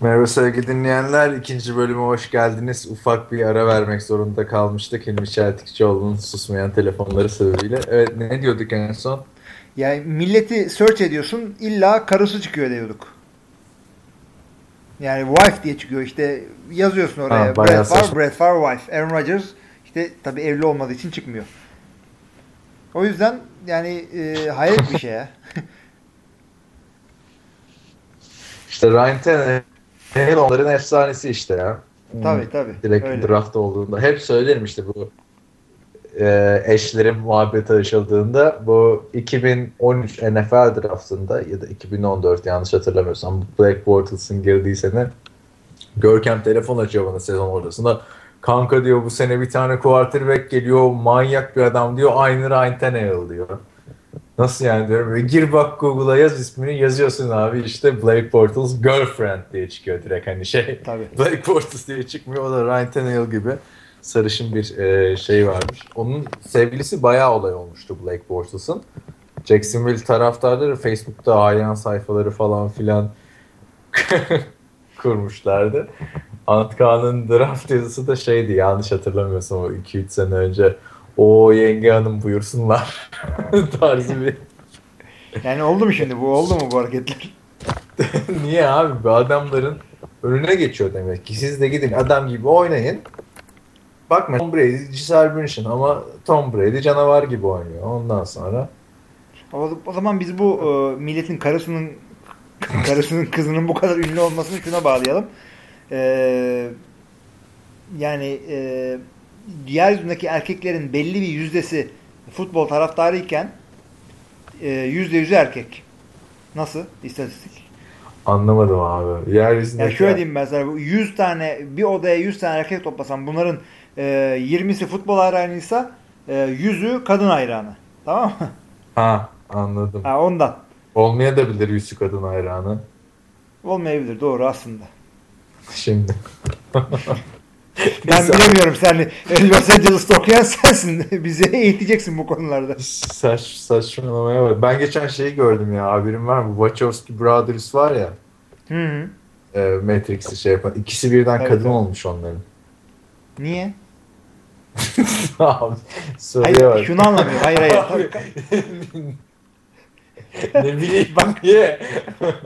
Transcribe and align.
Merhaba 0.00 0.26
sevgili 0.26 0.66
dinleyenler. 0.66 1.32
ikinci 1.32 1.76
bölüme 1.76 2.00
hoş 2.00 2.30
geldiniz. 2.30 2.86
Ufak 2.90 3.32
bir 3.32 3.42
ara 3.42 3.66
vermek 3.66 4.02
zorunda 4.02 4.46
kalmıştık. 4.46 5.06
Hilmi 5.06 5.30
Çeltikçioğlu'nun 5.30 6.16
susmayan 6.16 6.70
telefonları 6.70 7.28
sebebiyle. 7.28 7.80
Evet 7.88 8.16
ne 8.16 8.42
diyorduk 8.42 8.72
en 8.72 8.92
son? 8.92 9.24
Yani 9.76 10.00
milleti 10.00 10.70
search 10.70 11.00
ediyorsun 11.00 11.56
illa 11.60 12.06
karısı 12.06 12.40
çıkıyor 12.40 12.70
diyorduk. 12.70 13.06
Yani 15.00 15.36
wife 15.36 15.62
diye 15.62 15.78
çıkıyor 15.78 16.02
işte 16.02 16.44
yazıyorsun 16.70 17.22
oraya. 17.22 17.46
Ha, 17.46 17.56
Brad 17.56 17.84
saçma. 17.84 18.18
Brad 18.18 18.30
Favre 18.30 18.76
wife. 18.76 18.98
Aaron 18.98 19.10
Rodgers 19.10 19.44
işte 19.84 20.10
tabii 20.22 20.40
evli 20.40 20.66
olmadığı 20.66 20.92
için 20.92 21.10
çıkmıyor. 21.10 21.44
O 22.94 23.04
yüzden 23.04 23.40
yani 23.66 24.04
e, 24.14 24.48
hayret 24.48 24.92
bir 24.92 24.98
şey 24.98 25.10
ya. 25.10 25.28
İşte 28.68 28.90
Ryan 28.90 29.20
Tannehill 29.20 29.77
onların 30.36 30.74
efsanesi 30.74 31.28
işte 31.28 31.54
ya. 31.54 31.78
tabii 32.22 32.50
tabii. 32.50 32.72
Direkt 32.82 33.06
Öyle. 33.06 33.28
draft 33.28 33.56
olduğunda. 33.56 34.00
Hep 34.00 34.20
söylerim 34.20 34.64
işte 34.64 34.82
bu 34.86 35.10
e, 36.20 36.62
eşlerin 36.66 37.18
muhabbeti 37.18 37.72
açıldığında 37.72 38.60
bu 38.66 39.04
2013 39.12 40.22
NFL 40.22 40.82
draftında 40.82 41.40
ya 41.42 41.60
da 41.60 41.66
2014 41.66 42.46
yanlış 42.46 42.72
hatırlamıyorsam 42.72 43.44
Black 43.58 43.86
Bortles'ın 43.86 44.42
girdiği 44.42 44.76
sene 44.76 45.06
Görkem 45.96 46.42
telefon 46.42 46.78
açıyor 46.78 47.06
bana 47.06 47.20
sezon 47.20 47.48
ortasında. 47.48 48.00
Kanka 48.40 48.84
diyor 48.84 49.04
bu 49.04 49.10
sene 49.10 49.40
bir 49.40 49.50
tane 49.50 49.78
quarterback 49.78 50.50
geliyor 50.50 50.90
manyak 50.90 51.56
bir 51.56 51.62
adam 51.62 51.96
diyor 51.96 52.12
aynı 52.14 52.50
Ryan 52.50 52.78
Tannehill 52.78 53.28
diyor. 53.28 53.48
Nasıl 54.38 54.64
yani 54.64 54.88
diyorum. 54.88 55.26
Gir 55.26 55.52
bak 55.52 55.80
Google'a 55.80 56.16
yaz 56.16 56.40
ismini 56.40 56.78
yazıyorsun 56.78 57.30
abi 57.30 57.60
işte 57.60 58.02
Blake 58.02 58.32
Bortles 58.32 58.82
girlfriend 58.82 59.42
diye 59.52 59.68
çıkıyor 59.68 60.02
direkt 60.02 60.26
hani 60.26 60.46
şey. 60.46 60.80
Tabii. 60.84 61.08
Blake 61.18 61.46
Bortles 61.46 61.88
diye 61.88 62.02
çıkmıyor. 62.02 62.44
O 62.44 62.50
da 62.50 62.64
Ryan 62.64 62.90
Tannehill 62.90 63.30
gibi 63.30 63.50
sarışın 64.02 64.54
bir 64.54 64.78
e, 64.78 65.16
şey 65.16 65.48
varmış. 65.48 65.80
Onun 65.94 66.26
sevgilisi 66.40 67.02
bayağı 67.02 67.32
olay 67.32 67.54
olmuştu 67.54 67.96
Blake 68.04 68.28
Bortles'ın. 68.28 68.82
Jacksonville 69.44 70.04
taraftarları 70.04 70.76
Facebook'ta 70.76 71.40
ayan 71.40 71.74
sayfaları 71.74 72.30
falan 72.30 72.68
filan 72.68 73.10
kurmuşlardı. 74.98 75.88
Antkan'ın 76.46 77.28
draft 77.28 77.70
yazısı 77.70 78.06
da 78.06 78.16
şeydi 78.16 78.52
yanlış 78.52 78.92
hatırlamıyorsam 78.92 79.58
o 79.58 79.70
2-3 79.70 80.08
sene 80.08 80.34
önce 80.34 80.76
o 81.18 81.52
yenge 81.52 81.90
hanım 81.90 82.22
buyursunlar 82.22 83.10
tarzı 83.80 84.20
bir 84.20 84.36
Yani 85.44 85.62
oldu 85.62 85.86
mu 85.86 85.92
şimdi 85.92 86.20
bu? 86.20 86.26
Oldu 86.26 86.54
mu 86.54 86.68
bu 86.72 86.78
hareketler? 86.78 87.34
Niye 88.44 88.66
abi? 88.66 89.04
Bu 89.04 89.10
adamların 89.10 89.78
önüne 90.22 90.54
geçiyor 90.54 90.94
demek 90.94 91.26
ki. 91.26 91.34
Siz 91.34 91.60
de 91.60 91.68
gidin 91.68 91.92
adam 91.92 92.28
gibi 92.28 92.48
oynayın. 92.48 93.00
Bakma 94.10 94.38
Tom 94.38 94.52
Brady 94.52 94.90
Giselle 94.90 95.36
Bündchen 95.36 95.64
ama 95.64 96.02
Tom 96.24 96.52
Brady 96.52 96.80
canavar 96.80 97.22
gibi 97.22 97.46
oynuyor. 97.46 97.82
Ondan 97.82 98.24
sonra 98.24 98.68
O, 99.52 99.70
o 99.86 99.92
zaman 99.92 100.20
biz 100.20 100.38
bu 100.38 100.60
e, 100.62 101.00
milletin 101.02 101.36
karısının 101.38 101.90
karısının 102.86 103.26
kızının 103.26 103.68
bu 103.68 103.74
kadar 103.74 103.96
ünlü 103.96 104.20
olmasını 104.20 104.58
şuna 104.58 104.84
bağlayalım. 104.84 105.26
E, 105.90 106.70
yani 107.98 108.40
e, 108.48 108.98
yeryüzündeki 109.66 110.26
erkeklerin 110.26 110.92
belli 110.92 111.14
bir 111.14 111.28
yüzdesi 111.28 111.88
futbol 112.32 112.68
taraftarıyken 112.68 113.50
e, 114.62 114.70
yüzde 114.70 115.16
yüzü 115.16 115.34
erkek. 115.34 115.82
Nasıl 116.54 116.84
istatistik? 117.04 117.68
anlamadım 118.28 118.80
abi. 118.80 119.34
Yeryüzünde 119.34 119.82
Yani 119.82 119.92
şöyle 119.92 120.16
diyeyim 120.16 120.34
bu 120.66 120.78
100 120.78 121.16
tane 121.16 121.58
bir 121.76 121.82
odaya 121.82 122.16
100 122.16 122.38
tane 122.38 122.58
erkek 122.58 122.84
toplasam 122.84 123.26
bunların 123.26 123.58
e, 123.96 124.02
20'si 124.40 124.86
futbol 124.86 125.18
hayranıysa 125.18 125.90
e, 126.28 126.32
100'ü 126.32 127.04
kadın 127.04 127.28
hayranı. 127.28 127.76
Tamam 128.04 128.32
mı? 128.40 128.50
Ha 128.94 129.28
anladım. 129.48 130.04
Ha, 130.04 130.20
ondan. 130.20 130.56
Olmaya 130.94 131.36
da 131.36 131.48
bilir 131.48 131.68
yüzü 131.68 131.96
kadın 131.96 132.22
hayranı. 132.22 132.78
Olmayabilir 133.64 134.20
doğru 134.20 134.46
aslında. 134.46 134.84
Şimdi. 135.74 136.14
Ben 138.08 138.28
bilemiyorum 138.28 138.74
sen 138.80 139.10
Los 139.48 139.70
Angeles'ta 139.70 140.18
okuyan 140.18 140.42
sensin. 140.42 141.06
Bizi 141.24 141.44
eğiteceksin 141.56 142.18
bu 142.18 142.26
konularda. 142.26 142.76
Saç, 142.78 143.40
saçmalamaya 143.40 144.42
bak. 144.42 144.62
Ben 144.62 144.78
geçen 144.78 145.06
şeyi 145.06 145.34
gördüm 145.34 145.74
ya. 145.74 145.84
Haberin 145.86 146.26
var 146.26 146.42
mı? 146.42 146.68
Wachowski 146.68 147.18
Brothers 147.20 147.74
var 147.74 147.94
ya. 147.94 148.10
Hı 148.68 148.74
hı. 148.74 149.08
E, 149.54 149.60
Matrix'i 149.82 150.36
şey 150.36 150.52
yapan. 150.52 150.74
İkisi 150.74 151.12
birden 151.12 151.38
Evet, 151.38 151.48
kadın 151.48 151.64
evet. 151.64 151.74
olmuş 151.74 152.06
onların. 152.06 152.40
Niye? 153.38 153.74
Abi, 155.38 155.76
Hayır 156.42 156.60
bak. 156.60 156.84
şunu 156.84 157.08
anlamıyorum. 157.08 157.40
Hayır 157.42 157.58
hayır. 157.58 157.74
Abi, 157.74 158.08
ne 160.68 160.76
bileyim 160.76 161.08
bak 161.16 161.42
niye? 161.42 161.80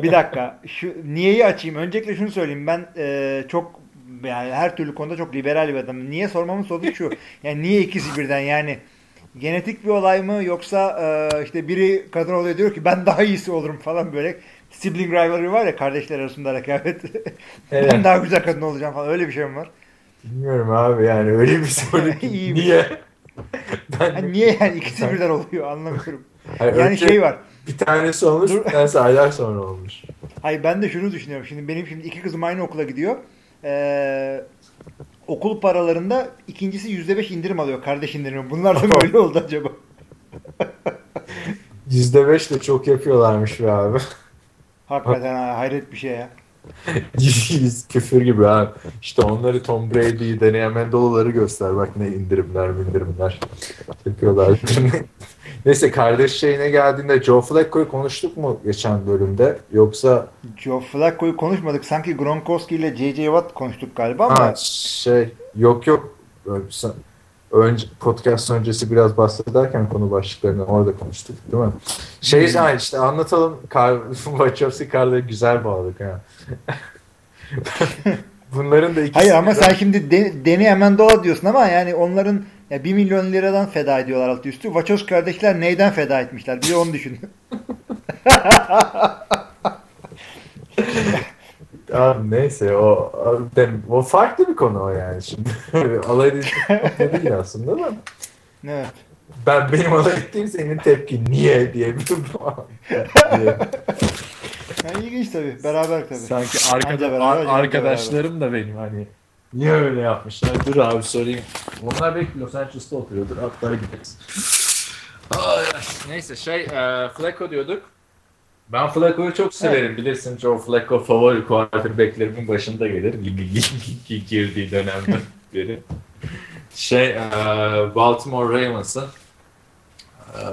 Bir 0.03 0.13
dakika. 0.13 0.61
Şu 0.67 0.95
niyeyi 1.05 1.47
açayım. 1.47 1.77
Öncelikle 1.77 2.17
şunu 2.17 2.31
söyleyeyim. 2.31 2.67
Ben 2.67 2.87
e, 2.97 3.45
çok 3.49 3.82
yani 4.29 4.53
her 4.53 4.77
türlü 4.77 4.95
konuda 4.95 5.17
çok 5.17 5.35
liberal 5.35 5.69
bir 5.69 5.75
adamım. 5.75 6.11
Niye 6.11 6.29
sormamın 6.29 6.63
sonucu 6.63 6.95
şu. 6.95 7.11
Yani 7.43 7.63
niye 7.63 7.81
ikisi 7.81 8.19
birden? 8.19 8.39
Yani 8.41 8.79
genetik 9.39 9.85
bir 9.85 9.89
olay 9.91 10.23
mı 10.23 10.45
yoksa 10.45 10.99
e, 11.33 11.45
işte 11.45 11.69
biri 11.69 12.07
kadın 12.13 12.35
oluyor 12.35 12.59
diyor 12.59 12.75
ki 12.75 12.85
ben 12.85 13.07
daha 13.07 13.23
iyisi 13.23 13.53
olurum 13.53 13.79
falan 13.79 14.13
böyle 14.13 14.37
sibling 14.71 15.13
rivalry 15.13 15.53
var 15.53 15.67
ya 15.67 15.77
kardeşler 15.77 16.19
arasında 16.19 16.55
rekabet. 16.55 17.03
ben 17.73 17.83
Evet. 17.83 18.05
daha 18.05 18.17
güzel 18.19 18.43
kadın 18.45 18.63
olacağım 18.63 18.95
falan 18.95 19.09
öyle 19.09 19.29
bir 19.29 19.33
şey 19.33 19.45
mi 19.45 19.57
var? 19.57 19.71
Bilmiyorum 20.25 20.71
abi 20.71 21.05
yani 21.07 21.31
öyle 21.33 21.61
bir 21.61 21.65
soru 21.67 22.11
ki 22.19 22.55
niye? 22.55 22.87
Ben 24.01 24.15
Yani 24.15 24.33
niye 24.33 24.57
yani 24.61 24.77
ikisi 24.77 25.13
birden 25.13 25.31
oluyor 25.31 25.67
anlamıyorum. 25.71 26.25
Hayır, 26.59 26.75
Yani 26.75 26.91
önce 26.91 27.07
şey 27.07 27.23
var. 27.23 27.37
bir 27.67 27.79
tanesi 27.79 28.27
olmuş, 28.27 28.51
Dur. 28.51 28.65
bir 28.65 28.71
tanesi 28.71 29.01
aylar 29.01 29.31
sonra 29.31 29.61
olmuş. 29.61 29.95
Hayır 30.43 30.63
ben 30.65 30.83
de 30.83 30.89
şunu 30.89 31.13
düşünüyorum. 31.13 31.47
Şimdi 31.47 31.69
benim 31.69 31.87
şimdi 31.87 32.07
iki 32.07 32.23
kızım 32.23 32.45
aynı 32.45 32.63
okula 32.63 32.83
gidiyor. 32.83 33.17
Ee, 33.65 34.45
okul 35.27 35.61
paralarında 35.61 36.29
ikincisi 36.49 36.89
yüzde 36.91 37.17
beş 37.17 37.31
indirim 37.31 37.61
alıyor. 37.61 37.83
Kardeş 37.83 38.15
indirimi. 38.15 38.51
Bunlar 38.51 38.83
da 38.83 38.87
mı 38.87 38.95
öyle 39.03 39.19
oldu 39.19 39.43
acaba? 39.47 39.69
Yüzde 41.91 42.29
beş 42.29 42.51
de 42.51 42.59
çok 42.59 42.87
yapıyorlarmış 42.87 43.61
be 43.61 43.73
abi. 43.73 43.99
Hakikaten 44.87 45.35
ha, 45.35 45.59
hayret 45.59 45.93
bir 45.93 45.97
şey 45.97 46.11
ya. 46.11 46.29
Küfür 47.89 48.21
gibi 48.23 48.45
ha. 48.45 48.73
İşte 49.03 49.23
onları 49.23 49.63
Tom 49.63 49.95
Brady'yi 49.95 50.41
deneyen 50.41 50.73
Mendolaları 50.73 51.31
göster. 51.31 51.77
Bak 51.77 51.97
ne 51.97 52.09
indirimler 52.09 52.69
indirimler 52.69 53.41
yapıyorlar. 54.07 54.59
Neyse 55.67 55.91
kardeş 55.91 56.33
şeyine 56.33 56.71
geldiğinde 56.71 57.23
Joe 57.23 57.41
Flacco'yu 57.41 57.89
konuştuk 57.89 58.37
mu 58.37 58.61
geçen 58.65 59.07
bölümde? 59.07 59.59
Yoksa 59.73 60.27
Joe 60.57 60.81
Flacco'yu 60.81 61.37
konuşmadık. 61.37 61.85
Sanki 61.85 62.17
Gronkowski 62.17 62.75
ile 62.75 62.97
J.J. 62.97 63.25
Watt 63.25 63.55
konuştuk 63.55 63.97
galiba 63.97 64.27
ama 64.27 64.41
ha, 64.41 64.55
şey 64.57 65.29
yok 65.57 65.87
yok 65.87 66.15
önce 67.53 67.87
podcast 68.01 68.51
öncesi 68.51 68.91
biraz 68.91 69.17
bahsederken 69.17 69.89
konu 69.89 70.11
başlıklarını 70.11 70.65
orada 70.65 70.97
konuştuk 70.97 71.37
değil 71.53 71.65
mi? 71.65 71.73
Şey 72.21 72.53
Hmm. 72.53 72.61
ha, 72.61 72.73
işte 72.73 72.99
anlatalım 72.99 73.59
Kar 73.69 73.99
Wachowski 74.15 74.89
karları 74.89 75.21
güzel 75.21 75.65
bağladık 75.65 76.01
ha. 76.01 76.21
Bunların 78.55 78.97
da 78.97 79.01
ikisi 79.01 79.19
Hayır 79.19 79.35
ama 79.35 79.55
sen 79.55 79.75
şimdi 79.75 80.11
de, 80.11 80.45
Deni 80.45 80.73
Amendola 80.73 81.25
diyorsun 81.25 81.47
ama 81.47 81.67
yani 81.67 81.95
onların 81.95 82.45
ya 82.73 82.85
1 82.85 82.95
milyon 82.95 83.33
liradan 83.33 83.67
feda 83.67 83.99
ediyorlar 84.01 84.29
altı 84.29 84.49
üstü. 84.49 84.63
Wachowski 84.69 85.07
kardeşler 85.09 85.61
neyden 85.61 85.93
feda 85.93 86.21
etmişler? 86.21 86.63
Bir 86.63 86.69
de 86.69 86.77
onu 86.77 86.93
düşün. 86.93 87.21
Abi 91.93 92.31
neyse 92.31 92.77
o 92.77 92.87
o- 92.87 93.43
dem- 93.57 93.83
o 93.91 94.03
farklı 94.03 94.49
bir 94.49 94.57
konu 94.57 94.83
o 94.83 94.89
yani 94.91 95.23
şimdi. 95.23 95.49
alay 96.09 96.31
konu 96.31 96.41
değil 97.13 97.35
aslında 97.39 97.79
da. 97.79 97.93
evet. 98.69 98.87
Ben 99.47 99.73
benim 99.73 99.93
alay 99.93 100.13
ettiğim 100.13 100.49
senin 100.49 100.79
tepki 100.79 101.25
niye 101.25 101.75
diye 101.75 101.97
bir. 101.99 102.05
Yani 104.85 105.05
ilginç 105.05 105.31
tabii. 105.31 105.57
Beraber 105.65 106.09
tabii. 106.09 106.19
Sanki 106.19 106.59
arkada, 106.75 107.13
beraber, 107.13 107.21
ar- 107.47 107.47
arkadaşlarım 107.61 108.41
da 108.41 108.53
benim 108.53 108.77
hani 108.77 109.07
niye 109.55 109.73
öyle 109.73 110.01
yapmışlar? 110.01 110.67
Dur 110.67 110.77
abi 110.77 111.03
sorayım. 111.03 111.41
Onlar 111.83 112.15
belki 112.15 112.41
Los 112.41 112.55
Angeles'ta 112.55 112.97
oturuyordur. 112.97 113.37
Hatta 113.37 113.75
gideriz. 113.75 114.19
Ay. 115.31 115.65
Neyse 116.09 116.37
şey 116.37 116.61
e, 116.61 117.09
Flacco 117.17 117.51
diyorduk. 117.51 117.83
Ben 118.69 118.89
Flacco'yu 118.91 119.35
çok 119.35 119.55
severim. 119.55 119.97
Bilirsin 119.97 120.39
Joe 120.39 120.59
Flacco 120.59 120.99
favori 121.05 121.47
quarterbacklerimin 121.47 122.49
başında 122.49 122.87
gelir. 122.89 123.15
Girdiği 124.29 124.71
dönemden 124.71 125.21
beri. 125.55 125.81
Şey 126.75 127.11
e, 127.11 127.21
Baltimore 127.95 128.55
Ravens'ın 128.67 129.07
e, 130.41 130.45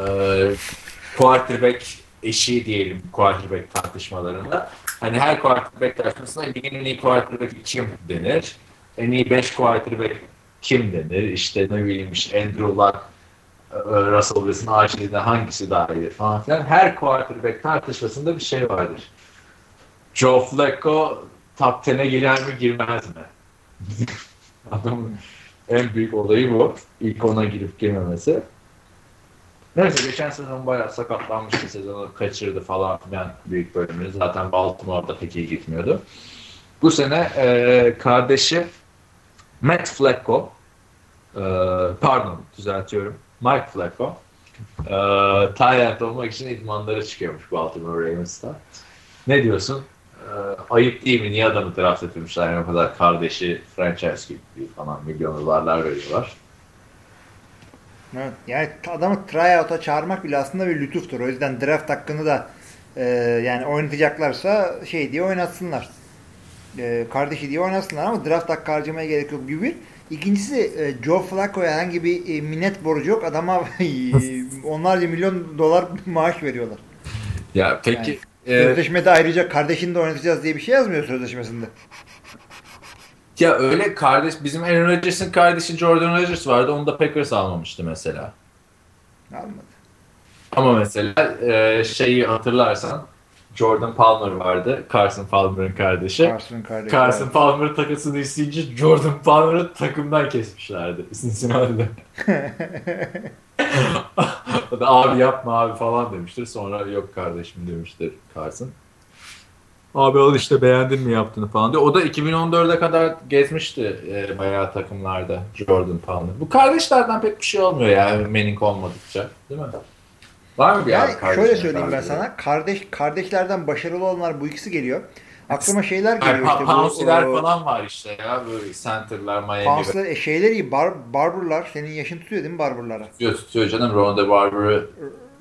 quarterback 1.17 1.85
eşi 2.23 2.65
diyelim 2.65 3.01
quarterback 3.11 3.73
tartışmalarında. 3.73 4.71
Hani 4.99 5.19
her 5.19 5.39
quarterback 5.41 5.97
tartışmasında 5.97 6.45
ligin 6.45 6.75
en 6.75 6.85
iyi 6.85 6.99
quarterback 6.99 7.65
kim 7.65 7.87
denir? 8.09 8.55
En 8.99 9.11
iyi 9.11 9.29
5 9.29 9.55
quarterback 9.55 10.15
kim 10.61 10.93
denir? 10.93 11.23
İşte 11.23 11.67
ne 11.71 11.85
bileyim 11.85 12.11
işte 12.11 12.41
Andrew 12.41 12.63
Luck, 12.63 12.95
e, 13.73 13.77
Russell 13.89 14.43
Wilson, 14.43 14.73
Archie'den 14.73 15.19
hangisi 15.19 15.69
daha 15.69 15.93
iyi 15.93 16.09
falan 16.09 16.41
filan. 16.41 16.65
Her 16.65 16.95
quarterback 16.95 17.63
tartışmasında 17.63 18.35
bir 18.35 18.41
şey 18.41 18.69
vardır. 18.69 19.03
Joe 20.13 20.45
Flacco 20.45 21.23
top 21.57 21.87
10'e 21.87 22.05
girer 22.05 22.39
mi 22.41 22.57
girmez 22.59 23.07
mi? 23.07 23.23
Adamın 24.71 25.15
en 25.69 25.93
büyük 25.93 26.13
olayı 26.13 26.53
bu. 26.53 26.75
İlk 27.01 27.25
ona 27.25 27.45
girip 27.45 27.79
girmemesi. 27.79 28.43
Neyse 29.75 30.09
geçen 30.09 30.29
sezon 30.29 30.65
bayağı 30.65 30.91
sakatlanmıştı. 30.91 31.69
Sezonu 31.69 32.13
kaçırdı 32.13 32.61
falan 32.61 32.97
filan 32.97 33.33
büyük 33.45 33.75
bölümünü. 33.75 34.11
Zaten 34.11 34.51
Baltimore'da 34.51 35.17
pek 35.17 35.35
iyi 35.35 35.47
gitmiyordu. 35.47 36.01
Bu 36.81 36.91
sene 36.91 37.31
e, 37.37 37.95
kardeşi 37.99 38.67
Matt 39.61 39.87
Flacco 39.87 40.51
e, 41.35 41.41
pardon 42.01 42.41
düzeltiyorum. 42.57 43.15
Mike 43.41 43.65
Flacco 43.73 44.15
e, 44.85 44.93
Tyrant 45.55 46.01
olmak 46.01 46.31
için 46.31 46.47
idmanlara 46.49 47.03
çıkıyormuş 47.03 47.51
Baltimore 47.51 48.11
Ravens'ta. 48.11 48.55
Ne 49.27 49.43
diyorsun? 49.43 49.83
E, 50.19 50.31
ayıp 50.69 51.05
değil 51.05 51.21
mi? 51.21 51.31
Niye 51.31 51.45
adamı 51.45 51.75
draft 51.75 52.03
etmişler? 52.03 52.51
Yani 52.53 52.63
o 52.63 52.65
kadar 52.65 52.97
kardeşi 52.97 53.61
franchise 53.75 54.33
gibi 54.33 54.67
falan 54.75 54.99
milyon 55.05 55.41
dolarlar 55.41 55.85
veriyorlar. 55.85 56.33
Evet. 58.17 58.33
Yani 58.47 58.69
adamı 58.87 59.27
tryout'a 59.27 59.81
çağırmak 59.81 60.23
bile 60.23 60.37
aslında 60.37 60.67
bir 60.67 60.81
lütuftur. 60.81 61.19
O 61.19 61.27
yüzden 61.27 61.61
draft 61.61 61.89
hakkını 61.89 62.25
da 62.25 62.49
e, 62.95 63.03
yani 63.45 63.65
oynatacaklarsa 63.65 64.85
şey 64.85 65.11
diye 65.11 65.23
oynatsınlar. 65.23 65.89
E, 66.77 67.05
kardeşi 67.13 67.49
diye 67.49 67.59
oynatsınlar 67.59 68.05
ama 68.05 68.25
draft 68.25 68.49
hakkı 68.49 68.71
harcamaya 68.71 69.07
gerek 69.07 69.31
yok 69.31 69.47
gibi 69.47 69.61
bir. 69.61 69.75
İkincisi 70.11 70.71
e, 70.77 71.03
Joe 71.03 71.23
Flacco'ya 71.23 71.71
herhangi 71.71 72.03
bir 72.03 72.37
e, 72.37 72.41
minnet 72.41 72.83
borcu 72.85 73.09
yok. 73.09 73.23
Adama 73.23 73.63
onlarca 74.63 75.07
milyon 75.07 75.57
dolar 75.57 75.85
maaş 76.05 76.43
veriyorlar. 76.43 76.77
Ya 77.55 77.81
peki 77.83 78.19
yani, 78.47 78.59
e, 78.59 78.63
sözleşmede 78.63 79.11
ayrıca 79.11 79.49
kardeşini 79.49 79.95
de 79.95 79.99
oynatacağız 79.99 80.43
diye 80.43 80.55
bir 80.55 80.61
şey 80.61 80.75
yazmıyor 80.75 81.05
sözleşmesinde. 81.05 81.65
Ya 83.39 83.53
öyle 83.53 83.95
kardeş 83.95 84.33
bizim 84.43 84.63
Aaron 84.63 84.87
Rodgers'ın 84.87 85.31
kardeşi 85.31 85.77
Jordan 85.77 86.17
Rodgers 86.17 86.47
vardı. 86.47 86.71
Onu 86.71 86.87
da 86.87 86.97
Packers 86.97 87.33
almamıştı 87.33 87.83
mesela. 87.83 88.33
Almadı. 89.33 89.69
Ama 90.51 90.73
mesela 90.73 91.37
e, 91.41 91.83
şeyi 91.83 92.25
hatırlarsan 92.25 93.07
Jordan 93.55 93.95
Palmer 93.95 94.31
vardı. 94.31 94.83
Carson 94.93 95.25
Palmer'ın 95.25 95.71
kardeşi. 95.71 96.23
Carson 96.23 96.61
kardeşi. 96.61 96.91
Carson. 96.91 97.29
Palmer 97.29 97.75
takısını 97.75 98.17
isteyince 98.17 98.61
Jordan 98.61 99.23
Palmer'ı 99.25 99.73
takımdan 99.73 100.29
kesmişlerdi. 100.29 101.05
Cincinnati'de. 101.21 101.89
o 104.71 104.79
da 104.79 104.87
abi 104.87 105.19
yapma 105.19 105.59
abi 105.59 105.77
falan 105.77 106.13
demiştir. 106.13 106.45
Sonra 106.45 106.81
yok 106.81 107.15
kardeşim 107.15 107.67
demiştir 107.67 108.13
Carson. 108.35 108.69
Abi 109.95 110.19
al 110.19 110.35
işte 110.35 110.61
beğendin 110.61 111.01
mi 111.01 111.13
yaptığını 111.13 111.47
falan 111.47 111.71
diyor. 111.71 111.83
O 111.83 111.93
da 111.93 112.01
2014'e 112.01 112.79
kadar 112.79 113.15
gezmişti 113.29 113.99
e, 114.07 114.37
bayağı 114.39 114.73
takımlarda 114.73 115.43
Jordan 115.55 115.97
Palmer. 115.97 116.39
Bu 116.39 116.49
kardeşlerden 116.49 117.21
pek 117.21 117.39
bir 117.39 117.45
şey 117.45 117.61
olmuyor 117.61 117.89
yani 117.89 118.23
Manning 118.27 118.63
olmadıkça 118.63 119.29
değil 119.49 119.61
mi? 119.61 119.67
Var 120.59 120.75
mı 120.75 120.85
bir 120.85 120.91
yani 120.91 121.11
abi 121.21 121.35
Şöyle 121.35 121.55
söyleyeyim 121.55 121.91
ben 121.91 122.01
sana. 122.01 122.35
Kardeş 122.35 122.87
kardeşlerden 122.91 123.67
başarılı 123.67 124.05
olanlar 124.05 124.41
bu 124.41 124.47
ikisi 124.47 124.71
geliyor. 124.71 125.01
Aklıma 125.49 125.83
şeyler 125.83 126.17
geliyor 126.17 126.47
işte. 126.47 126.65
Pouncy'ler 126.65 127.23
falan 127.23 127.65
var 127.65 127.83
işte 127.87 128.09
ya 128.19 128.41
böyle 128.51 128.73
center'lar 128.73 129.43
Miami. 129.43 129.63
Pouncy'ler 129.63 130.05
e, 130.05 130.15
şeyler 130.15 130.51
iyi. 130.51 130.71
Bar, 130.71 131.13
Barber'lar. 131.13 131.69
Senin 131.73 131.91
yaşın 131.91 132.19
tutuyor 132.19 132.43
değil 132.43 132.53
mi 132.53 132.59
Barber'lara? 132.59 133.11
Tutuyor 133.11 133.33
tutuyor 133.33 133.67
canım. 133.67 133.95
Ronda 133.95 134.29
Barber'ı 134.29 134.89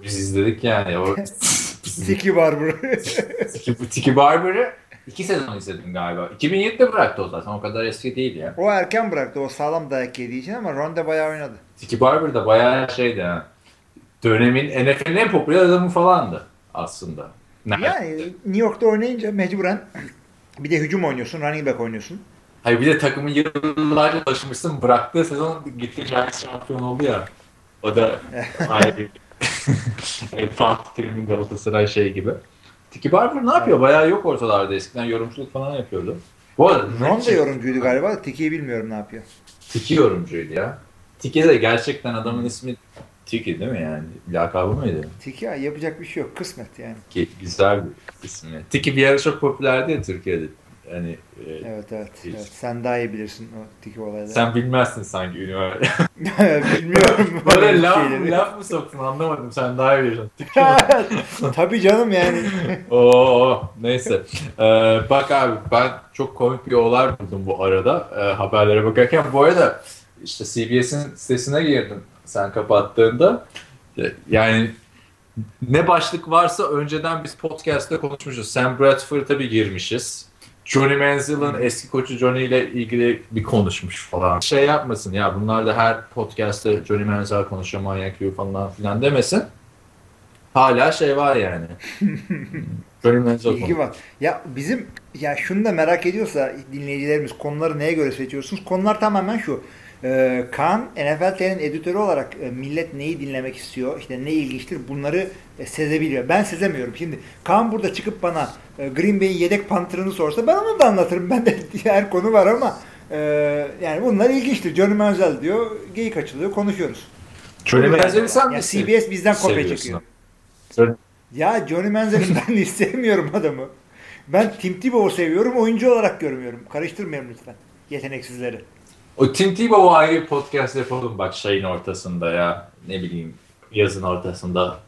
biz 0.03 0.19
izledik 0.19 0.65
yani. 0.65 0.99
O 0.99 1.15
Tiki 2.06 2.37
Barber. 2.37 2.73
Tiki, 3.53 3.88
Tiki 3.91 4.17
Barber'ı 4.17 4.73
iki 5.06 5.25
sezon 5.25 5.56
izledim 5.56 5.93
galiba. 5.93 6.29
2007'de 6.41 6.93
bıraktı 6.93 7.23
o 7.23 7.29
zaten. 7.29 7.50
O 7.50 7.61
kadar 7.61 7.85
eski 7.85 8.17
değil 8.17 8.37
ya. 8.37 8.55
O 8.56 8.70
erken 8.70 9.11
bıraktı. 9.12 9.41
O 9.41 9.49
sağlam 9.49 9.91
dayak 9.91 10.19
yediği 10.19 10.43
için 10.43 10.55
ama 10.55 10.75
Ronda 10.75 11.06
bayağı 11.06 11.31
oynadı. 11.31 11.55
Tiki 11.76 12.00
Barber 12.00 12.35
da 12.35 12.47
bayağı 12.47 12.91
şeydi 12.91 13.23
ha. 13.23 13.47
Dönemin 14.25 14.69
NFL'in 14.69 15.17
en 15.17 15.31
popüler 15.31 15.61
adamı 15.65 15.88
falandı 15.88 16.47
aslında. 16.75 17.31
Yani 17.67 18.17
New 18.44 18.61
York'ta 18.61 18.87
oynayınca 18.87 19.32
mecburen 19.32 19.85
bir 20.59 20.70
de 20.70 20.79
hücum 20.79 21.05
oynuyorsun, 21.05 21.41
running 21.41 21.67
back 21.67 21.81
oynuyorsun. 21.81 22.20
Hayır 22.62 22.81
bir 22.81 22.87
de 22.87 22.99
takımı 22.99 23.31
yıllarca 23.31 24.25
taşımışsın. 24.25 24.82
Bıraktığı 24.82 25.25
sezon 25.25 25.65
gitti 25.79 26.05
Giants 26.05 26.44
şampiyon 26.44 26.81
oldu 26.81 27.05
ya. 27.05 27.25
O 27.82 27.97
da 27.97 28.20
ayrı 28.69 29.09
Fatih 30.55 30.91
Terim'in 30.97 31.26
Galatasaray 31.26 31.87
şey 31.87 32.12
gibi. 32.12 32.31
Tiki 32.91 33.12
Barber 33.12 33.47
ne 33.47 33.53
yapıyor? 33.53 33.81
Bayağı 33.81 34.11
yok 34.11 34.26
ortalarda. 34.26 34.75
Eskiden 34.75 35.05
yorumculuk 35.05 35.53
falan 35.53 35.75
yapıyordu. 35.75 36.17
Bu 36.59 36.69
arada 36.69 36.87
Ron 37.00 37.26
da 37.26 37.31
yorumcuydu 37.31 37.81
galiba. 37.81 38.23
Tiki'yi 38.23 38.53
bilmiyorum 38.53 38.91
ne 38.91 38.94
yapıyor. 38.94 39.23
Tiki 39.61 39.94
yorumcuydu 39.94 40.53
ya. 40.53 40.79
Tiki 41.19 41.44
de 41.44 41.56
gerçekten 41.56 42.15
adamın 42.15 42.44
ismi 42.44 42.76
Tiki 43.28 43.60
değil 43.60 43.70
mi 43.70 43.82
yani? 43.82 44.04
Lakabı 44.32 44.72
mıydı? 44.72 45.08
Tiki 45.20 45.44
ya 45.44 45.54
yapacak 45.54 46.00
bir 46.00 46.06
şey 46.06 46.22
yok. 46.22 46.36
Kısmet 46.36 46.78
yani. 46.78 46.94
Ki, 47.10 47.28
güzel 47.40 47.84
bir 47.84 47.90
ismi. 48.26 48.62
Tiki 48.70 48.96
bir 48.96 49.06
ara 49.06 49.19
çok 49.19 49.40
popülerdi 49.40 49.92
ya 49.92 50.02
Türkiye'de. 50.02 50.44
Yani, 50.92 51.19
e, 51.46 51.52
evet, 51.52 51.92
evet, 51.92 52.10
evet. 52.25 52.48
Sen 52.52 52.84
daha 52.84 52.98
iyi 52.98 53.12
bilirsin 53.12 53.48
o 53.56 53.82
tiki 53.82 54.00
olayları. 54.00 54.28
Sen 54.28 54.54
bilmezsin 54.54 55.02
sanki 55.02 55.38
üniversite. 55.38 55.88
Bilmiyorum. 56.78 57.42
Böyle 57.56 57.82
laf, 57.82 57.98
laf 58.30 58.58
mı 58.58 58.64
soktun 58.64 58.98
anlamadım. 58.98 59.52
Sen 59.52 59.78
daha 59.78 59.98
iyi 59.98 60.02
bilirsin. 60.02 60.31
Tabii 61.54 61.81
canım 61.81 62.12
yani. 62.12 62.42
Oo 62.90 63.62
neyse. 63.81 64.22
Ee, 64.58 64.62
bak 65.10 65.31
abi 65.31 65.54
ben 65.72 65.90
çok 66.12 66.36
komik 66.36 66.66
bir 66.66 66.72
olay 66.72 67.19
buldum 67.19 67.46
bu 67.46 67.64
arada. 67.64 68.08
Ee, 68.19 68.32
haberlere 68.32 68.84
bakarken. 68.84 69.24
Bu 69.32 69.42
arada 69.42 69.82
işte 70.24 70.44
CBS'in 70.44 71.14
sitesine 71.14 71.62
girdim 71.62 72.02
sen 72.28 72.52
kapattığında. 72.52 73.46
Yani 74.30 74.70
ne 75.62 75.88
başlık 75.88 76.30
varsa 76.30 76.62
önceden 76.62 77.25
biz 77.25 77.34
podcast'te 77.34 77.96
konuşmuşuz. 77.96 78.50
Sam 78.50 78.78
Bradford'a 78.78 79.38
bir 79.38 79.50
girmişiz. 79.50 80.28
Johnny 80.64 80.96
Manziel'ın 80.96 81.62
eski 81.62 81.91
koçu 81.91 82.19
Johnny 82.19 82.44
ile 82.44 82.70
ilgili 82.70 83.22
bir 83.31 83.43
konuşmuş 83.43 84.06
falan. 84.06 84.41
Şey 84.41 84.67
yapmasın 84.67 85.12
ya 85.12 85.34
bunlar 85.34 85.67
da 85.67 85.76
her 85.76 86.08
podcast'te 86.08 86.84
Johnny 86.84 87.05
Manziel 87.05 87.44
konuşuyor 87.44 87.82
manyak 87.82 88.19
gibi 88.19 88.34
falan 88.34 88.70
filan 88.70 89.03
demesin. 89.03 89.43
Hala 90.55 90.93
şey 90.93 91.17
var 91.17 91.36
yani. 91.36 91.67
Johnny 93.03 93.19
Manziel 93.19 93.53
İlgi 93.53 93.79
var. 93.79 93.96
Ya 94.20 94.43
bizim 94.56 94.86
ya 95.20 95.36
şunu 95.36 95.64
da 95.64 95.72
merak 95.72 96.06
ediyorsa 96.06 96.53
dinleyicilerimiz 96.72 97.38
konuları 97.38 97.79
neye 97.79 97.93
göre 97.93 98.12
seçiyorsunuz? 98.12 98.64
Konular 98.64 99.00
tamamen 99.00 99.38
şu. 99.38 99.62
Ee, 100.05 100.44
Kaan 100.52 100.88
NFL 100.96 101.38
TV'nin 101.38 101.58
editörü 101.58 101.96
olarak 101.96 102.36
e, 102.43 102.50
millet 102.50 102.94
neyi 102.94 103.20
dinlemek 103.20 103.56
istiyor, 103.56 104.00
işte 104.00 104.24
ne 104.24 104.32
ilginçtir 104.32 104.78
bunları 104.88 105.28
e, 105.58 105.67
sezebiliyor. 105.67 106.28
Ben 106.28 106.43
sezemiyorum. 106.43 106.96
Şimdi 106.96 107.19
Kaan 107.44 107.72
burada 107.72 107.94
çıkıp 107.94 108.22
bana 108.22 108.50
e, 108.78 108.88
Green 108.88 109.20
Bay'in 109.20 109.38
yedek 109.38 109.69
pantırını 109.69 110.12
sorsa 110.12 110.46
ben 110.46 110.56
onu 110.56 110.78
da 110.78 110.86
anlatırım. 110.86 111.31
Ben 111.31 111.46
de 111.46 111.56
her 111.82 112.10
konu 112.10 112.32
var 112.32 112.46
ama 112.46 112.78
e, 113.10 113.19
yani 113.82 114.02
bunlar 114.02 114.31
ilginçtir. 114.31 114.74
Johnny 114.74 114.94
Manziel 114.94 115.40
diyor, 115.43 115.76
geyik 115.94 116.17
açılıyor, 116.17 116.52
konuşuyoruz. 116.52 117.08
Johnny 117.64 117.88
Manziel'i 117.88 118.28
sen 118.28 118.50
yani 118.50 118.62
CBS 118.62 119.10
bizden 119.10 119.34
kopya 119.34 119.69
çekiyor. 119.69 120.00
Ya 121.34 121.67
Johnny 121.69 121.90
Manziel'i 121.90 122.24
ben 122.48 122.55
istemiyorum 122.56 123.31
adamı. 123.34 123.69
Ben 124.28 124.52
Tim 124.60 124.81
Tebow'u 124.81 125.10
seviyorum, 125.10 125.56
oyuncu 125.56 125.93
olarak 125.93 126.20
görmüyorum. 126.20 126.60
Karıştırmayalım 126.72 127.31
lütfen 127.31 127.55
yeteneksizleri. 127.90 128.60
O 129.19 129.32
Tim 129.32 129.55
Tebow'u 129.55 129.91
ayrı 129.91 130.27
podcast 130.27 130.77
yapalım 130.77 131.19
bak 131.19 131.34
şeyin 131.34 131.65
ortasında 131.65 132.31
ya. 132.31 132.70
Ne 132.89 133.03
bileyim 133.03 133.34
yazın 133.72 134.03
ortasında. 134.03 134.79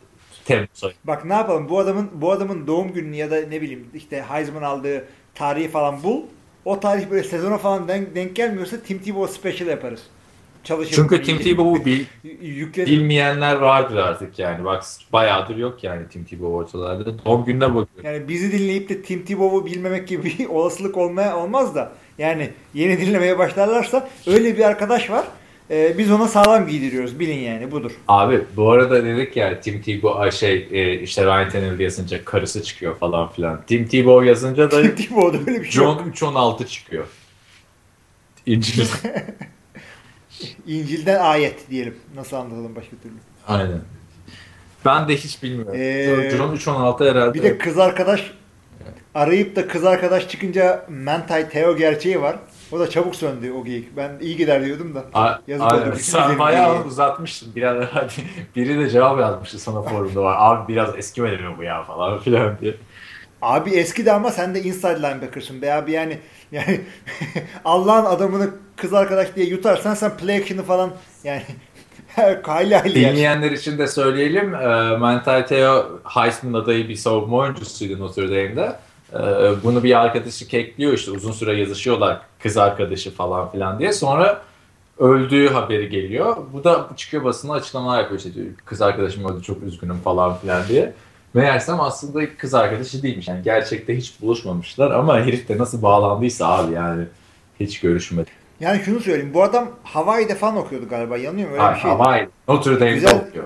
Temmuz 0.44 0.84
ayı. 0.84 0.94
Bak 1.04 1.24
ne 1.24 1.32
yapalım 1.32 1.68
bu 1.68 1.78
adamın 1.78 2.10
bu 2.14 2.32
adamın 2.32 2.66
doğum 2.66 2.92
gününü 2.92 3.16
ya 3.16 3.30
da 3.30 3.36
ne 3.36 3.60
bileyim 3.62 3.86
işte 3.94 4.24
Heisman 4.28 4.62
aldığı 4.62 5.04
tarihi 5.34 5.68
falan 5.68 6.02
bul. 6.02 6.22
O 6.64 6.80
tarih 6.80 7.10
böyle 7.10 7.24
sezona 7.24 7.58
falan 7.58 7.88
denk, 7.88 8.14
denk 8.14 8.36
gelmiyorsa 8.36 8.82
Tim 8.82 8.98
Tebow 8.98 9.34
special 9.34 9.70
yaparız. 9.70 10.02
Çalışır 10.64 10.94
Çünkü 10.94 11.22
Tim 11.22 11.38
Tebow'u 11.38 11.84
bil, 11.84 12.04
bilmeyenler 12.76 13.56
vardır 13.56 13.96
artık 13.96 14.38
yani. 14.38 14.64
Bak 14.64 14.84
bayağıdır 15.12 15.56
yok 15.56 15.84
yani 15.84 16.08
Tim 16.08 16.24
Tebow 16.24 16.46
ortalarda. 16.46 17.24
Doğum 17.24 17.44
gününe 17.44 17.64
bakıyorum. 17.64 18.04
Yani 18.04 18.28
bizi 18.28 18.52
dinleyip 18.52 18.88
de 18.88 19.02
Tim 19.02 19.24
Tebow'u 19.24 19.66
bilmemek 19.66 20.08
gibi 20.08 20.24
bir 20.24 20.46
olasılık 20.48 20.96
olmaya 20.96 21.38
olmaz 21.38 21.74
da 21.74 21.92
yani 22.20 22.50
yeni 22.74 23.00
dinlemeye 23.00 23.38
başlarlarsa 23.38 24.08
öyle 24.26 24.56
bir 24.56 24.64
arkadaş 24.64 25.10
var. 25.10 25.24
E, 25.70 25.98
biz 25.98 26.10
ona 26.10 26.28
sağlam 26.28 26.68
giydiriyoruz. 26.68 27.20
Bilin 27.20 27.38
yani 27.38 27.70
budur. 27.70 27.92
Abi 28.08 28.40
bu 28.56 28.70
arada 28.70 29.04
dedik 29.04 29.36
ya 29.36 29.60
Tim 29.60 29.82
Tebow 29.82 30.30
şey 30.30 30.68
e, 30.72 31.00
işte 31.00 31.24
Ryan 31.24 31.50
Tannehill 31.50 31.80
yazınca 31.80 32.24
karısı 32.24 32.62
çıkıyor 32.62 32.98
falan 32.98 33.32
filan. 33.32 33.62
Tim 33.66 33.88
Tebow 33.88 34.26
yazınca 34.28 34.70
da 34.70 34.82
Tim 34.82 34.94
Tebow'da 34.94 35.50
öyle 35.50 35.60
bir 35.60 35.70
şey. 35.70 35.82
John 35.82 36.08
316 36.08 36.66
çıkıyor. 36.66 37.06
İncil. 38.46 38.84
İncil'den 40.66 41.20
ayet 41.20 41.70
diyelim. 41.70 41.94
Nasıl 42.14 42.36
anlatalım 42.36 42.76
başka 42.76 42.96
türlü. 43.02 43.14
Aynen. 43.48 43.80
Ben 44.84 45.08
de 45.08 45.16
hiç 45.16 45.42
bilmiyorum. 45.42 45.74
Ee, 45.76 46.30
John 46.36 46.52
316 46.52 47.10
herhalde. 47.10 47.34
Bir 47.34 47.42
de 47.42 47.58
kız 47.58 47.78
arkadaş 47.78 48.32
arayıp 49.14 49.56
da 49.56 49.68
kız 49.68 49.84
arkadaş 49.84 50.28
çıkınca 50.28 50.84
Mentay 50.88 51.48
Teo 51.48 51.76
gerçeği 51.76 52.22
var. 52.22 52.36
O 52.72 52.78
da 52.78 52.90
çabuk 52.90 53.16
söndü 53.16 53.52
o 53.52 53.64
geyik. 53.64 53.96
Ben 53.96 54.10
iyi 54.20 54.36
gider 54.36 54.64
diyordum 54.64 54.94
da. 54.94 55.04
A- 55.14 55.38
Yazık 55.46 55.72
aynen. 55.72 55.86
oldu. 55.90 55.96
Sen 56.00 56.38
bayağı 56.38 56.72
geyiği. 56.74 56.86
uzatmıştın. 56.86 57.54
Biraz, 57.56 57.84
biri 58.56 58.78
de 58.78 58.90
cevap 58.90 59.20
yazmıştı 59.20 59.58
sana 59.58 59.82
forumda 59.82 60.22
var. 60.22 60.36
Abi 60.38 60.72
biraz 60.72 60.96
eski 60.98 61.22
mi 61.22 61.38
bu 61.58 61.62
ya 61.62 61.82
falan 61.84 62.18
filan 62.18 62.58
diye. 62.60 62.74
Abi 63.42 63.70
eski 63.70 64.06
de 64.06 64.12
ama 64.12 64.30
sen 64.30 64.54
de 64.54 64.62
inside 64.62 64.96
linebacker'sın 65.02 65.62
be 65.62 65.74
abi 65.74 65.92
yani 65.92 66.18
yani 66.52 66.80
Allah'ın 67.64 68.04
adamını 68.04 68.50
kız 68.76 68.94
arkadaş 68.94 69.36
diye 69.36 69.46
yutarsan 69.46 69.94
sen 69.94 70.16
play 70.16 70.36
action'ı 70.36 70.62
falan 70.62 70.90
yani 71.24 71.42
hayli 72.42 72.76
hayli. 72.76 72.94
Dinleyenler 72.94 73.50
için 73.50 73.78
de 73.78 73.86
söyleyelim. 73.86 74.54
E, 74.54 74.96
Manti 74.96 75.44
Teo 75.48 76.00
Heisman 76.04 76.52
adayı 76.60 76.88
bir 76.88 76.96
savunma 76.96 77.36
oyuncusuydu 77.36 77.98
Notre 78.00 78.28
Dame'de. 78.28 78.72
E, 79.12 79.18
bunu 79.64 79.82
bir 79.84 80.00
arkadaşı 80.00 80.48
kekliyor 80.48 80.92
işte 80.92 81.10
uzun 81.10 81.32
süre 81.32 81.60
yazışıyorlar 81.60 82.20
kız 82.42 82.56
arkadaşı 82.56 83.14
falan 83.14 83.50
filan 83.50 83.78
diye. 83.78 83.92
Sonra 83.92 84.42
öldüğü 84.98 85.48
haberi 85.48 85.88
geliyor. 85.88 86.36
Bu 86.52 86.64
da 86.64 86.88
çıkıyor 86.96 87.24
basına 87.24 87.52
açıklamalar 87.52 87.98
yapıyor 87.98 88.18
işte 88.18 88.34
diyor, 88.34 88.46
kız 88.64 88.82
arkadaşım 88.82 89.24
öldü 89.24 89.42
çok 89.42 89.62
üzgünüm 89.62 89.98
falan 89.98 90.36
filan 90.36 90.68
diye. 90.68 90.92
Meğersem 91.34 91.80
aslında 91.80 92.36
kız 92.36 92.54
arkadaşı 92.54 93.02
değilmiş. 93.02 93.28
Yani 93.28 93.42
gerçekte 93.42 93.96
hiç 93.96 94.20
buluşmamışlar 94.20 94.90
ama 94.90 95.20
herif 95.20 95.48
de 95.48 95.58
nasıl 95.58 95.82
bağlandıysa 95.82 96.48
abi 96.48 96.74
yani 96.74 97.04
hiç 97.60 97.80
görüşmedi. 97.80 98.30
Yani 98.60 98.82
şunu 98.84 99.00
söyleyeyim 99.00 99.34
bu 99.34 99.42
adam 99.42 99.70
Hawaii'de 99.82 100.34
falan 100.34 100.56
okuyordu 100.56 100.88
galiba 100.88 101.16
yanıyor 101.16 101.48
mu 101.48 101.52
öyle 101.54 101.62
Hayır, 101.62 101.76
bir 101.76 101.80
şey. 101.80 101.90
Hawaii. 101.90 102.28
Notre 102.48 102.74
Dame'de 102.74 102.94
Güzel. 102.94 103.20
okuyor. 103.28 103.44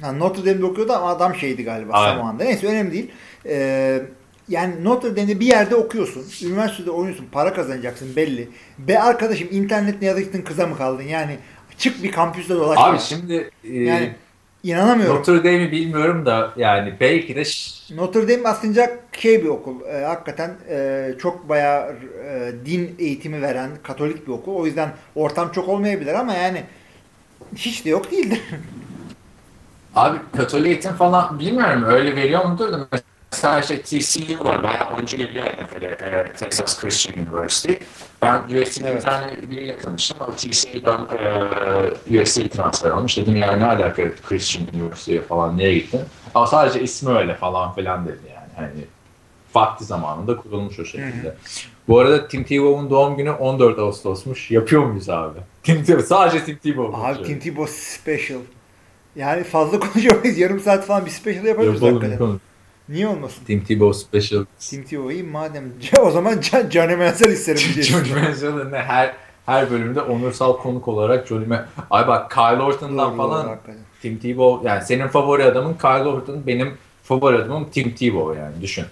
Ha, 0.00 0.12
Notre 0.12 0.46
Dame'de 0.46 0.64
okuyordu 0.64 0.92
ama 0.92 1.08
adam 1.08 1.34
şeydi 1.34 1.64
galiba 1.64 1.92
Aynen. 1.92 2.16
Samoan'da. 2.16 2.44
Neyse 2.44 2.66
önemli 2.66 2.92
değil. 2.92 3.10
Ee, 3.46 4.02
yani 4.48 4.84
Notre 4.84 5.16
Dame'de 5.16 5.40
bir 5.40 5.46
yerde 5.46 5.76
okuyorsun. 5.76 6.48
Üniversitede 6.48 6.90
oynuyorsun. 6.90 7.26
Para 7.32 7.54
kazanacaksın 7.54 8.16
belli. 8.16 8.48
Be 8.78 9.00
arkadaşım 9.00 9.48
internet 9.50 10.02
ne 10.02 10.08
yazıktın 10.08 10.42
kıza 10.42 10.66
mı 10.66 10.76
kaldın? 10.78 11.02
Yani 11.02 11.38
çık 11.78 12.02
bir 12.02 12.12
kampüste 12.12 12.54
dolaş. 12.54 12.78
Abi 12.80 12.98
şimdi 12.98 13.50
e, 13.64 13.74
yani 13.74 14.12
inanamıyorum. 14.62 15.16
Notre 15.16 15.38
Dame'i 15.38 15.72
bilmiyorum 15.72 16.26
da 16.26 16.52
yani 16.56 16.94
belki 17.00 17.36
de 17.36 17.42
Notre 17.94 18.28
Dame 18.28 18.48
aslında 18.48 18.90
şey 19.12 19.42
bir 19.42 19.48
okul. 19.48 19.80
E, 19.80 20.04
hakikaten 20.04 20.54
e, 20.68 21.10
çok 21.18 21.48
bayağı 21.48 21.94
e, 22.24 22.52
din 22.66 22.96
eğitimi 22.98 23.42
veren 23.42 23.70
Katolik 23.82 24.26
bir 24.26 24.32
okul. 24.32 24.54
O 24.54 24.66
yüzden 24.66 24.92
ortam 25.14 25.52
çok 25.52 25.68
olmayabilir 25.68 26.14
ama 26.14 26.34
yani 26.34 26.62
hiç 27.56 27.84
de 27.84 27.90
yok 27.90 28.10
değildir. 28.10 28.42
abi 29.94 30.18
Katolik 30.36 30.66
eğitim 30.66 30.92
falan 30.92 31.38
bilmiyorum 31.38 31.84
öyle 31.84 32.16
veriyor 32.16 32.44
mudur 32.44 32.72
da 32.72 32.88
işte 33.60 33.82
TCU 33.82 34.44
var 34.44 34.62
bayağı 34.62 34.94
oyuncu 34.96 35.16
geliyor 35.16 35.46
NFL'e 35.46 35.86
e, 35.86 36.32
Texas 36.32 36.80
Christian 36.80 37.26
University. 37.26 37.72
Ben 38.22 38.42
USC'de 38.42 38.88
Evet. 38.88 38.96
bir 38.96 39.00
tane 39.00 39.50
biriyle 39.50 39.78
tanıştım 39.78 40.16
ama 40.20 40.36
TCU'dan 40.36 41.08
e, 42.10 42.22
USC'ye 42.22 42.48
transfer 42.48 42.90
olmuş. 42.90 43.16
Dedim 43.16 43.36
yani 43.36 43.60
ne 43.60 43.66
alaka 43.66 44.02
Christian 44.28 44.66
University'ye 44.74 45.20
falan 45.22 45.56
niye 45.58 45.74
gittin? 45.74 46.00
Ama 46.34 46.46
sadece 46.46 46.80
ismi 46.82 47.18
öyle 47.18 47.34
falan 47.34 47.74
filan 47.74 48.06
dedi 48.06 48.18
yani. 48.34 48.48
Hani 48.56 48.84
vakti 49.54 49.84
zamanında 49.84 50.36
kurulmuş 50.36 50.78
o 50.78 50.84
şekilde. 50.84 51.34
Bu 51.88 51.98
arada 51.98 52.28
Tim 52.28 52.44
Tebow'un 52.44 52.90
doğum 52.90 53.16
günü 53.16 53.30
14 53.30 53.78
Ağustos'muş. 53.78 54.50
Yapıyor 54.50 54.84
muyuz 54.84 55.08
abi? 55.08 55.38
Tim 55.62 55.84
Tebow, 55.84 56.06
sadece 56.06 56.44
Tim 56.44 56.56
Tebow. 56.56 57.06
Abi 57.06 57.22
Tim 57.22 57.38
Tebow 57.40 57.72
special. 57.72 58.38
Yani 59.16 59.44
fazla 59.44 59.78
konuşamayız. 59.92 60.38
Yarım 60.38 60.60
saat 60.60 60.86
falan 60.86 61.06
bir 61.06 61.10
special 61.10 61.44
yapabiliriz 61.44 61.74
Yapalım, 61.74 61.94
hakikaten. 61.94 62.12
yapalım. 62.12 62.40
Niye 62.88 63.08
olmasın? 63.08 63.44
Tim 63.46 63.64
Tebow 63.64 63.98
Special. 63.98 64.44
Tim 64.58 64.84
Tebow 64.84 65.14
iyi 65.14 65.22
madem. 65.22 65.64
O 66.00 66.10
zaman 66.10 66.40
Can, 66.40 66.70
Johnny 66.70 66.96
Manziel 66.96 67.30
isterim 67.32 67.60
diyeceksin. 67.74 68.04
Johnny 68.04 68.22
Manziel'in 68.22 68.72
her 68.72 69.14
her 69.46 69.70
bölümde 69.70 70.00
onursal 70.00 70.56
konuk 70.56 70.88
olarak 70.88 71.26
Johnny 71.26 71.46
Man... 71.46 71.66
Ay 71.90 72.08
bak 72.08 72.30
Kyle 72.30 72.62
Orton'dan 72.62 73.10
Doğru, 73.10 73.16
falan 73.16 73.46
doğru. 73.46 73.58
Tim 74.02 74.18
Tebow 74.18 74.68
yani 74.68 74.84
senin 74.84 75.08
favori 75.08 75.44
adamın 75.44 75.74
Kyle 75.74 76.08
Orton 76.08 76.46
benim 76.46 76.74
favori 77.02 77.36
adamım 77.36 77.70
Tim 77.70 77.94
Tebow 77.94 78.40
yani 78.40 78.60
düşün. 78.62 78.84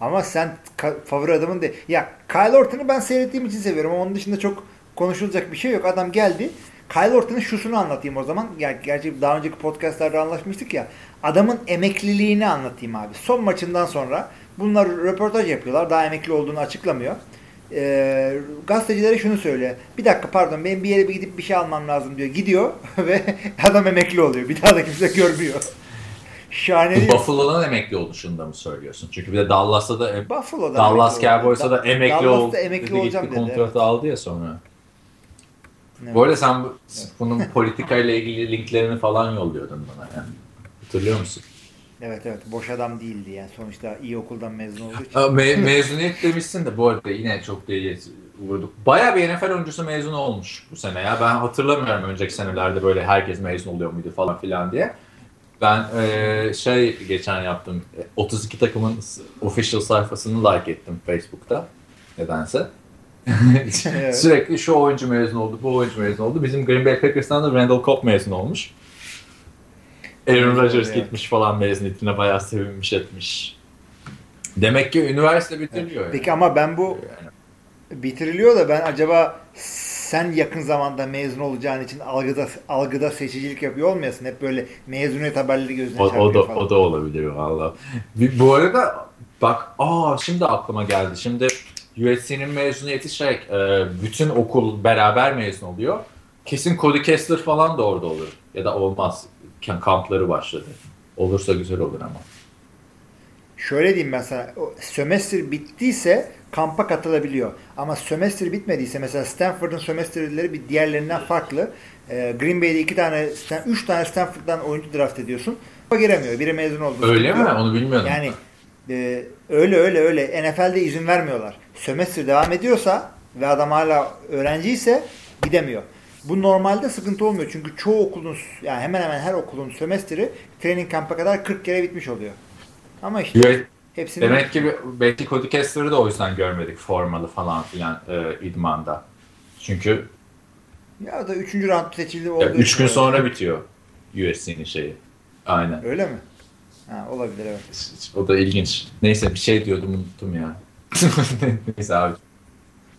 Ama 0.00 0.22
sen 0.22 0.56
favori 1.04 1.32
adamın 1.32 1.62
de. 1.62 1.74
Ya 1.88 2.12
Kyle 2.28 2.56
Orton'u 2.56 2.88
ben 2.88 3.00
seyrettiğim 3.00 3.46
için 3.46 3.58
seviyorum. 3.58 3.90
Ama 3.92 4.02
onun 4.02 4.14
dışında 4.14 4.38
çok 4.38 4.64
konuşulacak 4.96 5.52
bir 5.52 5.56
şey 5.56 5.72
yok. 5.72 5.84
Adam 5.84 6.12
geldi. 6.12 6.50
Kyle 6.88 7.14
Orton'un 7.14 7.40
şusunu 7.40 7.78
anlatayım 7.78 8.16
o 8.16 8.24
zaman. 8.24 8.48
Ger 8.58 8.72
gerçi 8.72 9.20
daha 9.20 9.38
önceki 9.38 9.56
podcastlarda 9.56 10.22
anlaşmıştık 10.22 10.74
ya. 10.74 10.86
Adamın 11.22 11.58
emekliliğini 11.66 12.46
anlatayım 12.46 12.96
abi. 12.96 13.14
Son 13.14 13.44
maçından 13.44 13.86
sonra 13.86 14.30
bunlar 14.58 14.88
röportaj 14.88 15.50
yapıyorlar. 15.50 15.90
Daha 15.90 16.06
emekli 16.06 16.32
olduğunu 16.32 16.58
açıklamıyor. 16.58 17.16
Ee, 17.72 18.38
gazetecilere 18.66 19.18
şunu 19.18 19.36
söylüyor. 19.36 19.74
Bir 19.98 20.04
dakika 20.04 20.30
pardon 20.30 20.64
benim 20.64 20.84
bir 20.84 20.88
yere 20.88 21.08
bir 21.08 21.14
gidip 21.14 21.38
bir 21.38 21.42
şey 21.42 21.56
almam 21.56 21.88
lazım 21.88 22.16
diyor. 22.16 22.28
Gidiyor 22.28 22.72
ve 22.98 23.36
adam 23.70 23.86
emekli 23.86 24.22
oluyor. 24.22 24.48
Bir 24.48 24.62
daha 24.62 24.74
da 24.74 24.84
kimse 24.84 25.06
görmüyor. 25.08 25.54
Şahane 26.50 26.96
değil? 26.96 27.12
Buffalo'dan 27.12 27.64
emekli 27.64 27.96
oluşunda 27.96 28.46
mı 28.46 28.54
söylüyorsun? 28.54 29.08
Çünkü 29.12 29.32
bir 29.32 29.38
de 29.38 29.48
Dallas'ta 29.48 30.00
da 30.00 30.30
Buffalo'da 30.30 30.74
Dallas. 30.74 31.20
Cowboys'a 31.20 31.70
da 31.70 31.84
emekli 31.84 32.10
Dallas'ta 32.10 32.30
oldu. 32.30 32.56
emekli 32.56 32.86
dedi, 32.86 33.00
olacağım 33.00 33.26
gitti 33.26 33.36
dedi. 33.36 33.46
kontratı 33.46 33.62
evet. 33.62 33.76
aldı 33.76 34.06
ya 34.06 34.16
sonra. 34.16 34.58
Evet. 36.04 36.14
Bu 36.14 36.22
arada 36.22 36.36
sen 36.36 36.64
bu- 36.64 36.76
bunun 37.20 37.44
politikayla 37.54 38.14
ilgili 38.14 38.52
linklerini 38.52 38.98
falan 38.98 39.32
yolluyordun 39.34 39.86
bana 39.96 40.08
yani. 40.16 40.28
Hatırlıyor 40.90 41.20
musun? 41.20 41.42
Evet 42.02 42.22
evet 42.26 42.38
boş 42.46 42.70
adam 42.70 43.00
değildi 43.00 43.30
yani 43.30 43.48
sonuçta 43.56 43.96
iyi 44.02 44.18
okuldan 44.18 44.52
mezun 44.52 44.86
olduğu 44.86 45.02
için. 45.02 45.20
Me- 45.20 45.56
mezuniyet 45.56 46.22
demişsin 46.22 46.66
de 46.66 46.76
bu 46.76 46.88
arada 46.88 47.10
yine 47.10 47.42
çok 47.42 47.68
değil 47.68 48.00
vurduk. 48.48 48.72
Bayağı 48.86 49.16
bir 49.16 49.28
NFL 49.34 49.50
oyuncusu 49.50 49.84
mezun 49.84 50.12
olmuş 50.12 50.66
bu 50.70 50.76
sene 50.76 51.00
ya. 51.00 51.18
Ben 51.20 51.34
hatırlamıyorum 51.36 52.04
önceki 52.04 52.34
senelerde 52.34 52.82
böyle 52.82 53.04
herkes 53.04 53.40
mezun 53.40 53.70
oluyor 53.70 53.92
muydu 53.92 54.10
falan 54.16 54.38
filan 54.40 54.72
diye. 54.72 54.94
Ben 55.60 55.84
eee, 55.96 56.52
şey 56.54 56.98
geçen 56.98 57.42
yaptım. 57.42 57.82
e, 57.98 58.02
32 58.16 58.58
takımın 58.58 59.00
s- 59.00 59.22
official 59.40 59.80
sayfasını 59.80 60.44
like 60.52 60.70
ettim 60.70 61.00
Facebook'ta. 61.06 61.66
Nedense. 62.18 62.66
Evet. 63.26 63.74
Sürekli 64.16 64.58
şu 64.58 64.74
oyuncu 64.74 65.08
mezun 65.08 65.36
oldu, 65.38 65.58
bu 65.62 65.74
oyuncu 65.76 66.00
mezun 66.00 66.24
oldu. 66.24 66.42
Bizim 66.42 66.64
Green 66.64 66.84
Bay 66.84 67.00
Packers'tan 67.00 67.42
da 67.44 67.52
Randall 67.58 67.84
Cobb 67.84 68.04
mezun 68.04 68.30
olmuş. 68.32 68.70
Aaron 70.28 70.56
Rodgers 70.56 70.92
gitmiş 70.94 71.28
falan 71.28 71.58
mezuniyetine 71.58 72.18
bayağı 72.18 72.40
sevinmiş 72.40 72.92
etmiş. 72.92 73.56
Demek 74.56 74.92
ki 74.92 75.00
üniversite 75.04 75.60
bitiriliyor. 75.60 76.02
yani. 76.02 76.12
Peki 76.12 76.32
ama 76.32 76.56
ben 76.56 76.76
bu 76.76 76.98
Yani. 77.20 78.02
bitiriliyor 78.02 78.56
da 78.56 78.68
ben 78.68 78.80
acaba 78.80 79.40
sen 79.54 80.32
yakın 80.32 80.60
zamanda 80.60 81.06
mezun 81.06 81.40
olacağın 81.40 81.84
için 81.84 82.00
algıda 82.00 82.46
algıda 82.68 83.10
seçicilik 83.10 83.62
yapıyor 83.62 83.88
olmayasın. 83.88 84.24
Hep 84.24 84.42
böyle 84.42 84.66
mezuniyet 84.86 85.36
haberleri 85.36 85.76
gözüne 85.76 86.02
O, 86.02 86.06
o 86.06 86.34
da 86.34 86.42
falan. 86.42 86.58
o 86.58 86.70
da 86.70 86.74
olabilir 86.74 87.24
valla. 87.26 87.74
Bu 88.16 88.54
arada 88.54 89.06
bak 89.42 89.68
aa 89.78 90.16
şimdi 90.18 90.44
aklıma 90.44 90.84
geldi. 90.84 91.20
Şimdi 91.20 91.46
USC'nin 91.96 92.48
mezuniyeti 92.50 93.08
şey 93.08 93.30
e, 93.50 93.84
bütün 94.02 94.28
okul 94.28 94.84
beraber 94.84 95.36
mezun 95.36 95.66
oluyor. 95.66 95.98
Kesin 96.44 96.76
Cody 96.76 97.02
Kessler 97.02 97.38
falan 97.38 97.78
da 97.78 97.82
orada 97.82 98.06
olur. 98.06 98.28
Ya 98.54 98.64
da 98.64 98.76
olmaz. 98.76 99.26
Kampları 99.80 100.28
başladı. 100.28 100.66
Olursa 101.16 101.52
güzel 101.52 101.80
olur 101.80 102.00
ama. 102.00 102.20
Şöyle 103.56 103.94
diyeyim 103.94 104.12
ben 104.12 104.22
sana. 104.22 104.46
O 104.56 104.74
sömestr 104.80 105.50
bittiyse 105.50 106.32
kampa 106.50 106.86
katılabiliyor. 106.86 107.52
Ama 107.76 107.96
sömestr 107.96 108.52
bitmediyse 108.52 108.98
mesela 108.98 109.24
Stanford'un 109.24 109.78
sömestrleri 109.78 110.52
bir 110.52 110.68
diğerlerinden 110.68 111.20
farklı. 111.20 111.70
Ee, 112.10 112.34
Green 112.40 112.62
Bay'de 112.62 112.80
iki 112.80 112.94
tane, 112.94 113.28
üç 113.66 113.86
tane 113.86 114.04
Stanford'dan 114.04 114.60
oyuncu 114.60 114.92
draft 114.92 115.18
ediyorsun. 115.18 115.58
Kampa 115.88 116.02
giremiyor. 116.02 116.40
Biri 116.40 116.52
mezun 116.52 116.80
oldu. 116.80 117.06
Öyle 117.06 117.34
mi? 117.34 117.44
Onu 117.44 117.74
bilmiyordum. 117.74 118.08
Yani 118.08 118.30
e, 118.90 119.24
öyle 119.48 119.76
öyle 119.76 120.00
öyle. 120.00 120.50
NFL'de 120.50 120.80
izin 120.80 121.06
vermiyorlar. 121.06 121.56
Sömestr 121.74 122.26
devam 122.26 122.52
ediyorsa 122.52 123.10
ve 123.36 123.46
adam 123.46 123.70
hala 123.70 124.14
öğrenciyse 124.32 125.04
gidemiyor. 125.42 125.82
Bu 126.24 126.42
normalde 126.42 126.88
sıkıntı 126.88 127.24
olmuyor. 127.24 127.48
Çünkü 127.52 127.76
çoğu 127.76 128.06
okulun 128.06 128.36
yani 128.62 128.80
hemen 128.80 129.02
hemen 129.02 129.20
her 129.20 129.34
okulun 129.34 129.70
sömestri 129.70 130.32
training 130.62 130.90
kamp'a 130.90 131.16
kadar 131.16 131.44
40 131.44 131.64
kere 131.64 131.82
bitmiş 131.82 132.08
oluyor. 132.08 132.32
Ama 133.02 133.22
işte 133.22 133.40
Evet, 133.44 133.66
hepsini 133.94 134.24
Demek 134.24 134.52
ki 134.52 134.76
belki 135.00 135.26
Cody 135.26 135.48
Kessler'ı 135.48 135.90
da 135.90 136.00
o 136.00 136.06
yüzden 136.06 136.36
görmedik 136.36 136.78
formalı 136.78 137.26
falan 137.26 137.62
filan 137.62 138.00
e, 138.08 138.46
idmanda. 138.46 139.04
Çünkü 139.60 140.08
Ya 141.06 141.28
da 141.28 141.34
3. 141.34 141.54
round 141.54 141.92
seçildi 141.94 142.30
üç 142.54 142.68
için 142.68 142.78
gün 142.78 142.84
öyle. 142.84 142.94
sonra 142.94 143.24
bitiyor 143.24 143.58
USC'nin 144.14 144.64
şeyi. 144.64 144.94
Aynen. 145.46 145.84
Öyle 145.84 146.06
mi? 146.06 146.18
Ha, 146.90 147.08
olabilir 147.10 147.46
evet. 147.46 147.92
O 148.16 148.28
da 148.28 148.38
ilginç. 148.38 148.88
Neyse 149.02 149.34
bir 149.34 149.38
şey 149.38 149.64
diyordum 149.64 149.94
unuttum 149.94 150.34
ya. 150.34 150.56
Neyse 151.76 151.96
abi. 151.96 152.14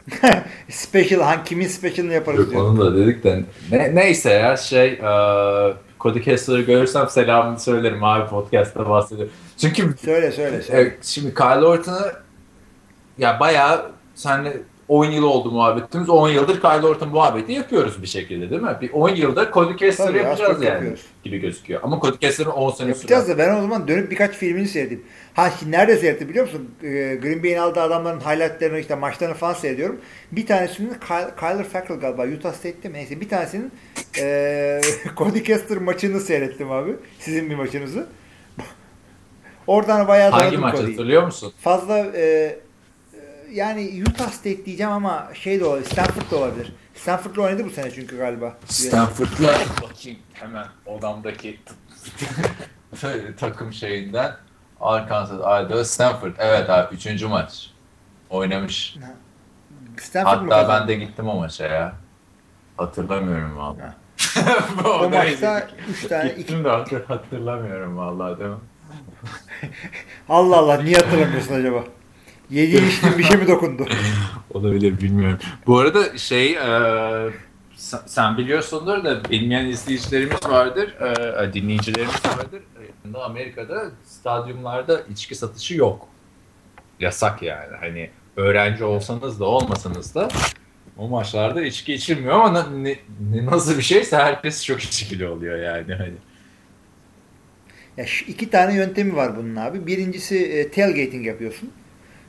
Special, 0.70 1.22
hangi 1.22 1.44
kimin 1.44 1.68
special'ını 1.68 2.14
yaparız 2.14 2.40
Yok, 2.40 2.52
diyor. 2.52 2.62
onu 2.64 2.80
da 2.80 2.98
dedik 2.98 3.24
de. 3.24 3.44
Ne, 3.72 3.96
neyse 3.96 4.30
ya 4.34 4.58
şey 4.58 4.88
e, 4.88 5.74
Cody 6.00 6.22
Kessler'ı 6.22 6.62
görürsem 6.62 7.10
selamını 7.10 7.60
söylerim 7.60 8.04
abi 8.04 8.30
podcast'ta 8.30 8.90
bahsediyorum. 8.90 9.34
Çünkü 9.58 9.94
Söyle 10.06 10.32
söyle 10.32 10.62
söyle. 10.62 10.82
e, 10.90 10.98
şimdi 11.02 11.34
Kyle 11.36 11.66
Orton'ı 11.66 12.12
ya 13.18 13.40
bayağı 13.40 13.92
senle 14.16 14.54
10 14.92 15.06
yıl 15.06 15.24
oldu 15.24 15.52
muhabbetimiz. 15.52 16.10
10 16.10 16.30
yıldır 16.30 16.62
Kyle 16.62 16.88
Orton 16.88 17.10
muhabbeti 17.10 17.52
yapıyoruz 17.52 18.02
bir 18.02 18.08
şekilde 18.08 18.50
değil 18.50 18.62
mi? 18.62 18.78
Bir 18.82 18.92
10 18.94 19.10
yılda 19.10 19.52
Cody 19.54 19.76
Kessler 19.76 20.08
Tabii, 20.08 20.18
yapacağız 20.18 20.64
yani 20.64 20.66
yapıyoruz. 20.66 21.06
gibi 21.24 21.38
gözüküyor. 21.38 21.80
Ama 21.84 22.00
Cody 22.02 22.18
Kessler'ın 22.18 22.50
10 22.50 22.72
sene 22.72 22.88
Yapacağız 22.88 23.30
da 23.30 23.38
ben 23.38 23.56
o 23.56 23.62
zaman 23.62 23.88
dönüp 23.88 24.12
birkaç 24.12 24.36
filmini 24.36 24.68
seyredeyim. 24.68 25.04
Ha 25.34 25.52
şimdi 25.60 25.72
nerede 25.72 25.98
seyrettim 25.98 26.30
biliyor 26.30 26.46
musun? 26.46 26.70
Ee, 26.84 26.88
Green 27.22 27.44
Bay'in 27.44 27.58
aldığı 27.58 27.82
adamların 27.82 28.20
highlightlarını 28.20 28.80
işte 28.80 28.96
maçlarını 28.96 29.36
falan 29.36 29.54
seyrediyorum. 29.54 30.00
Bir 30.32 30.46
tanesinin 30.46 30.94
Kyle, 31.08 31.32
Kyler 31.40 31.64
Fackrell 31.64 32.00
galiba 32.00 32.28
Utah 32.38 32.54
State'te 32.54 32.90
mi? 32.90 32.98
Neyse 32.98 33.22
bir 33.22 33.30
tanesinin 33.30 33.72
ee, 34.20 34.82
Cody 35.18 35.44
Kessler 35.44 35.78
maçını 35.78 36.20
seyrettim 36.20 36.72
abi. 36.72 36.96
Sizin 37.20 37.50
bir 37.50 37.56
maçınızı. 37.56 38.08
Oradan 39.68 40.08
bayağı 40.08 40.32
Hangi 40.32 40.58
maç 40.58 40.74
hatırlıyor 40.74 41.24
musun? 41.24 41.54
Fazla 41.60 41.98
e, 41.98 42.22
e, 42.22 42.58
yani 43.52 44.04
Utah 44.10 44.30
State 44.32 44.66
diyeceğim 44.66 44.92
ama 44.92 45.30
şey 45.34 45.60
de 45.60 45.66
olabilir. 45.66 45.86
Stanford 45.90 46.32
da 46.32 46.38
olabilir. 46.38 46.74
Stanford'la 46.96 47.42
oynadı 47.42 47.66
bu 47.66 47.70
sene 47.70 47.92
çünkü 47.92 48.18
galiba. 48.18 48.58
Stanford'la 48.66 49.54
bakayım 49.82 50.20
hemen 50.34 50.66
odamdaki 50.86 51.60
takım 53.40 53.74
şeyinden 53.74 54.36
Arkansas, 54.80 55.38
Idaho, 55.40 55.84
Stanford. 55.84 56.34
Evet 56.38 56.70
abi 56.70 56.96
3. 56.96 57.24
maç. 57.24 57.72
Oynamış. 58.30 58.96
Stanford 59.98 60.52
Hatta 60.52 60.70
ben 60.70 60.88
de 60.88 60.96
gittim 60.96 61.28
o 61.30 61.36
maça 61.36 61.66
ya. 61.68 61.94
Hatırlamıyorum 62.78 63.58
valla. 63.58 63.96
O 64.86 65.10
maçta 65.10 65.68
3 65.90 66.08
tane 66.08 66.30
iki 66.30 66.38
Gittim 66.38 66.64
de 66.64 66.70
hatır- 66.70 67.06
hatırlamıyorum 67.06 67.98
valla 67.98 68.40
değil 68.40 68.50
mi? 68.50 68.56
Allah 70.30 70.58
Allah 70.58 70.82
niye 70.82 70.96
hatırlamıyorsun 70.96 71.54
acaba? 71.54 71.84
Yediğin 72.52 72.88
içtiğin 72.88 73.18
bir 73.18 73.24
şey 73.24 73.38
mi 73.38 73.48
dokundu? 73.48 73.86
Olabilir 74.54 75.02
bilmiyorum. 75.02 75.40
Bu 75.68 75.80
arada 75.80 76.18
şey 76.18 76.54
e, 76.54 77.30
sen, 78.06 78.38
biliyorsundur 78.38 79.04
da 79.04 79.30
bilmeyen 79.30 79.66
izleyicilerimiz 79.66 80.50
vardır, 80.50 80.96
e, 81.50 81.54
dinleyicilerimiz 81.54 82.26
vardır. 82.26 82.62
E, 83.14 83.18
Amerika'da 83.18 83.92
stadyumlarda 84.06 85.02
içki 85.12 85.36
satışı 85.36 85.76
yok. 85.76 86.08
Yasak 87.00 87.42
yani. 87.42 87.78
Hani 87.80 88.10
öğrenci 88.36 88.84
olsanız 88.84 89.40
da 89.40 89.46
olmasanız 89.46 90.16
da 90.16 90.28
o 90.98 91.08
maçlarda 91.08 91.62
içki 91.62 91.94
içilmiyor 91.94 92.34
ama 92.34 92.64
ne, 92.70 92.96
ne- 93.34 93.46
nasıl 93.46 93.78
bir 93.78 93.84
şeyse 93.84 94.18
herkes 94.18 94.66
çok 94.66 94.84
içkili 94.84 95.28
oluyor 95.28 95.60
yani. 95.60 95.94
Hani. 95.94 96.14
Ya 97.98 98.06
şu 98.06 98.26
iki 98.26 98.50
tane 98.50 98.76
yöntemi 98.76 99.16
var 99.16 99.38
bunun 99.38 99.56
abi. 99.56 99.88
Birincisi 99.88 100.38
e, 100.38 100.72
tailgating 100.72 101.28
yapıyorsun. 101.28 101.72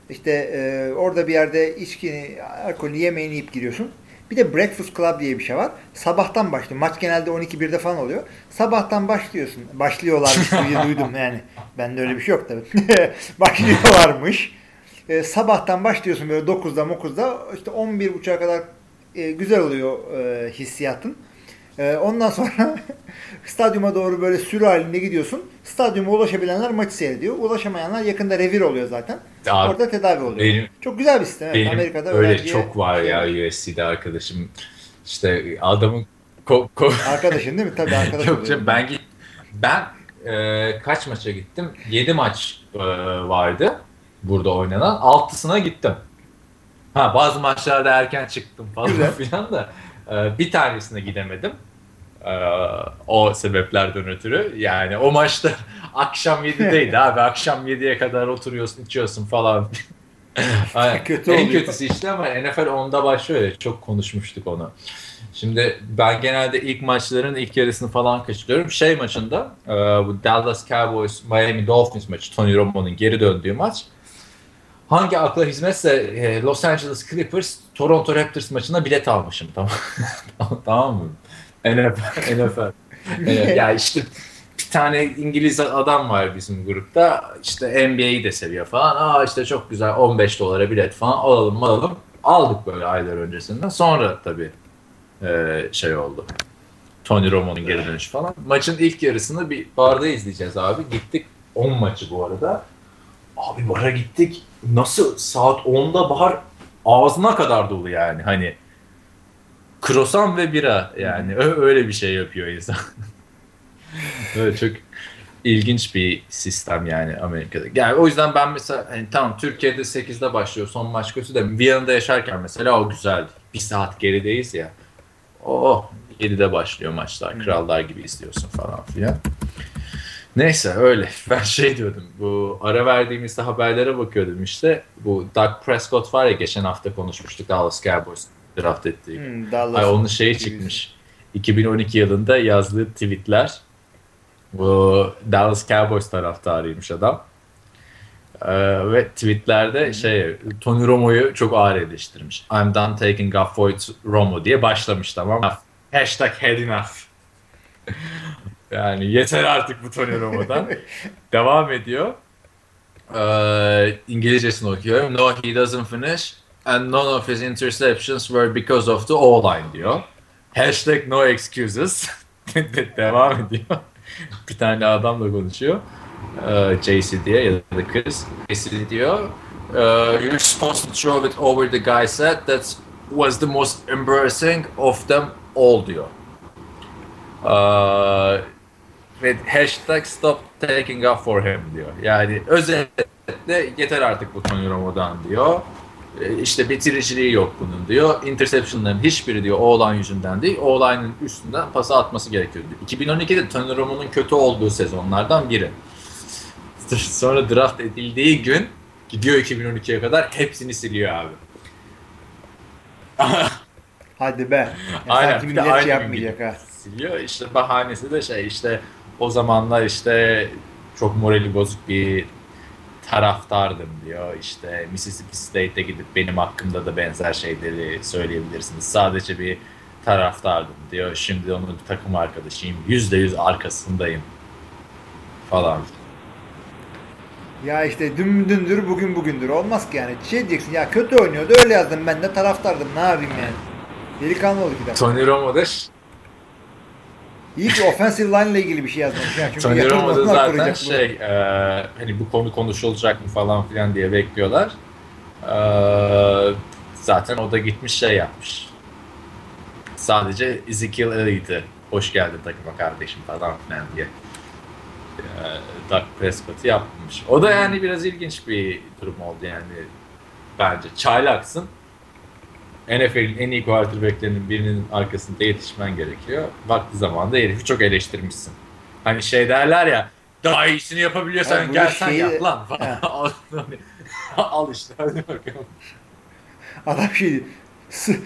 İşte 0.09 0.31
e, 0.31 0.93
orada 0.93 1.27
bir 1.27 1.33
yerde 1.33 1.77
içkini, 1.77 2.35
alkolü, 2.65 2.97
yemeğini 2.97 3.33
yiyip 3.33 3.51
giriyorsun. 3.51 3.91
Bir 4.31 4.37
de 4.37 4.53
Breakfast 4.53 4.95
Club 4.97 5.19
diye 5.19 5.39
bir 5.39 5.43
şey 5.43 5.55
var. 5.55 5.71
Sabahtan 5.93 6.51
başlıyor. 6.51 6.79
Maç 6.79 6.99
genelde 6.99 7.29
12-1'de 7.29 7.77
falan 7.77 7.97
oluyor. 7.97 8.23
Sabahtan 8.49 9.07
başlıyorsun. 9.07 9.63
Başlıyorlarmış 9.73 10.51
diye 10.51 10.83
duydum 10.87 11.15
yani. 11.15 11.41
Bende 11.77 12.01
öyle 12.01 12.15
bir 12.15 12.21
şey 12.21 12.35
yok 12.35 12.49
tabii. 12.49 12.63
Başlıyorlarmış. 13.39 14.51
E, 15.09 15.23
sabahtan 15.23 15.83
başlıyorsun 15.83 16.29
böyle 16.29 16.51
9'da 16.51 16.81
9'da 16.81 17.37
işte 17.57 17.71
11.30'a 17.71 18.39
kadar 18.39 18.61
e, 19.15 19.31
güzel 19.31 19.59
oluyor 19.59 19.97
e, 20.13 20.49
hissiyatın. 20.49 21.17
E, 21.79 21.95
ondan 21.97 22.29
sonra 22.29 22.75
stadyuma 23.45 23.95
doğru 23.95 24.21
böyle 24.21 24.37
sürü 24.37 24.65
halinde 24.65 24.99
gidiyorsun. 24.99 25.41
Stadyuma 25.63 26.11
ulaşabilenler 26.11 26.71
maçı 26.71 26.93
seyrediyor. 26.95 27.35
Ulaşamayanlar 27.39 28.01
yakında 28.01 28.39
revir 28.39 28.61
oluyor 28.61 28.87
zaten. 28.89 29.19
Abi, 29.49 29.71
Orada 29.71 29.89
tedavi 29.89 30.23
oluyor. 30.23 30.39
benim- 30.39 30.67
Çok 30.81 30.97
güzel 30.97 31.19
bir 31.21 31.25
sistem. 31.25 31.47
Evet. 31.47 31.55
Benim 31.55 31.71
Amerika'da 31.71 32.13
öyle 32.13 32.45
çok 32.45 32.77
var 32.77 33.01
ya 33.01 33.47
USC'de 33.47 33.83
arkadaşım. 33.83 34.49
İşte 35.05 35.57
adamın 35.61 36.05
ko- 36.47 36.69
ko- 36.75 37.09
Arkadaşın 37.09 37.57
değil 37.57 37.69
mi? 37.69 37.75
Tabii 37.77 37.95
arkadaş 37.95 38.27
Yok 38.27 38.47
canım 38.47 38.67
ben 38.67 38.87
git 38.87 39.01
ben 39.53 39.83
e, 40.25 40.79
kaç 40.79 41.07
maça 41.07 41.31
gittim? 41.31 41.69
7 41.89 42.13
maç 42.13 42.61
e, 42.75 42.79
vardı 43.27 43.81
burada 44.23 44.53
oynanan. 44.53 44.95
Altısına 45.01 45.59
gittim. 45.59 45.93
Ha 46.93 47.11
bazı 47.15 47.39
maçlarda 47.39 47.89
erken 47.89 48.25
çıktım 48.25 48.69
falan 48.75 48.89
filan 49.17 49.51
da 49.51 49.69
bir 50.39 50.51
tanesine 50.51 50.99
gidemedim. 50.99 51.51
E, 52.25 52.33
o 53.07 53.33
sebeplerden 53.33 54.07
ötürü. 54.07 54.53
Yani 54.57 54.97
o 54.97 55.11
maçta 55.11 55.51
akşam 55.93 56.45
7'deydi 56.45 56.97
abi. 56.97 57.21
Akşam 57.21 57.67
7'ye 57.67 57.97
kadar 57.97 58.27
oturuyorsun, 58.27 58.83
içiyorsun 58.83 59.25
falan. 59.25 59.69
Kötü 61.05 61.31
en 61.31 61.47
oluyor. 61.47 61.51
kötüsü 61.51 61.85
işte 61.85 62.11
ama 62.11 62.25
NFL 62.25 62.67
onda 62.67 63.03
başlıyor 63.03 63.41
ya. 63.43 63.55
Çok 63.55 63.81
konuşmuştuk 63.81 64.47
onu. 64.47 64.71
Şimdi 65.33 65.79
ben 65.89 66.21
genelde 66.21 66.61
ilk 66.61 66.81
maçların 66.81 67.35
ilk 67.35 67.57
yarısını 67.57 67.91
falan 67.91 68.23
kaçırıyorum. 68.23 68.71
Şey 68.71 68.95
maçında 68.95 69.55
e, 69.67 69.71
bu 70.07 70.17
Dallas 70.23 70.67
Cowboys 70.67 71.23
Miami 71.23 71.67
Dolphins 71.67 72.09
maçı 72.09 72.35
Tony 72.35 72.55
Romo'nun 72.55 72.95
geri 72.95 73.19
döndüğü 73.19 73.53
maç. 73.53 73.85
Hangi 74.89 75.17
akla 75.17 75.45
hizmetse 75.45 75.93
e, 75.93 76.41
Los 76.41 76.65
Angeles 76.65 77.09
Clippers 77.09 77.55
Toronto 77.75 78.15
Raptors 78.15 78.51
maçına 78.51 78.85
bilet 78.85 79.07
almışım 79.07 79.47
tamam 79.55 79.71
tamam 80.65 80.95
mı? 80.95 81.09
NFL, 81.65 82.43
NFL. 82.45 82.71
E, 83.27 83.33
ya 83.33 83.71
işte 83.71 84.01
bir 84.59 84.69
tane 84.71 85.03
İngiliz 85.05 85.59
adam 85.59 86.09
var 86.09 86.35
bizim 86.35 86.65
grupta. 86.65 87.33
İşte 87.43 87.87
NBA'yi 87.89 88.23
de 88.23 88.31
seviyor 88.31 88.65
falan. 88.65 88.95
Aa 88.95 89.23
işte 89.23 89.45
çok 89.45 89.69
güzel 89.69 89.95
15 89.95 90.39
dolara 90.39 90.71
bilet 90.71 90.93
falan 90.93 91.17
alalım 91.17 91.63
alalım. 91.63 91.97
Aldık 92.23 92.67
böyle 92.67 92.85
aylar 92.85 93.17
öncesinden. 93.17 93.69
Sonra 93.69 94.21
tabii 94.23 94.51
e, 95.21 95.61
şey 95.71 95.95
oldu. 95.95 96.25
Tony 97.03 97.31
Romo'nun 97.31 97.65
geri 97.65 97.85
dönüşü 97.85 98.11
falan. 98.11 98.35
Maçın 98.47 98.77
ilk 98.79 99.03
yarısını 99.03 99.49
bir 99.49 99.67
barda 99.77 100.07
izleyeceğiz 100.07 100.57
abi. 100.57 100.81
Gittik 100.91 101.25
10 101.55 101.71
maçı 101.79 102.09
bu 102.09 102.25
arada. 102.25 102.65
Abi 103.43 103.69
bara 103.69 103.89
gittik. 103.89 104.43
Nasıl 104.73 105.17
saat 105.17 105.59
10'da 105.59 106.09
bar 106.09 106.39
ağzına 106.85 107.35
kadar 107.35 107.69
dolu 107.69 107.89
yani. 107.89 108.21
Hani 108.23 108.55
krosan 109.81 110.37
ve 110.37 110.53
bira 110.53 110.93
yani. 110.99 111.35
Öyle 111.35 111.87
bir 111.87 111.93
şey 111.93 112.13
yapıyor 112.13 112.47
insan. 112.47 112.75
Öyle 114.37 114.57
çok 114.57 114.71
ilginç 115.43 115.95
bir 115.95 116.23
sistem 116.29 116.85
yani 116.85 117.17
Amerika'da. 117.17 117.65
Yani 117.75 117.93
o 117.93 118.07
yüzden 118.07 118.35
ben 118.35 118.51
mesela 118.51 118.85
hani 118.89 119.07
tamam 119.11 119.37
Türkiye'de 119.37 119.81
8'de 119.81 120.33
başlıyor 120.33 120.67
son 120.67 120.87
maç 120.87 121.13
kötü 121.13 121.35
de 121.35 121.49
Viyana'da 121.49 121.93
yaşarken 121.93 122.39
mesela 122.39 122.79
o 122.79 122.89
güzeldi. 122.89 123.29
Bir 123.53 123.59
saat 123.59 123.99
gerideyiz 123.99 124.53
ya. 124.53 124.71
Oh 125.45 125.91
7'de 126.19 126.51
başlıyor 126.51 126.93
maçlar. 126.93 127.39
Krallar 127.39 127.79
gibi 127.79 128.01
izliyorsun 128.01 128.47
falan 128.47 128.83
filan. 128.85 129.17
Neyse 130.35 130.69
öyle. 130.69 131.09
Ben 131.29 131.43
şey 131.43 131.77
diyordum. 131.77 132.03
Bu 132.19 132.59
ara 132.61 132.85
verdiğimizde 132.85 133.41
haberlere 133.41 133.97
bakıyordum 133.97 134.43
işte. 134.43 134.83
Bu 134.97 135.27
Doug 135.35 135.51
Prescott 135.65 136.13
var 136.13 136.25
ya 136.25 136.31
geçen 136.31 136.63
hafta 136.63 136.95
konuşmuştuk 136.95 137.49
Dallas 137.49 137.83
Cowboys 137.83 138.27
draft 138.61 138.85
ettiği. 138.85 139.19
Hmm, 139.19 139.51
Dallas. 139.51 139.79
Ay 139.83 139.85
onun 139.85 140.07
şeyi 140.07 140.37
çıkmış. 140.37 140.93
2012 141.33 141.97
yılında 141.97 142.37
yazdığı 142.37 142.91
tweetler. 142.91 143.61
Bu 144.53 145.09
Dallas 145.31 145.67
Cowboys 145.67 146.09
taraftarıymış 146.09 146.91
adam. 146.91 147.23
Ee, 148.41 148.91
ve 148.91 149.07
tweetlerde 149.07 149.93
şey 149.93 150.37
Tony 150.61 150.87
Romo'yu 150.87 151.33
çok 151.33 151.53
ağır 151.53 151.75
eleştirmiş. 151.75 152.45
I'm 152.51 152.73
done 152.73 152.95
taking 152.95 153.35
off 153.35 153.57
Romo 154.05 154.45
diye 154.45 154.61
başlamış 154.61 155.13
tamam? 155.13 155.41
Hashtag 155.91 156.31
had 156.31 156.57
enough. 156.57 156.87
Yani 158.73 159.05
yeter 159.05 159.43
artık 159.43 159.83
bu 159.83 159.91
Tony 159.91 160.19
Romo'dan. 160.19 160.69
Devam 161.33 161.71
ediyor. 161.71 162.13
Ee, 163.15 163.99
İngilizcesini 164.07 164.69
okuyorum. 164.69 165.13
No 165.13 165.31
he 165.31 165.55
doesn't 165.55 165.85
finish 165.85 166.33
and 166.65 166.91
none 166.91 167.09
of 167.09 167.27
his 167.27 167.41
interceptions 167.41 168.27
were 168.27 168.55
because 168.55 168.91
of 168.91 169.07
the 169.07 169.13
O-line 169.13 169.73
diyor. 169.73 170.01
Hashtag 170.55 171.07
no 171.07 171.25
excuses. 171.25 172.09
Devam 172.97 173.45
ediyor. 173.45 173.79
Bir 174.49 174.57
tane 174.57 174.85
adamla 174.85 175.31
konuşuyor. 175.31 175.79
Ee, 176.47 176.77
JC 176.81 177.25
diye 177.25 177.43
ya 177.43 177.53
da 177.53 177.87
kız. 177.87 178.27
JC 178.49 178.89
diyor. 178.89 179.29
Uh, 179.69 180.21
you're 180.21 180.39
supposed 180.39 180.83
to 180.83 180.91
throw 180.93 181.27
it 181.27 181.39
over 181.39 181.71
the 181.71 181.77
guy's 181.77 182.19
head. 182.19 182.45
That 182.45 182.75
was 183.09 183.39
the 183.39 183.45
most 183.45 183.89
embarrassing 183.89 184.65
of 184.77 185.07
them 185.07 185.31
ol 185.55 185.85
diyor. 185.85 186.07
Ee, 187.45 188.41
ve 189.23 189.35
hashtag 189.47 190.05
stop 190.05 190.39
taking 190.59 191.05
off 191.05 191.23
for 191.23 191.43
him 191.43 191.61
diyor. 191.75 191.87
Yani 192.01 192.41
özetle 192.47 193.73
yeter 193.77 194.01
artık 194.01 194.35
bu 194.35 194.43
Tony 194.43 194.69
Romo'dan 194.69 195.17
diyor. 195.29 195.61
Ee, 196.21 196.41
İşte 196.41 196.69
bitiriciliği 196.69 197.31
yok 197.31 197.55
bunun 197.59 197.87
diyor. 197.87 198.23
Interception'ların 198.27 199.03
hiçbiri 199.03 199.43
diyor 199.43 199.57
o 199.59 199.93
yüzünden 199.93 200.41
değil. 200.41 200.57
o 200.61 200.79
üstünden 201.21 201.71
pası 201.71 201.95
atması 201.95 202.29
gerekiyor 202.29 202.65
diyor. 202.69 203.09
2012'de 203.17 203.49
Tony 203.49 203.77
Romo'nun 203.77 204.07
kötü 204.07 204.35
olduğu 204.35 204.69
sezonlardan 204.69 205.49
biri. 205.49 205.71
Sonra 206.97 207.49
draft 207.49 207.79
edildiği 207.79 208.43
gün 208.43 208.67
gidiyor 209.09 209.37
2012'ye 209.37 210.01
kadar 210.01 210.29
hepsini 210.33 210.73
siliyor 210.73 211.13
abi. 211.13 211.33
Hadi 214.19 214.51
be. 214.51 214.55
Ya 214.55 215.13
Aynen, 215.15 215.31
sanki 215.31 215.47
millet 215.47 215.79
şey 215.81 215.87
yapmayacak 215.89 216.39
ha. 216.39 216.55
siliyor. 216.69 217.19
İşte 217.19 217.53
bahanesi 217.53 218.11
de 218.11 218.21
şey 218.21 218.47
işte 218.47 218.79
o 219.19 219.29
zamanlar 219.29 219.85
işte 219.85 220.49
çok 220.99 221.17
morali 221.17 221.53
bozuk 221.53 221.87
bir 221.87 222.25
taraftardım 223.09 223.89
diyor. 224.05 224.37
İşte 224.41 224.87
Mississippi 224.91 225.37
State'e 225.37 225.81
gidip 225.81 226.05
benim 226.15 226.37
hakkımda 226.37 226.85
da 226.85 226.97
benzer 226.97 227.33
şeyleri 227.33 228.03
söyleyebilirsiniz. 228.03 228.83
Sadece 228.83 229.39
bir 229.39 229.57
taraftardım 230.05 230.75
diyor. 230.91 231.15
Şimdi 231.15 231.53
onun 231.53 231.67
bir 231.67 231.87
takım 231.87 232.15
arkadaşıyım. 232.15 232.77
Yüzde 232.87 233.17
yüz 233.17 233.35
arkasındayım 233.35 234.21
falan. 235.49 235.81
Ya 237.65 237.85
işte 237.85 238.17
dün 238.17 238.49
dündür 238.49 238.89
bugün 238.89 239.15
bugündür. 239.15 239.49
Olmaz 239.49 239.89
ki 239.89 239.97
yani. 239.97 240.15
Şey 240.29 240.39
diyeceksin 240.39 240.71
ya 240.71 240.89
kötü 240.89 241.15
oynuyordu 241.15 241.53
öyle 241.63 241.73
yazdım 241.73 242.07
ben 242.07 242.21
de 242.21 242.33
taraftardım 242.33 242.87
ne 242.95 242.99
yapayım 242.99 243.31
yani. 243.31 243.53
Delikanlı 244.21 244.63
oldu 244.65 244.73
ki 244.77 244.85
de. 244.85 244.93
Tony 244.93 245.27
Romo 245.27 245.55
da 245.55 245.63
İyi 247.57 247.69
ki 247.69 247.83
offensive 247.83 248.27
line 248.27 248.51
ile 248.51 248.63
ilgili 248.63 248.83
bir 248.83 248.89
şey 248.89 249.01
yazmamış. 249.01 249.37
Yani 249.37 249.51
çünkü 249.53 249.67
Tony 249.67 249.89
Romo 249.89 250.15
da 250.15 250.25
zaten 250.25 250.73
şey 250.73 251.05
e, 251.05 251.27
hani 251.97 252.19
bu 252.19 252.31
konu 252.31 252.51
konuşulacak 252.51 253.21
mı 253.21 253.27
falan 253.27 253.67
filan 253.67 253.95
diye 253.95 254.11
bekliyorlar. 254.11 254.71
E, 255.43 255.55
zaten 256.95 257.37
o 257.37 257.51
da 257.51 257.57
gitmiş 257.57 257.93
şey 257.93 258.15
yapmış. 258.15 258.69
Sadece 259.95 260.61
Ezekiel 260.67 261.11
Elliott'ı 261.11 261.63
hoş 261.89 262.13
geldin 262.13 262.39
takıma 262.43 262.77
kardeşim 262.77 263.21
falan 263.27 263.53
filan 263.67 263.85
diye. 263.95 264.07
E, 265.17 265.23
Doug 265.89 266.03
Prescott'ı 266.19 266.67
yapmış. 266.67 267.23
O 267.29 267.41
da 267.41 267.51
yani 267.51 267.81
biraz 267.81 268.05
ilginç 268.05 268.47
bir 268.47 268.81
durum 269.01 269.21
oldu 269.21 269.45
yani 269.45 269.63
bence. 270.59 270.87
Çaylaksın. 270.95 271.65
NFL'in 272.87 273.37
en 273.37 273.51
iyi 273.51 273.65
quarterback'lerinin 273.65 274.49
birinin 274.49 274.85
arkasında 274.91 275.43
yetişmen 275.43 275.95
gerekiyor. 275.95 276.43
Vakti 276.67 276.97
zamanında 276.97 277.37
herifi 277.37 277.65
çok 277.65 277.81
eleştirmişsin. 277.81 278.53
Hani 279.03 279.23
şey 279.23 279.49
derler 279.49 279.87
ya 279.87 280.09
daha 280.43 280.67
iyisini 280.67 280.99
yapabiliyorsan 280.99 281.57
Ha, 281.61 281.69
bu 281.69 281.73
gel 281.73 281.89
sen 281.89 282.07
şeyi- 282.09 282.19
yap 282.19 282.41
lan. 282.41 282.67
Al, 283.01 283.29
al 284.37 284.71
işte 284.71 284.93
hadi 284.97 285.15
bakalım. 285.27 285.65
Adam 286.85 287.09
şey 287.13 287.43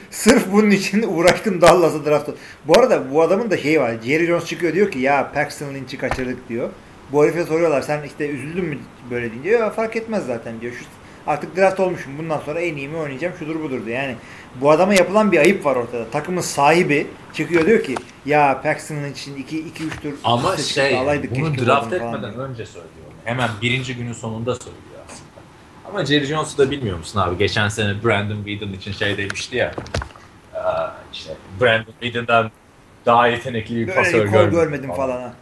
sırf 0.10 0.52
bunun 0.52 0.70
için 0.70 1.04
uğraştım 1.08 1.62
Dallas'a 1.62 2.06
draft. 2.06 2.30
Bu 2.66 2.80
arada 2.80 3.12
bu 3.12 3.22
adamın 3.22 3.52
da 3.52 3.58
şeyi 3.58 3.80
var. 3.80 3.94
Jerry 4.06 4.26
Jones 4.26 4.46
çıkıyor 4.46 4.74
diyor 4.74 4.92
ki 4.92 5.00
ya 5.00 5.32
Paxton 5.34 5.74
Lynch'i 5.74 5.98
kaçırdık 5.98 6.50
diyor. 6.50 6.70
Bu 7.12 7.24
herife 7.26 7.44
soruyorlar 7.44 7.82
sen 7.82 8.04
işte 8.04 8.30
üzüldün 8.30 8.66
mü 8.66 8.78
böyle 9.12 9.32
deyince 9.32 9.50
ya 9.50 9.70
fark 9.70 9.96
etmez 9.96 10.26
zaten 10.26 10.62
diyor. 10.62 10.74
Şu, 10.74 10.86
artık 11.28 11.58
draft 11.58 11.80
olmuşum 11.80 12.18
bundan 12.18 12.40
sonra 12.40 12.60
en 12.62 12.76
iyi 12.76 12.88
mi 12.88 12.98
oynayacağım 12.98 13.34
şudur 13.40 13.56
budur 13.56 13.86
diyor. 13.86 13.98
Yani 14.00 14.16
bu 14.62 14.72
adama 14.72 14.94
yapılan 14.94 15.32
bir 15.32 15.38
ayıp 15.38 15.66
var 15.66 15.76
ortada. 15.76 16.10
Takımın 16.10 16.42
sahibi 16.42 17.08
çıkıyor 17.34 17.66
diyor 17.66 17.84
ki 17.84 17.96
ya 18.26 18.62
Paxton 18.64 18.96
Lynch'in 18.96 19.36
2 19.38 19.60
2 19.60 19.84
3 19.84 20.02
tur 20.02 20.14
Ama 20.24 20.58
şey 20.58 20.98
alaydık 20.98 21.36
bunu 21.36 21.66
draft 21.66 21.94
etmeden 21.94 22.34
diyor. 22.34 22.50
önce 22.50 22.66
söylüyor. 22.66 22.92
Hemen 23.26 23.50
birinci 23.62 23.96
günün 23.96 24.14
sonunda 24.14 24.56
söylüyor 24.56 25.02
aslında. 25.06 25.42
Ama 25.90 26.06
Jerry 26.06 26.26
Jones'u 26.26 26.58
da 26.58 26.72
bilmiyor 26.72 26.98
musun 26.98 27.20
abi? 27.20 27.38
Geçen 27.38 27.70
sene 27.70 28.04
Brandon 28.04 28.44
Whedon 28.44 28.74
için 28.74 28.92
şey 28.92 29.18
demişti 29.18 29.56
ya. 29.56 29.74
işte 31.14 31.34
Brandon 31.62 31.94
Whedon'dan 32.02 32.52
daha 33.06 33.28
yetenekli 33.28 33.88
bir 33.88 33.96
pasör 33.96 34.26
görmedim 34.26 34.52
görmedim 34.52 34.94
falan 34.94 35.22
ha. 35.22 35.34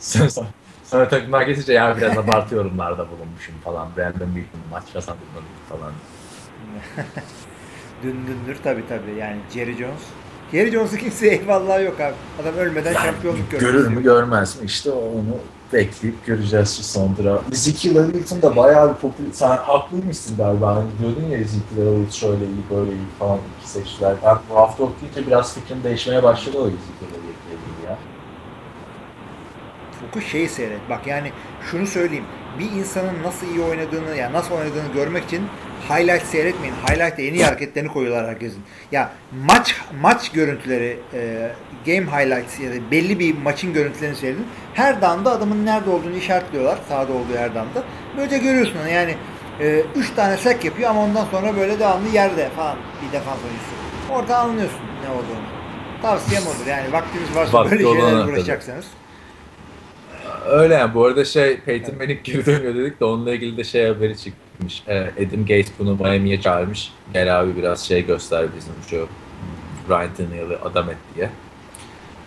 Sonra, 0.84 1.08
takımlar 1.08 1.42
geçince 1.42 1.72
ya 1.72 1.96
biraz 1.96 2.18
abartı 2.18 2.54
yorumlarda 2.54 3.06
bulunmuşum 3.10 3.54
falan. 3.64 3.88
Brandon 3.96 4.26
Whedon 4.26 4.60
maç 4.70 4.84
kazandırmadı 4.92 5.44
falan. 5.68 5.92
Dün 8.02 8.26
dündür 8.26 8.62
tabi 8.62 8.88
tabi 8.88 9.14
yani 9.18 9.36
Jerry 9.54 9.76
Jones. 9.76 10.02
Jerry 10.52 10.70
Jones'u 10.70 10.96
kimseye 10.96 11.34
eyvallah 11.34 11.84
yok 11.84 12.00
abi. 12.00 12.14
Adam 12.42 12.54
ölmeden 12.54 12.92
şampiyonluk 12.92 13.50
görmek 13.50 13.60
Görür 13.60 13.88
mü 13.88 14.02
görmez 14.02 14.60
mi? 14.60 14.66
İşte 14.66 14.90
onu 14.90 15.36
bekleyip 15.72 16.26
göreceğiz 16.26 16.76
şu 16.76 16.82
son 16.82 17.16
draft. 17.16 17.52
Ezekiel 17.52 17.96
Elliott'un 17.96 18.42
da 18.42 18.56
bayağı 18.56 18.94
bir 18.94 18.94
popüler... 18.94 19.32
Sen 19.32 19.56
haklıymışsın 19.56 20.36
galiba. 20.36 20.76
Hani 20.76 20.88
diyordun 20.98 21.30
ya 21.30 21.38
Ezekiel 21.38 21.86
Elliott 21.86 22.12
şöyle 22.12 22.44
iyi 22.44 22.64
böyle 22.70 22.90
iyi 22.90 23.06
falan 23.18 23.38
iki 23.60 23.70
seçtiler. 23.70 24.14
Ben 24.24 24.36
bu 24.50 24.56
hafta 24.56 24.82
okuyunca 24.82 25.26
biraz 25.26 25.54
fikrim 25.54 25.84
değişmeye 25.84 26.22
başladı 26.22 26.56
o 26.58 26.66
Ezekiel 26.66 27.10
ya. 27.28 27.33
Fokus 30.14 30.30
şeyi 30.30 30.48
seyret. 30.48 30.80
Bak 30.90 31.06
yani 31.06 31.32
şunu 31.70 31.86
söyleyeyim. 31.86 32.24
Bir 32.58 32.70
insanın 32.70 33.22
nasıl 33.22 33.46
iyi 33.46 33.60
oynadığını, 33.60 34.16
yani 34.16 34.32
nasıl 34.32 34.54
oynadığını 34.54 34.92
görmek 34.94 35.24
için 35.24 35.42
highlight 35.88 36.22
seyretmeyin. 36.22 36.74
Highlight'te 36.88 37.22
en 37.22 37.34
iyi 37.34 37.44
hareketlerini 37.44 37.88
koyuyorlar 37.92 38.28
herkesin. 38.28 38.62
Ya 38.92 39.10
maç 39.46 39.76
maç 40.00 40.32
görüntüleri, 40.32 40.98
e, 41.14 41.50
game 41.86 42.06
highlights 42.06 42.60
ya 42.60 42.70
da 42.70 42.90
belli 42.90 43.18
bir 43.18 43.38
maçın 43.38 43.72
görüntülerini 43.72 44.16
seyredin. 44.16 44.46
Her 44.74 45.02
damda 45.02 45.30
adamın 45.32 45.66
nerede 45.66 45.90
olduğunu 45.90 46.16
işaretliyorlar. 46.16 46.78
Sahada 46.88 47.12
olduğu 47.12 47.36
her 47.38 47.54
damda. 47.54 47.84
Böylece 48.16 48.38
görüyorsun 48.38 48.78
onu. 48.82 48.88
yani 48.88 49.14
3 49.94 50.10
tane 50.10 50.36
sack 50.36 50.64
yapıyor 50.64 50.90
ama 50.90 51.04
ondan 51.04 51.24
sonra 51.24 51.56
böyle 51.56 51.78
devamlı 51.78 52.08
yerde 52.08 52.48
falan 52.48 52.76
bir 52.76 53.12
defans 53.12 53.38
oyuncusu. 53.44 54.12
Orada 54.12 54.38
anlıyorsun 54.38 54.80
ne 55.04 55.10
olduğunu. 55.10 55.44
Tavsiyem 56.02 56.42
olur. 56.46 56.66
Yani 56.68 56.92
vaktiniz 56.92 57.36
varsa 57.36 57.58
Vakti 57.58 57.70
böyle 57.70 57.82
şeylerle 57.82 58.24
uğraşacaksanız. 58.32 58.86
Öyle 60.46 60.74
yani. 60.74 60.94
Bu 60.94 61.04
arada 61.04 61.24
şey 61.24 61.60
Peyton 61.60 61.96
Manning 61.96 62.24
geri 62.24 62.46
dönüyor 62.46 62.74
dedik 62.74 63.00
de 63.00 63.04
onunla 63.04 63.34
ilgili 63.34 63.56
de 63.56 63.64
şey 63.64 63.86
haberi 63.88 64.16
çıkmış. 64.18 64.82
Ee, 64.88 64.98
Adam 64.98 65.40
Gates 65.40 65.72
bunu 65.78 65.96
Miami'ye 65.96 66.40
çağırmış. 66.40 66.92
Gel 67.12 67.40
abi 67.40 67.56
biraz 67.56 67.80
şey 67.88 68.06
göster 68.06 68.46
bizim 68.56 68.74
şu 68.90 69.08
Ryan 69.88 70.14
Tannehill'i 70.14 70.56
adam 70.56 70.90
et 70.90 70.96
diye. 71.14 71.30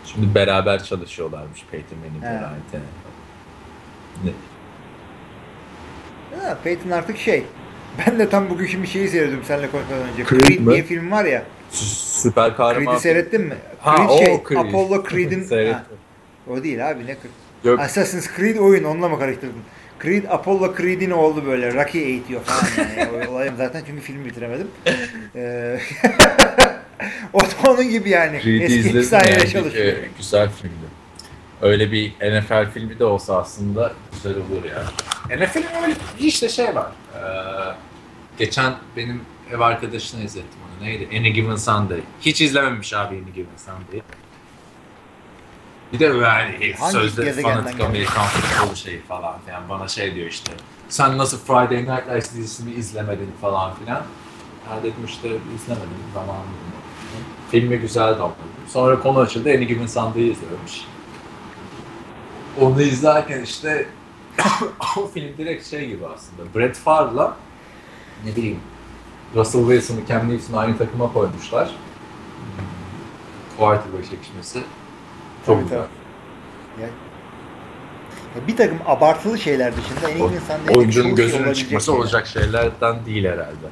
Şimdi 0.05 0.35
beraber 0.35 0.83
çalışıyorlarmış 0.83 1.65
Peyton 1.71 1.97
Manning 1.99 2.23
ve. 2.23 2.27
Ryan 2.27 2.41
Tannehill. 2.71 2.87
Ne? 4.23 4.31
Ha, 6.43 6.57
Peyton 6.63 6.89
artık 6.89 7.17
şey. 7.17 7.43
Ben 8.07 8.19
de 8.19 8.29
tam 8.29 8.49
bugün 8.49 8.65
şimdi 8.65 8.87
şeyi 8.87 9.07
seyrediyordum 9.07 9.45
seninle 9.45 9.71
konuşmadan 9.71 10.09
önce. 10.09 10.25
Creed 10.25 10.41
Creed, 10.41 10.67
diye 10.67 10.83
film 10.83 11.11
var 11.11 11.25
ya. 11.25 11.43
Sü- 11.71 12.21
Süper 12.21 12.55
kahraman. 12.57 12.85
Creed'i 12.85 13.01
seyrettin 13.01 13.41
mi? 13.41 13.55
Ha, 13.79 13.97
Creed 13.97 14.09
o 14.09 14.17
şey. 14.17 14.43
Creed. 14.49 14.57
Apollo 14.57 15.03
Creed'in. 15.09 15.47
O 16.49 16.63
değil 16.63 16.89
abi 16.91 16.99
ne 17.01 17.05
Creed? 17.05 17.46
Yok. 17.63 17.79
Assassin's 17.79 18.27
Creed 18.37 18.57
oyun 18.57 18.83
onunla 18.83 19.09
mı 19.09 19.19
karıştırdın? 19.19 19.61
Creed 20.03 20.23
Apollo 20.29 20.75
Creed'in 20.77 21.11
oğlu 21.11 21.45
böyle 21.45 21.73
Rocky 21.73 22.03
eğitiyor 22.03 22.41
falan 22.41 22.87
yani. 22.97 23.27
Olayım 23.29 23.53
zaten 23.57 23.83
çünkü 23.87 24.01
filmi 24.01 24.25
bitiremedim. 24.25 24.67
Ee, 25.35 25.79
o 27.33 27.41
da 27.41 27.71
onun 27.71 27.89
gibi 27.89 28.09
yani. 28.09 28.41
Creed'i 28.41 28.63
Eski 28.63 28.79
izledim 28.79 29.31
yani. 29.33 29.49
çalışıyor. 29.49 29.93
Güzel 30.17 30.49
filmdi. 30.49 30.87
Öyle 31.61 31.91
bir 31.91 32.11
NFL 32.11 32.71
filmi 32.73 32.99
de 32.99 33.05
olsa 33.05 33.37
aslında 33.37 33.93
güzel 34.13 34.35
olur 34.35 34.63
ya. 34.65 34.83
NFL'in 35.37 35.83
öyle 35.83 35.95
bir 36.19 36.25
işte 36.25 36.49
şey 36.49 36.75
var. 36.75 36.91
Ee, 37.15 37.19
geçen 38.37 38.73
benim 38.97 39.21
ev 39.53 39.59
arkadaşına 39.59 40.21
izlettim 40.21 40.59
onu. 40.65 40.87
Neydi? 40.87 41.07
Any 41.17 41.29
Given 41.29 41.55
Sunday. 41.55 41.99
Hiç 42.21 42.41
izlememiş 42.41 42.93
abi 42.93 43.15
Any 43.15 43.31
Given 43.35 43.57
Sunday. 43.57 44.01
Bir 45.93 45.99
de 45.99 46.05
yani 46.05 46.73
Hangi 46.79 46.91
sözde 46.91 47.33
fanatik? 47.33 47.81
Amerikan 47.81 48.25
futbolu 48.25 48.75
şeyi 48.75 49.01
falan 49.01 49.35
filan 49.45 49.69
bana 49.69 49.87
şey 49.87 50.15
diyor 50.15 50.27
işte. 50.27 50.51
Sen 50.89 51.17
nasıl 51.17 51.37
Friday 51.37 51.77
Night 51.77 52.07
Lights 52.09 52.33
dizisini 52.33 52.73
izlemedin 52.73 53.31
falan 53.41 53.75
filan. 53.75 54.01
Ha 54.69 54.77
dedim 54.83 55.05
işte 55.05 55.27
izlemedim 55.27 55.89
bulmadım. 56.15 56.43
Filmi 57.51 57.77
güzel 57.77 58.13
ama. 58.13 58.31
Sonra 58.67 58.99
konu 58.99 59.19
açıldı 59.19 59.49
Any 59.49 59.63
Given 59.63 59.87
Sunday'ı 59.87 60.31
izliyormuş. 60.31 60.81
Onu 62.61 62.81
izlerken 62.81 63.41
işte 63.41 63.89
o 64.97 65.07
film 65.07 65.37
direkt 65.37 65.65
şey 65.67 65.87
gibi 65.87 66.05
aslında. 66.15 66.55
Brett 66.55 66.77
Favre'la 66.77 67.37
ne 68.25 68.35
bileyim 68.35 68.59
Russell 69.35 69.61
Wilson'ı 69.61 70.05
Cam 70.09 70.29
Newton'u 70.29 70.59
aynı 70.59 70.77
takıma 70.77 71.13
koymuşlar. 71.13 71.71
Quarterback 73.57 74.09
çekişmesi. 74.09 74.63
Tabii, 75.47 75.69
tabii. 75.69 75.79
Ya- 76.81 76.87
ya 78.35 78.47
bir 78.47 78.57
takım 78.57 78.77
abartılı 78.85 79.39
şeyler 79.39 79.73
dışında 79.77 80.09
en 80.09 80.17
iyi 80.17 80.35
insan. 80.35 80.77
Oyuncunun 80.77 81.15
gözünün 81.15 81.53
çıkması 81.53 81.93
olacak 81.93 82.27
şeylerden 82.27 83.05
değil 83.05 83.25
herhalde. 83.25 83.67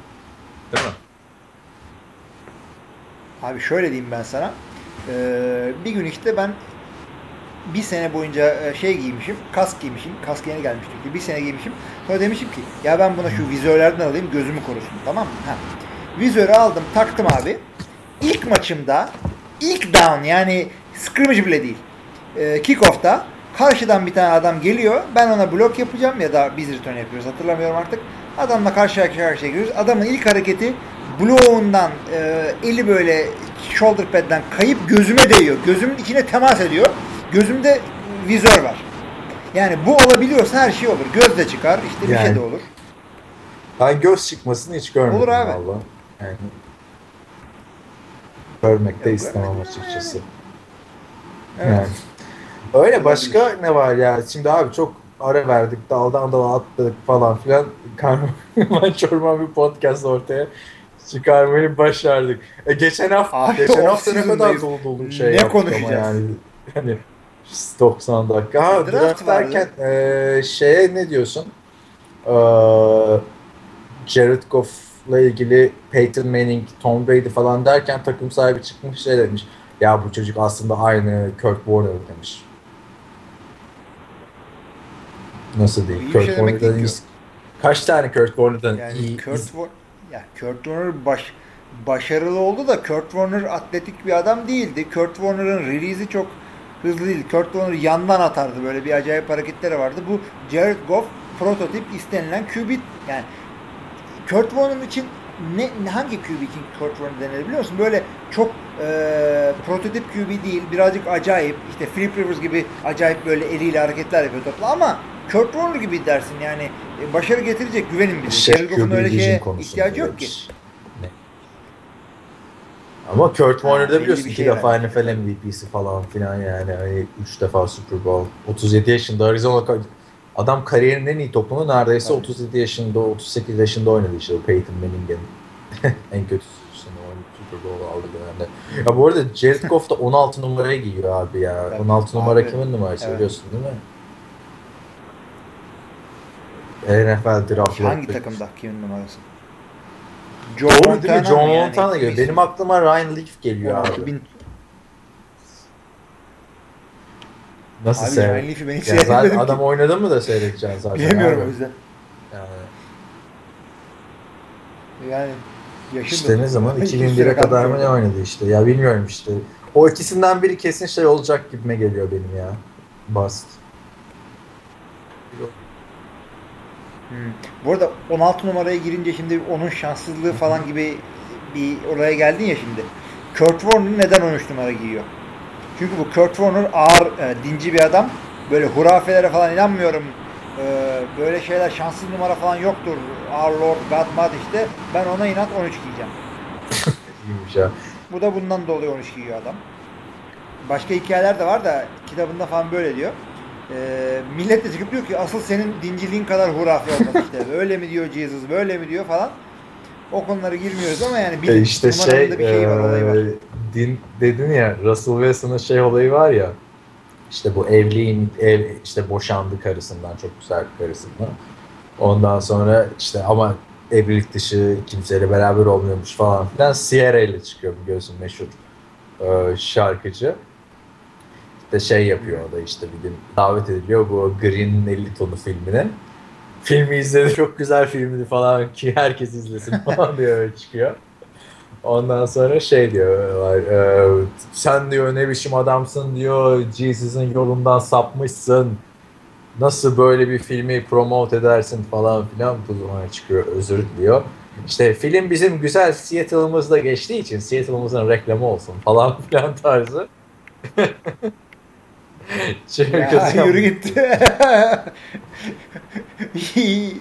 Değil 0.72 0.84
mi? 0.86 0.92
Abi 3.42 3.60
şöyle 3.60 3.86
diyeyim 3.90 4.10
ben 4.10 4.22
sana. 4.22 4.52
Ee, 5.08 5.72
bir 5.84 5.90
gün 5.90 6.04
işte 6.04 6.36
ben 6.36 6.52
bir 7.74 7.82
sene 7.82 8.14
boyunca 8.14 8.54
e, 8.54 8.74
şey 8.74 8.98
giymişim, 8.98 9.36
kask 9.52 9.80
giymişim. 9.80 10.12
Kask 10.26 10.46
yeni 10.46 10.62
gelmişti. 10.62 10.92
Bir 11.14 11.20
sene 11.20 11.40
giymişim. 11.40 11.72
Sonra 12.06 12.20
demişim 12.20 12.48
ki 12.50 12.60
ya 12.84 12.98
ben 12.98 13.16
buna 13.16 13.30
şu 13.30 13.48
vizörlerden 13.48 14.06
alayım 14.08 14.30
gözümü 14.32 14.62
korusun. 14.66 14.90
Tamam 15.04 15.26
mı? 15.26 15.32
Ha. 15.46 15.54
Vizörü 16.18 16.52
aldım 16.52 16.82
taktım 16.94 17.26
abi. 17.26 17.58
İlk 18.20 18.50
maçımda 18.50 19.10
ilk 19.60 19.94
down 19.94 20.24
yani 20.24 20.68
scrimmage 20.98 21.46
bile 21.46 21.62
değil. 21.62 21.76
E, 22.36 22.62
kickoff'ta 22.62 23.26
karşıdan 23.58 24.06
bir 24.06 24.14
tane 24.14 24.28
adam 24.28 24.60
geliyor. 24.60 25.00
Ben 25.14 25.30
ona 25.30 25.52
blok 25.52 25.78
yapacağım 25.78 26.20
ya 26.20 26.32
da 26.32 26.50
biz 26.56 26.72
return 26.72 26.96
yapıyoruz 26.96 27.26
hatırlamıyorum 27.28 27.76
artık. 27.76 28.00
Adamla 28.38 28.74
karşıya 28.74 29.06
karşıya 29.16 29.50
giriyoruz. 29.50 29.72
Adamın 29.76 30.04
ilk 30.04 30.26
hareketi 30.26 30.74
bloğundan 31.20 31.90
e, 32.12 32.44
eli 32.64 32.88
böyle 32.88 33.26
shoulder 33.70 34.06
pad'den 34.06 34.42
kayıp 34.58 34.88
gözüme 34.88 35.30
değiyor. 35.30 35.56
Gözümün 35.66 35.96
içine 35.96 36.26
temas 36.26 36.60
ediyor. 36.60 36.86
Gözümde 37.32 37.80
vizör 38.28 38.62
var. 38.62 38.76
Yani 39.54 39.76
bu 39.86 39.96
olabiliyorsa 39.96 40.58
her 40.58 40.72
şey 40.72 40.88
olur. 40.88 41.06
Göz 41.14 41.38
de 41.38 41.48
çıkar, 41.48 41.80
işte 41.88 42.08
bir 42.08 42.14
Yani. 42.14 42.26
şey 42.26 42.34
de 42.34 42.40
olur. 42.40 42.60
Ben 43.80 44.00
göz 44.00 44.26
çıkmasını 44.28 44.76
hiç 44.76 44.92
görmedim 44.92 45.18
Olur 45.18 45.28
abi. 45.28 45.50
valla. 45.50 45.78
Yani 46.20 46.36
görmek 48.62 49.04
de 49.04 49.12
istemem 49.12 49.60
açıkçası. 49.60 50.18
Evet. 51.62 51.76
Yani. 51.76 52.84
Öyle 52.84 53.04
başka 53.04 53.52
ne 53.62 53.74
var 53.74 53.96
ya? 53.96 54.20
Şimdi 54.28 54.50
abi 54.50 54.72
çok 54.74 54.92
ara 55.20 55.48
verdik. 55.48 55.78
Daldan 55.90 56.32
dala 56.32 56.54
atladık 56.54 57.06
falan 57.06 57.36
filan. 57.36 57.66
Karman 57.96 58.92
çorman 58.96 59.40
bir 59.40 59.52
podcast 59.52 60.04
ortaya 60.04 60.46
çıkarmayı 61.10 61.78
başardık. 61.78 62.40
E, 62.66 62.72
geçen 62.72 63.10
hafta 63.10 63.36
Abi, 63.36 63.56
geçen 63.56 63.84
hafta 63.84 64.12
ne 64.12 64.22
kadar 64.22 64.60
dolu 64.60 64.78
dolu 64.84 65.12
şey 65.12 65.32
Ne 65.32 65.48
konuşacağız? 65.48 65.92
yani. 65.92 66.24
Hani 66.74 66.96
90 67.80 68.28
dakika. 68.28 68.64
Ha, 68.66 68.86
Draft 68.86 68.92
draft, 68.92 69.26
derken 69.26 69.68
e, 69.78 70.42
şeye 70.42 70.94
ne 70.94 71.10
diyorsun? 71.10 71.46
E, 72.26 72.32
Jared 74.06 74.42
Goff'la 74.50 75.20
ilgili 75.20 75.72
Peyton 75.90 76.26
Manning, 76.26 76.64
Tom 76.80 77.06
Brady 77.08 77.28
falan 77.28 77.64
derken 77.64 78.02
takım 78.04 78.30
sahibi 78.30 78.62
çıkmış 78.62 78.98
şey 79.00 79.18
demiş. 79.18 79.46
Ya 79.80 80.04
bu 80.04 80.12
çocuk 80.12 80.36
aslında 80.40 80.78
aynı 80.78 81.30
Kurt 81.42 81.56
Warner 81.64 81.92
demiş. 82.14 82.44
Nasıl 85.58 85.88
değil? 85.88 86.00
İyi 86.00 86.12
Kurt 86.12 86.24
şey 86.26 86.34
Warner'dan 86.34 86.78
iyi. 86.78 86.86
Kaç 87.62 87.84
tane 87.84 88.12
Kurt 88.12 88.26
Warner'dan 88.26 88.76
Yani 88.76 88.98
iyi 88.98 89.16
Kurt, 89.16 89.34
iz- 89.34 89.50
War- 89.50 89.68
ya 90.12 90.24
Kurt 90.40 90.64
Warner 90.64 91.04
baş, 91.06 91.32
başarılı 91.86 92.38
oldu 92.38 92.68
da 92.68 92.82
Kurt 92.82 93.10
Warner 93.10 93.42
atletik 93.42 94.06
bir 94.06 94.18
adam 94.18 94.48
değildi. 94.48 94.90
Kurt 94.94 95.14
Warner'ın 95.16 95.66
release'i 95.66 96.08
çok 96.08 96.26
hızlı 96.82 97.06
değil. 97.06 97.24
Kurt 97.30 97.52
Warner 97.52 97.72
yandan 97.72 98.20
atardı 98.20 98.64
böyle 98.64 98.84
bir 98.84 98.92
acayip 98.92 99.30
hareketleri 99.30 99.78
vardı. 99.78 100.00
Bu 100.08 100.20
Jared 100.52 100.76
Goff 100.88 101.06
prototip 101.38 101.84
istenilen 101.96 102.44
QB 102.54 102.70
yani 103.08 103.24
Kurt 104.30 104.50
Warner 104.50 104.86
için 104.86 105.04
ne 105.56 105.90
hangi 105.90 106.22
QB 106.22 106.42
için 106.42 106.62
Kurt 106.78 106.90
Warner 106.90 107.20
denir 107.20 107.44
biliyor 107.44 107.58
musun? 107.58 107.76
Böyle 107.78 108.02
çok 108.30 108.50
e, 108.80 109.52
prototip 109.66 110.12
QB 110.12 110.44
değil, 110.44 110.62
birazcık 110.72 111.06
acayip. 111.06 111.56
işte 111.70 111.86
Philip 111.94 112.18
Rivers 112.18 112.40
gibi 112.40 112.66
acayip 112.84 113.26
böyle 113.26 113.44
eliyle 113.44 113.78
hareketler 113.78 114.24
yapıyor 114.24 114.44
topla 114.44 114.72
ama 114.72 114.98
Kurt 115.32 115.52
Warner 115.52 115.80
gibi 115.80 116.06
dersin 116.06 116.40
yani 116.42 116.70
e, 117.02 117.12
başarı 117.12 117.40
getirecek 117.40 117.90
güvenin 117.90 118.22
bize. 118.22 118.30
Şey, 118.30 118.56
Jared 118.56 118.70
Goff'un 118.70 118.90
öyle 118.90 119.10
şeye 119.10 119.40
ihtiyacı 119.60 120.00
yok 120.00 120.18
ki. 120.18 120.28
Ne? 121.02 121.08
Ama 123.12 123.32
Kurt 123.32 123.60
Warner'da 123.60 124.00
biliyorsun 124.00 124.24
iki 124.24 124.34
şey 124.34 124.46
defa 124.46 124.72
herhalde. 124.72 124.88
NFL 124.88 125.16
MVP'si 125.18 125.66
falan 125.66 126.02
filan 126.02 126.34
yani. 126.34 126.72
Hani 126.72 127.06
üç 127.22 127.40
defa 127.40 127.68
Super 127.68 128.04
Bowl. 128.04 128.28
37 128.48 128.90
yaşında 128.90 129.24
Arizona 129.24 129.64
adam 130.36 130.64
kariyerinin 130.64 131.06
en 131.06 131.18
iyi 131.18 131.32
topunu 131.32 131.68
neredeyse 131.68 132.08
Tabii. 132.08 132.18
37 132.18 132.58
yaşında 132.58 132.98
38 132.98 133.58
yaşında 133.58 133.90
oynadı 133.90 134.16
işte 134.18 134.34
Peyton 134.46 134.74
Manning'in 134.74 135.18
en 136.12 136.26
kötü 136.26 136.44
sene 136.74 136.94
Super 137.50 137.70
Bowl 137.70 137.84
aldı 137.84 138.06
dönemde. 138.14 138.48
Ya 138.90 138.96
bu 138.96 139.06
arada 139.06 139.20
Jared 139.34 139.62
Goff 139.68 139.90
da 139.90 139.94
16 139.94 140.42
numaraya 140.42 140.76
giyiyor 140.76 141.22
abi 141.22 141.40
ya. 141.40 141.70
Tabii. 141.70 141.82
16 141.82 142.18
numara 142.18 142.40
Abi, 142.40 142.50
kimin 142.50 142.72
numarası 142.72 143.04
evet. 143.04 143.14
biliyorsun 143.14 143.44
değil 143.52 143.64
mi? 143.64 143.70
NFL 146.86 147.54
draft 147.54 147.80
Hangi 147.80 148.06
takımda 148.06 148.48
kimin 148.60 148.82
numarası? 148.82 149.18
Joe 150.56 150.70
Doğru 150.70 151.02
değil 151.02 151.14
mi? 151.20 151.24
John 151.26 151.44
mı 151.44 151.54
yani? 151.54 151.66
Montana 151.66 151.96
geliyor. 151.96 152.16
Benim 152.16 152.38
aklıma 152.38 152.82
Ryan 152.82 153.16
Leaf 153.16 153.42
geliyor 153.42 153.78
abi. 153.78 153.88
16 153.88 154.06
bin. 154.06 154.22
Nasıl 157.84 158.20
Abi? 158.20 158.26
Ryan 158.26 158.48
Leaf'i 158.48 158.68
ben 158.68 158.72
hiç 158.76 158.88
Ya 158.88 158.98
seyretmedim 158.98 159.38
adam 159.38 159.56
ki. 159.56 159.62
oynadı 159.62 159.96
mı 159.96 160.10
da 160.10 160.20
seyredeceksin 160.20 160.78
zaten. 160.80 160.98
Bilemiyorum 160.98 161.38
abi. 161.38 161.44
o 161.46 161.48
yüzden. 161.48 161.70
Yani 162.32 162.46
Yani 165.10 165.32
yaşım 165.94 166.10
işte 166.16 166.38
ne 166.38 166.46
zaman? 166.46 166.74
Hiç 166.80 166.94
2001'e 166.94 167.08
süre 167.14 167.36
kadar 167.36 167.64
mı 167.64 167.78
ne 167.80 167.88
oynadı 167.88 168.22
işte. 168.22 168.46
Ya 168.46 168.66
bilmiyorum 168.66 169.06
işte. 169.08 169.32
O 169.74 169.88
ikisinden 169.88 170.42
biri 170.42 170.58
kesin 170.58 170.86
şey 170.86 171.06
olacak 171.06 171.50
gibime 171.50 171.76
geliyor 171.76 172.10
benim 172.10 172.36
ya. 172.38 172.48
Bast. 173.08 173.46
Hmm. 177.08 177.16
Bu 177.64 177.72
arada 177.72 177.90
16 178.10 178.46
numaraya 178.46 178.76
girince 178.76 179.12
şimdi 179.12 179.40
onun 179.50 179.68
şanssızlığı 179.68 180.32
falan 180.32 180.66
gibi 180.66 180.98
bir 181.54 181.76
oraya 181.94 182.12
geldin 182.12 182.44
ya 182.44 182.56
şimdi. 182.56 182.84
Kurt 183.38 183.60
Warner 183.60 183.98
neden 183.98 184.20
13 184.20 184.50
numara 184.50 184.72
giyiyor? 184.72 185.04
Çünkü 185.78 185.98
bu 185.98 186.04
Kurt 186.14 186.36
Warner 186.36 186.70
ağır, 186.72 187.18
e, 187.18 187.34
dinci 187.44 187.72
bir 187.72 187.80
adam. 187.80 188.10
Böyle 188.50 188.66
hurafelere 188.66 189.28
falan 189.28 189.52
inanmıyorum. 189.52 190.04
E, 190.62 190.64
böyle 191.20 191.40
şeyler 191.40 191.70
şanssız 191.70 192.10
numara 192.10 192.34
falan 192.34 192.56
yoktur. 192.56 192.96
Our 193.44 193.60
Lord 193.60 193.76
God 193.90 194.06
Mad 194.16 194.30
işte. 194.46 194.66
Ben 194.94 195.06
ona 195.06 195.26
inat 195.26 195.48
13 195.60 195.72
giyeceğim. 195.84 196.10
İyiymiş 197.26 197.56
ya. 197.56 197.70
Bu 198.12 198.20
da 198.20 198.34
bundan 198.34 198.66
dolayı 198.66 198.90
13 198.90 199.14
giyiyor 199.14 199.42
adam. 199.42 199.54
Başka 200.68 200.94
hikayeler 200.94 201.38
de 201.38 201.46
var 201.46 201.64
da 201.64 201.86
kitabında 202.06 202.46
falan 202.46 202.72
böyle 202.72 202.96
diyor. 202.96 203.12
Ee, 203.74 204.20
millet 204.36 204.64
de 204.64 204.72
çıkıp 204.72 204.92
diyor 204.92 205.06
ki 205.06 205.18
asıl 205.18 205.40
senin 205.40 205.74
dinciliğin 205.82 206.24
kadar 206.24 206.50
hurafe 206.50 206.90
olmaz 206.92 207.24
işte. 207.32 207.56
Öyle 207.56 207.76
mi 207.76 207.90
diyor 207.90 208.12
Jesus, 208.12 208.48
böyle 208.50 208.78
mi 208.78 208.88
diyor 208.88 209.04
falan. 209.04 209.30
O 210.12 210.26
konulara 210.26 210.54
girmiyoruz 210.54 211.02
ama 211.02 211.18
yani 211.18 211.42
bir 211.42 211.48
E 211.48 211.60
işte 211.60 211.92
şey 211.92 212.38
bir 212.38 212.48
şeyi 212.48 212.68
var, 212.68 212.78
olayı 212.78 213.04
var. 213.04 213.16
Din 213.74 214.00
dedin 214.20 214.50
ya 214.50 214.76
Russell 214.84 215.14
Wilson'ın 215.14 215.56
şey 215.56 215.80
olayı 215.80 216.12
var 216.12 216.30
ya 216.30 216.52
işte 217.30 217.54
bu 217.54 217.68
evliyim 217.68 218.30
ev 218.40 218.70
işte 218.84 219.10
boşandı 219.10 219.60
karısından 219.60 220.16
çok 220.16 220.40
güzel 220.40 220.64
bir 220.64 220.84
karısından. 220.84 221.28
Ondan 221.98 222.40
sonra 222.40 222.86
işte 222.98 223.24
ama 223.24 223.54
evlilik 223.90 224.34
dışı 224.34 224.76
kimseyle 224.86 225.30
beraber 225.30 225.66
olmuyormuş 225.66 226.16
falan 226.16 226.48
filan. 226.48 226.72
Sierra 226.72 227.20
ile 227.20 227.42
çıkıyor 227.42 227.74
biliyorsun 227.82 228.16
meşhur 228.20 228.46
e, 229.20 229.56
şarkıcı. 229.56 230.34
İşte 231.64 231.80
şey 231.80 232.06
yapıyor 232.06 232.38
o 232.48 232.52
da 232.52 232.60
işte 232.60 232.86
bir 232.98 233.02
gün 233.08 233.16
davet 233.36 233.70
ediliyor 233.70 234.10
bu 234.10 234.32
Green'in 234.40 234.86
50 234.86 235.14
tonu 235.14 235.36
filmine. 235.36 235.88
Filmi 236.62 236.96
izledi 236.96 237.34
çok 237.34 237.58
güzel 237.58 237.88
filmdi 237.88 238.24
falan 238.24 238.72
ki 238.72 238.92
herkes 238.96 239.34
izlesin 239.34 239.78
falan 239.84 240.18
öyle 240.18 240.56
çıkıyor. 240.56 240.96
Ondan 241.86 242.26
sonra 242.26 242.60
şey 242.60 242.90
diyorlar, 242.90 243.56
e, 243.58 244.24
sen 244.52 244.90
diyor 244.90 245.14
ne 245.14 245.28
biçim 245.28 245.54
adamsın 245.54 246.16
diyor, 246.16 246.64
Jesus'ın 246.76 247.32
yolundan 247.34 247.78
sapmışsın. 247.78 248.78
Nasıl 249.60 249.96
böyle 249.98 250.28
bir 250.28 250.38
filmi 250.38 250.84
promote 250.84 251.36
edersin 251.36 251.82
falan 251.90 252.26
filan 252.26 252.56
bu 252.68 252.74
zaman 252.74 253.08
çıkıyor 253.08 253.46
özür 253.46 253.78
diliyor. 253.78 254.22
İşte 254.66 254.94
film 254.94 255.30
bizim 255.30 255.60
güzel 255.60 255.92
Seattle'ımızda 255.92 256.78
geçtiği 256.78 257.18
için 257.18 257.38
Seattle'ımızın 257.38 258.08
reklamı 258.08 258.46
olsun 258.46 258.74
falan 258.84 259.16
filan 259.30 259.54
tarzı. 259.56 260.08
Şey, 262.68 262.86
Ya, 262.90 263.32
yürü 263.46 263.60
gitti. 263.60 264.18
iyi, 266.56 266.96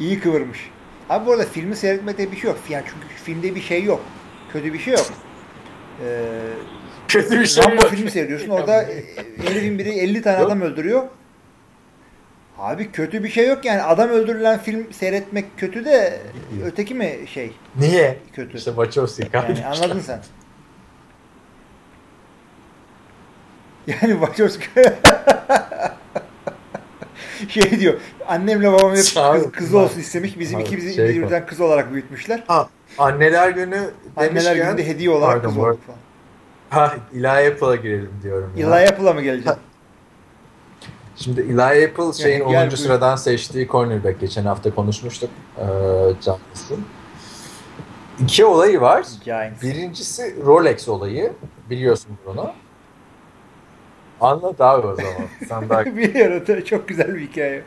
iyi 0.00 0.20
kıvırmış. 0.20 0.70
Abi 1.10 1.26
bu 1.26 1.32
arada 1.32 1.44
filmi 1.44 1.76
seyretmekte 1.76 2.32
bir 2.32 2.36
şey 2.36 2.50
yok. 2.50 2.58
Yani 2.68 2.84
çünkü 2.86 3.14
filmde 3.24 3.54
bir 3.54 3.60
şey 3.60 3.84
yok. 3.84 4.00
Kötü 4.52 4.72
bir 4.72 4.78
şey 4.78 4.92
yok. 4.94 5.06
Ee, 6.04 6.22
Kötü 7.08 7.40
bir 7.40 7.46
şey 7.46 7.64
Rambo 7.64 7.74
yok. 7.82 7.90
filmi 7.90 8.10
seyrediyorsun. 8.10 8.48
Orada 8.48 8.86
herifin 9.46 9.78
biri 9.78 9.90
50 9.90 10.22
tane 10.22 10.36
adam 10.36 10.60
öldürüyor. 10.60 11.02
Abi 12.58 12.92
kötü 12.92 13.24
bir 13.24 13.28
şey 13.28 13.48
yok 13.48 13.64
yani. 13.64 13.82
Adam 13.82 14.08
öldürülen 14.08 14.58
film 14.58 14.92
seyretmek 14.92 15.44
kötü 15.58 15.84
de 15.84 16.20
öteki 16.64 16.94
mi 16.94 17.18
şey 17.34 17.52
Niye? 17.76 18.18
kötü? 18.32 18.56
İşte 18.56 18.70
Wachowski. 18.70 19.28
Yani 19.32 19.66
anladın 19.66 20.00
sen. 20.00 20.20
Yani 24.02 24.12
Wachowski 24.12 24.66
şey 27.48 27.80
diyor. 27.80 28.00
Annemle 28.26 28.72
babam 28.72 28.90
hep 28.90 28.96
kız, 28.96 29.52
kız 29.52 29.74
olsun 29.74 30.00
istemiş. 30.00 30.38
Bizim 30.38 30.56
Abi, 30.56 30.64
ikimizi 30.64 30.94
şey 30.94 31.08
birden 31.08 31.46
kız 31.46 31.60
olarak 31.60 31.92
büyütmüşler. 31.92 32.44
Ha, 32.46 32.68
anneler 32.98 33.50
günü 33.50 33.90
Anneler 34.16 34.30
demişken 34.30 34.56
gününde 34.56 34.86
hediye 34.86 35.10
olarak 35.10 35.42
Pardon, 35.44 35.74
kız. 35.76 35.78
Ha, 36.70 36.94
Eli 37.14 37.28
Apple'a 37.28 37.76
girelim 37.76 38.10
diyorum. 38.22 38.52
ya. 38.56 38.66
Eli 38.80 38.88
Apple'a 38.88 39.12
mı 39.12 39.22
geleceksin? 39.22 39.60
Şimdi 41.16 41.40
Eli 41.40 41.62
Apple 41.62 42.12
şeyin 42.22 42.38
Gel 42.38 42.46
10. 42.46 42.52
buyur. 42.66 42.70
sıradan 42.70 43.16
seçtiği 43.16 43.68
cornerback. 43.68 44.20
Geçen 44.20 44.44
hafta 44.44 44.74
konuşmuştuk. 44.74 45.30
Ee, 45.58 45.62
Giants'ın. 46.24 46.84
İki 48.20 48.44
olayı 48.44 48.80
var. 48.80 49.06
Giants. 49.24 49.62
Birincisi 49.62 50.36
Rolex 50.46 50.88
olayı. 50.88 51.32
Biliyorsun 51.70 52.10
bunu. 52.26 52.52
Anlat 54.20 54.60
abi 54.60 54.86
o 54.86 54.96
zaman. 54.96 55.12
Sen 55.48 55.68
daha 55.68 55.84
Biliyorum 55.96 56.64
çok 56.64 56.88
güzel 56.88 57.14
bir 57.14 57.20
hikaye. 57.20 57.62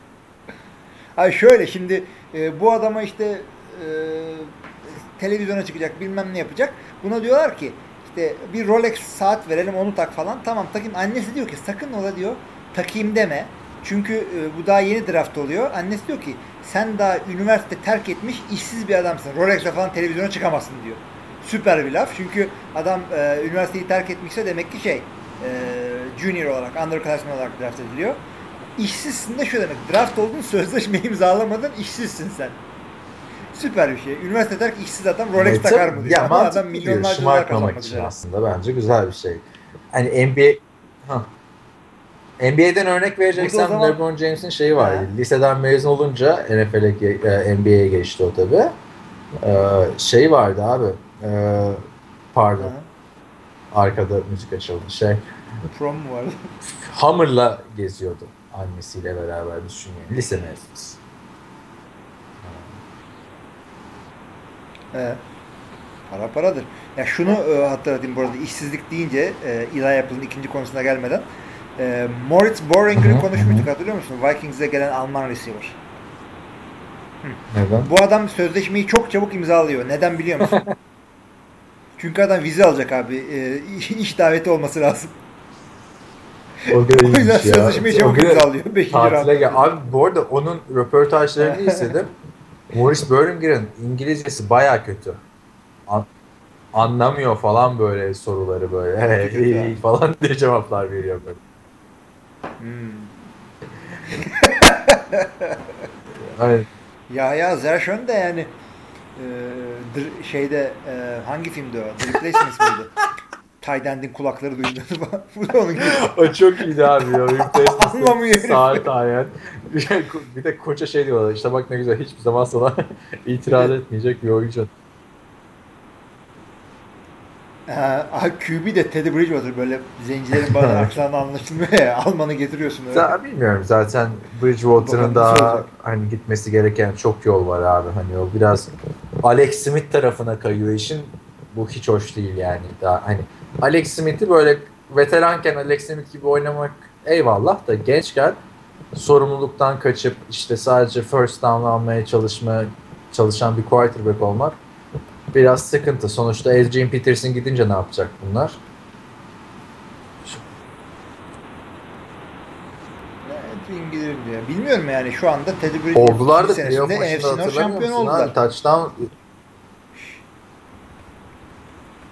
Ay 1.17 1.31
şöyle 1.31 1.67
şimdi 1.67 2.03
e, 2.33 2.59
bu 2.59 2.71
adama 2.71 3.01
işte 3.01 3.41
e, 3.85 3.87
televizyona 5.21 5.65
çıkacak 5.65 6.01
bilmem 6.01 6.33
ne 6.33 6.37
yapacak. 6.39 6.73
Buna 7.03 7.23
diyorlar 7.23 7.57
ki 7.57 7.71
işte 8.09 8.35
bir 8.53 8.67
Rolex 8.67 8.99
saat 8.99 9.49
verelim 9.49 9.75
onu 9.75 9.95
tak 9.95 10.13
falan. 10.13 10.39
Tamam 10.43 10.67
takayım. 10.73 10.95
Annesi 10.95 11.35
diyor 11.35 11.47
ki 11.47 11.55
sakın 11.65 11.93
ola 11.93 12.15
diyor 12.15 12.35
takayım 12.73 13.15
deme. 13.15 13.45
Çünkü 13.83 14.13
e, 14.13 14.57
bu 14.57 14.67
daha 14.67 14.79
yeni 14.79 15.07
draft 15.07 15.37
oluyor. 15.37 15.71
Annesi 15.71 16.07
diyor 16.07 16.21
ki 16.21 16.35
sen 16.63 16.97
daha 16.97 17.17
üniversite 17.33 17.75
terk 17.85 18.09
etmiş 18.09 18.41
işsiz 18.53 18.87
bir 18.87 18.95
adamsın. 18.95 19.31
Rolex'le 19.37 19.71
falan 19.75 19.93
televizyona 19.93 20.29
çıkamazsın 20.29 20.73
diyor. 20.85 20.95
Süper 21.45 21.85
bir 21.85 21.91
laf. 21.91 22.09
Çünkü 22.17 22.49
adam 22.75 23.01
e, 23.15 23.41
üniversiteyi 23.45 23.87
terk 23.87 24.09
etmişse 24.09 24.45
demek 24.45 24.71
ki 24.71 24.79
şey 24.79 24.95
e, 24.95 25.49
junior 26.17 26.51
olarak, 26.51 26.71
underclassman 26.87 27.35
olarak 27.35 27.59
draft 27.61 27.79
ediliyor. 27.79 28.15
İşsizsin 28.77 29.37
de 29.37 29.45
şu 29.45 29.61
demek. 29.61 29.77
Draft 29.93 30.19
oldun, 30.19 30.41
sözleşme 30.41 30.99
imzalamadın, 30.99 31.71
işsizsin 31.79 32.29
sen. 32.37 32.49
Süper 33.61 33.91
bir 33.95 34.01
şey. 34.01 34.13
Üniversite 34.13 34.57
terk 34.57 34.73
işsiz 34.83 35.07
adam 35.07 35.33
Rolex 35.33 35.47
Evet, 35.47 35.63
takar 35.63 35.89
mı 35.89 35.95
diyor. 36.03 36.11
Ya 36.19 36.25
Ama 36.25 36.37
adam 36.39 36.67
milyonlarca 36.67 37.21
dolar 37.23 37.47
kazanmak 37.47 37.71
için 37.77 37.89
üzere. 37.89 38.01
aslında 38.01 38.43
bence 38.43 38.71
güzel 38.71 39.07
bir 39.07 39.11
şey. 39.11 39.37
Hani 39.91 40.27
NBA 40.27 40.51
Hah. 41.07 41.21
NBA'den 42.41 42.85
örnek 42.87 43.19
vereceksem 43.19 43.67
zaman- 43.67 43.89
LeBron 43.89 44.15
James'in 44.15 44.49
şeyi 44.49 44.75
var. 44.75 44.95
Ha. 44.95 45.03
Liseden 45.17 45.59
mezun 45.59 45.89
olunca 45.89 46.45
NFL'e 46.49 47.55
NBA'ye 47.55 47.87
geçti 47.87 48.23
o 48.23 48.33
tabi. 48.33 48.55
Ee, 49.43 49.53
şey 49.97 50.31
vardı 50.31 50.63
abi. 50.63 50.85
Ee, 51.23 51.71
pardon. 52.33 52.63
Hı. 52.63 52.71
Arkada 53.75 54.15
müzik 54.31 54.53
açıldı. 54.53 54.81
Şey 54.87 55.15
Prom 55.79 55.95
mu 55.95 56.13
vardı? 56.15 56.29
Hummer'la 57.01 57.61
geziyordu 57.77 58.23
annesiyle 58.53 59.15
beraber 59.15 59.65
düşün 59.69 59.91
yani. 60.07 60.17
Lise 60.17 60.35
mezunu. 60.35 61.00
Evet. 64.95 65.15
Para 66.11 66.27
paradır. 66.27 66.63
Ya 66.97 67.05
şunu 67.05 67.31
e, 67.31 67.67
hatırlatayım 67.67 68.15
bu 68.15 68.21
arada 68.21 68.37
işsizlik 68.43 68.91
deyince 68.91 69.33
e, 69.45 69.65
Eli 69.75 69.99
Apple'ın 69.99 70.21
ikinci 70.21 70.49
konusuna 70.49 70.81
gelmeden 70.81 71.21
e, 71.79 72.07
Moritz 72.29 72.61
hı, 72.61 73.21
konuşmuştuk 73.21 73.67
hatırlıyor 73.67 73.95
musun? 73.95 74.15
Vikings'e 74.23 74.67
gelen 74.67 74.91
Alman 74.91 75.29
receiver. 75.29 75.75
Neden? 77.55 77.83
Bu 77.89 78.03
adam 78.03 78.29
sözleşmeyi 78.29 78.87
çok 78.87 79.11
çabuk 79.11 79.35
imzalıyor. 79.35 79.87
Neden 79.89 80.19
biliyor 80.19 80.39
musun? 80.39 80.61
Çünkü 81.97 82.21
adam 82.21 82.43
vize 82.43 82.65
alacak 82.65 82.91
abi. 82.91 83.15
E, 83.17 83.59
iş, 83.77 83.91
iş 84.01 84.17
daveti 84.19 84.49
olması 84.49 84.81
lazım. 84.81 85.09
O 86.73 86.77
O 86.77 87.07
yüzden 87.07 87.33
ya. 87.33 87.39
sözleşmeyi 87.39 87.95
O 87.95 87.99
çabuk 87.99 88.21
de 88.21 88.33
imzalıyor. 88.33 88.65
Beşinci 88.65 88.91
Tatile 88.93 89.35
gel. 89.35 89.51
Abi 89.55 89.75
bu 89.91 90.05
arada 90.05 90.21
onun 90.21 90.61
röportajlarını 90.75 91.61
izledim. 91.71 92.05
Maurice 92.75 93.09
Berlinger'ın 93.11 93.67
İngilizcesi 93.85 94.49
baya 94.49 94.85
kötü. 94.85 95.13
An- 95.87 96.05
anlamıyor 96.73 97.37
falan 97.37 97.79
böyle 97.79 98.13
soruları 98.13 98.71
böyle. 98.71 99.75
Falan 99.81 100.15
diye 100.21 100.37
cevaplar 100.37 100.91
veriyor 100.91 101.21
böyle. 101.25 101.37
Hmm. 102.59 102.91
Ya 107.13 107.33
ya 107.35 107.55
Zershon 107.57 108.07
de 108.07 108.13
yani 108.13 108.45
e, 109.19 110.23
şeyde 110.23 110.71
e, 110.87 111.19
hangi 111.25 111.49
filmdi 111.49 111.77
o? 111.79 111.97
The 111.97 112.07
Replacements 112.07 112.59
mıydı? 112.59 112.89
Tyden'in 113.61 114.13
kulakları 114.13 114.55
falan. 114.55 115.23
Bu 115.35 115.53
da 115.53 115.59
onun 115.59 115.73
gibi. 115.73 115.83
o 116.17 116.33
çok 116.33 116.61
iyiydi 116.61 116.85
abi 116.85 117.11
ya. 117.11 117.25
Anlamıyor. 117.93 118.39
Saat 118.39 118.87
aynen. 118.87 119.25
Bir 120.35 120.43
de- 120.43 120.57
koça 120.57 120.85
şey 120.85 121.05
diyorlar. 121.05 121.33
İşte 121.33 121.53
bak 121.53 121.69
ne 121.69 121.77
güzel 121.77 121.99
hiçbir 121.99 122.21
zaman 122.21 122.43
sana 122.43 122.75
itiraz 123.25 123.71
etmeyecek 123.71 124.23
bir 124.23 124.29
oyuncu. 124.29 124.67
Aha, 128.11 128.29
QB 128.39 128.75
de 128.75 128.89
Teddy 128.89 129.09
Bridgewater 129.15 129.57
böyle 129.57 129.79
zencilerin 130.07 130.53
bazen 130.53 130.75
aksanı 130.75 131.17
anlaşılmıyor 131.17 131.71
ya. 131.71 131.97
Alman'ı 131.97 132.33
getiriyorsun 132.33 132.83
öyle. 132.83 132.93
Zaten 132.93 133.25
bilmiyorum 133.25 133.63
zaten 133.65 134.09
Bridgewater'ın 134.43 135.15
daha 135.15 135.63
hani 135.81 136.09
gitmesi 136.09 136.51
gereken 136.51 136.91
çok 136.95 137.25
yol 137.25 137.47
var 137.47 137.61
abi. 137.61 137.89
Hani 137.89 138.17
o 138.17 138.29
biraz 138.35 138.69
Alex 139.23 139.63
Smith 139.63 139.91
tarafına 139.91 140.39
kayıyor 140.39 140.73
işin. 140.73 141.01
Bu 141.55 141.69
hiç 141.69 141.87
hoş 141.89 142.15
değil 142.15 142.37
yani. 142.37 142.61
Daha 142.81 143.07
hani 143.07 143.19
Alex 143.61 143.93
Smith'i 143.93 144.29
böyle 144.29 144.59
veteranken 144.95 145.55
Alex 145.55 145.87
Smith 145.87 146.11
gibi 146.13 146.27
oynamak 146.27 146.71
eyvallah 147.05 147.67
da 147.67 147.73
gençken 147.73 148.35
sorumluluktan 148.95 149.79
kaçıp 149.79 150.15
işte 150.29 150.57
sadece 150.57 151.01
first 151.01 151.41
down 151.41 151.65
almaya 151.65 152.05
çalışma 152.05 152.63
çalışan 153.11 153.57
bir 153.57 153.63
quarterback 153.65 154.21
olmak 154.21 154.53
biraz 155.35 155.63
sıkıntı. 155.65 156.09
Sonuçta 156.09 156.49
Adrian 156.49 156.89
Peterson 156.89 157.33
gidince 157.33 157.69
ne 157.69 157.73
yapacak 157.73 158.09
bunlar? 158.29 158.51
Evet, 163.29 163.79
İngiliz 163.79 164.17
diye. 164.25 164.47
Bilmiyorum 164.47 164.89
yani 164.89 165.11
şu 165.11 165.29
anda 165.29 165.51
Teddy 165.61 165.77
Bridgewater 165.77 166.13
Oldular 166.13 166.49
da 166.49 166.53
playoff 166.53 166.89
maçında 166.99 167.51
şampiyon 167.51 167.71
musun 167.81 167.91
oldular. 167.91 168.27
abi? 168.27 168.33
Touchdown 168.33 168.89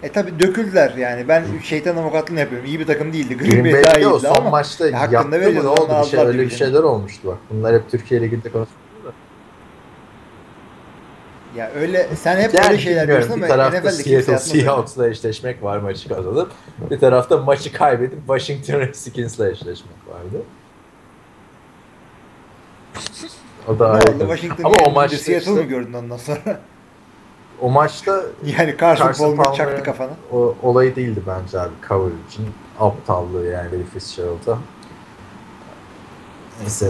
E 0.03 0.11
tabi 0.11 0.39
döküldüler 0.39 0.93
yani. 0.95 1.27
Ben 1.27 1.45
şeytan 1.63 1.97
avukatlığını 1.97 2.39
yapıyorum. 2.39 2.67
İyi 2.67 2.79
bir 2.79 2.85
takım 2.87 3.13
değildi. 3.13 3.37
Green, 3.37 3.65
Bay 3.65 3.83
daha 3.83 3.93
iyiydi 3.93 4.19
son 4.19 4.35
ama 4.35 4.49
maçta 4.49 4.89
ya 4.89 4.99
hakkında 4.99 5.37
yaptı 5.37 5.53
mı 5.53 5.63
ne 5.63 5.67
oldu 5.69 5.93
bir 6.03 6.07
şey 6.09 6.19
öyle 6.19 6.41
bir 6.41 6.49
şeyler 6.49 6.83
olmuştu 6.83 7.27
bak. 7.27 7.37
Bunlar 7.49 7.75
hep 7.75 7.91
Türkiye 7.91 8.21
Ligi'nde 8.21 8.51
konuşuluyor 8.51 9.03
da. 9.05 9.11
ya 11.59 11.71
öyle 11.75 12.09
sen 12.15 12.37
hep 12.37 12.53
Yani 12.53 12.67
öyle 12.67 12.77
şeyler 12.79 13.07
diyorsun 13.07 13.29
bir 13.29 13.35
ama 13.35 13.47
tarafta 13.47 13.79
NFL'de 13.79 14.03
kimse 14.03 14.21
Seattle. 14.21 14.61
Seahawks'la 14.61 15.09
eşleşmek 15.09 15.63
var 15.63 15.77
maçı 15.77 16.09
kazanıp 16.09 16.51
bir 16.89 16.99
tarafta 16.99 17.37
maçı 17.37 17.73
kaybedip 17.73 18.19
Washington 18.27 18.79
Redskins'la 18.79 19.49
eşleşmek 19.49 19.97
vardı. 20.07 20.43
o 23.67 23.79
da 23.79 23.89
ayrı. 23.91 24.37
Ama 24.63 24.75
o 24.87 24.91
maçta 24.91 25.17
Seattle 25.17 25.37
işte- 25.37 25.51
mı 25.51 25.61
gördün 25.61 25.93
ondan 25.93 26.17
sonra? 26.17 26.59
O 27.61 27.69
maçta 27.69 28.21
yani 28.57 28.75
Carson, 28.81 29.05
Carson 29.05 29.35
Palmer 29.37 29.53
çaktı 29.57 29.83
kafana. 29.83 30.11
o 30.31 30.55
olayı 30.63 30.95
değildi 30.95 31.21
bence 31.27 31.59
abi 31.59 31.71
coverage'ın 31.87 32.47
aptallığı 32.79 33.45
yani 33.45 33.71
Larry 33.71 33.83
Fitzgerald'a. 33.93 34.57
Neyse 36.61 36.85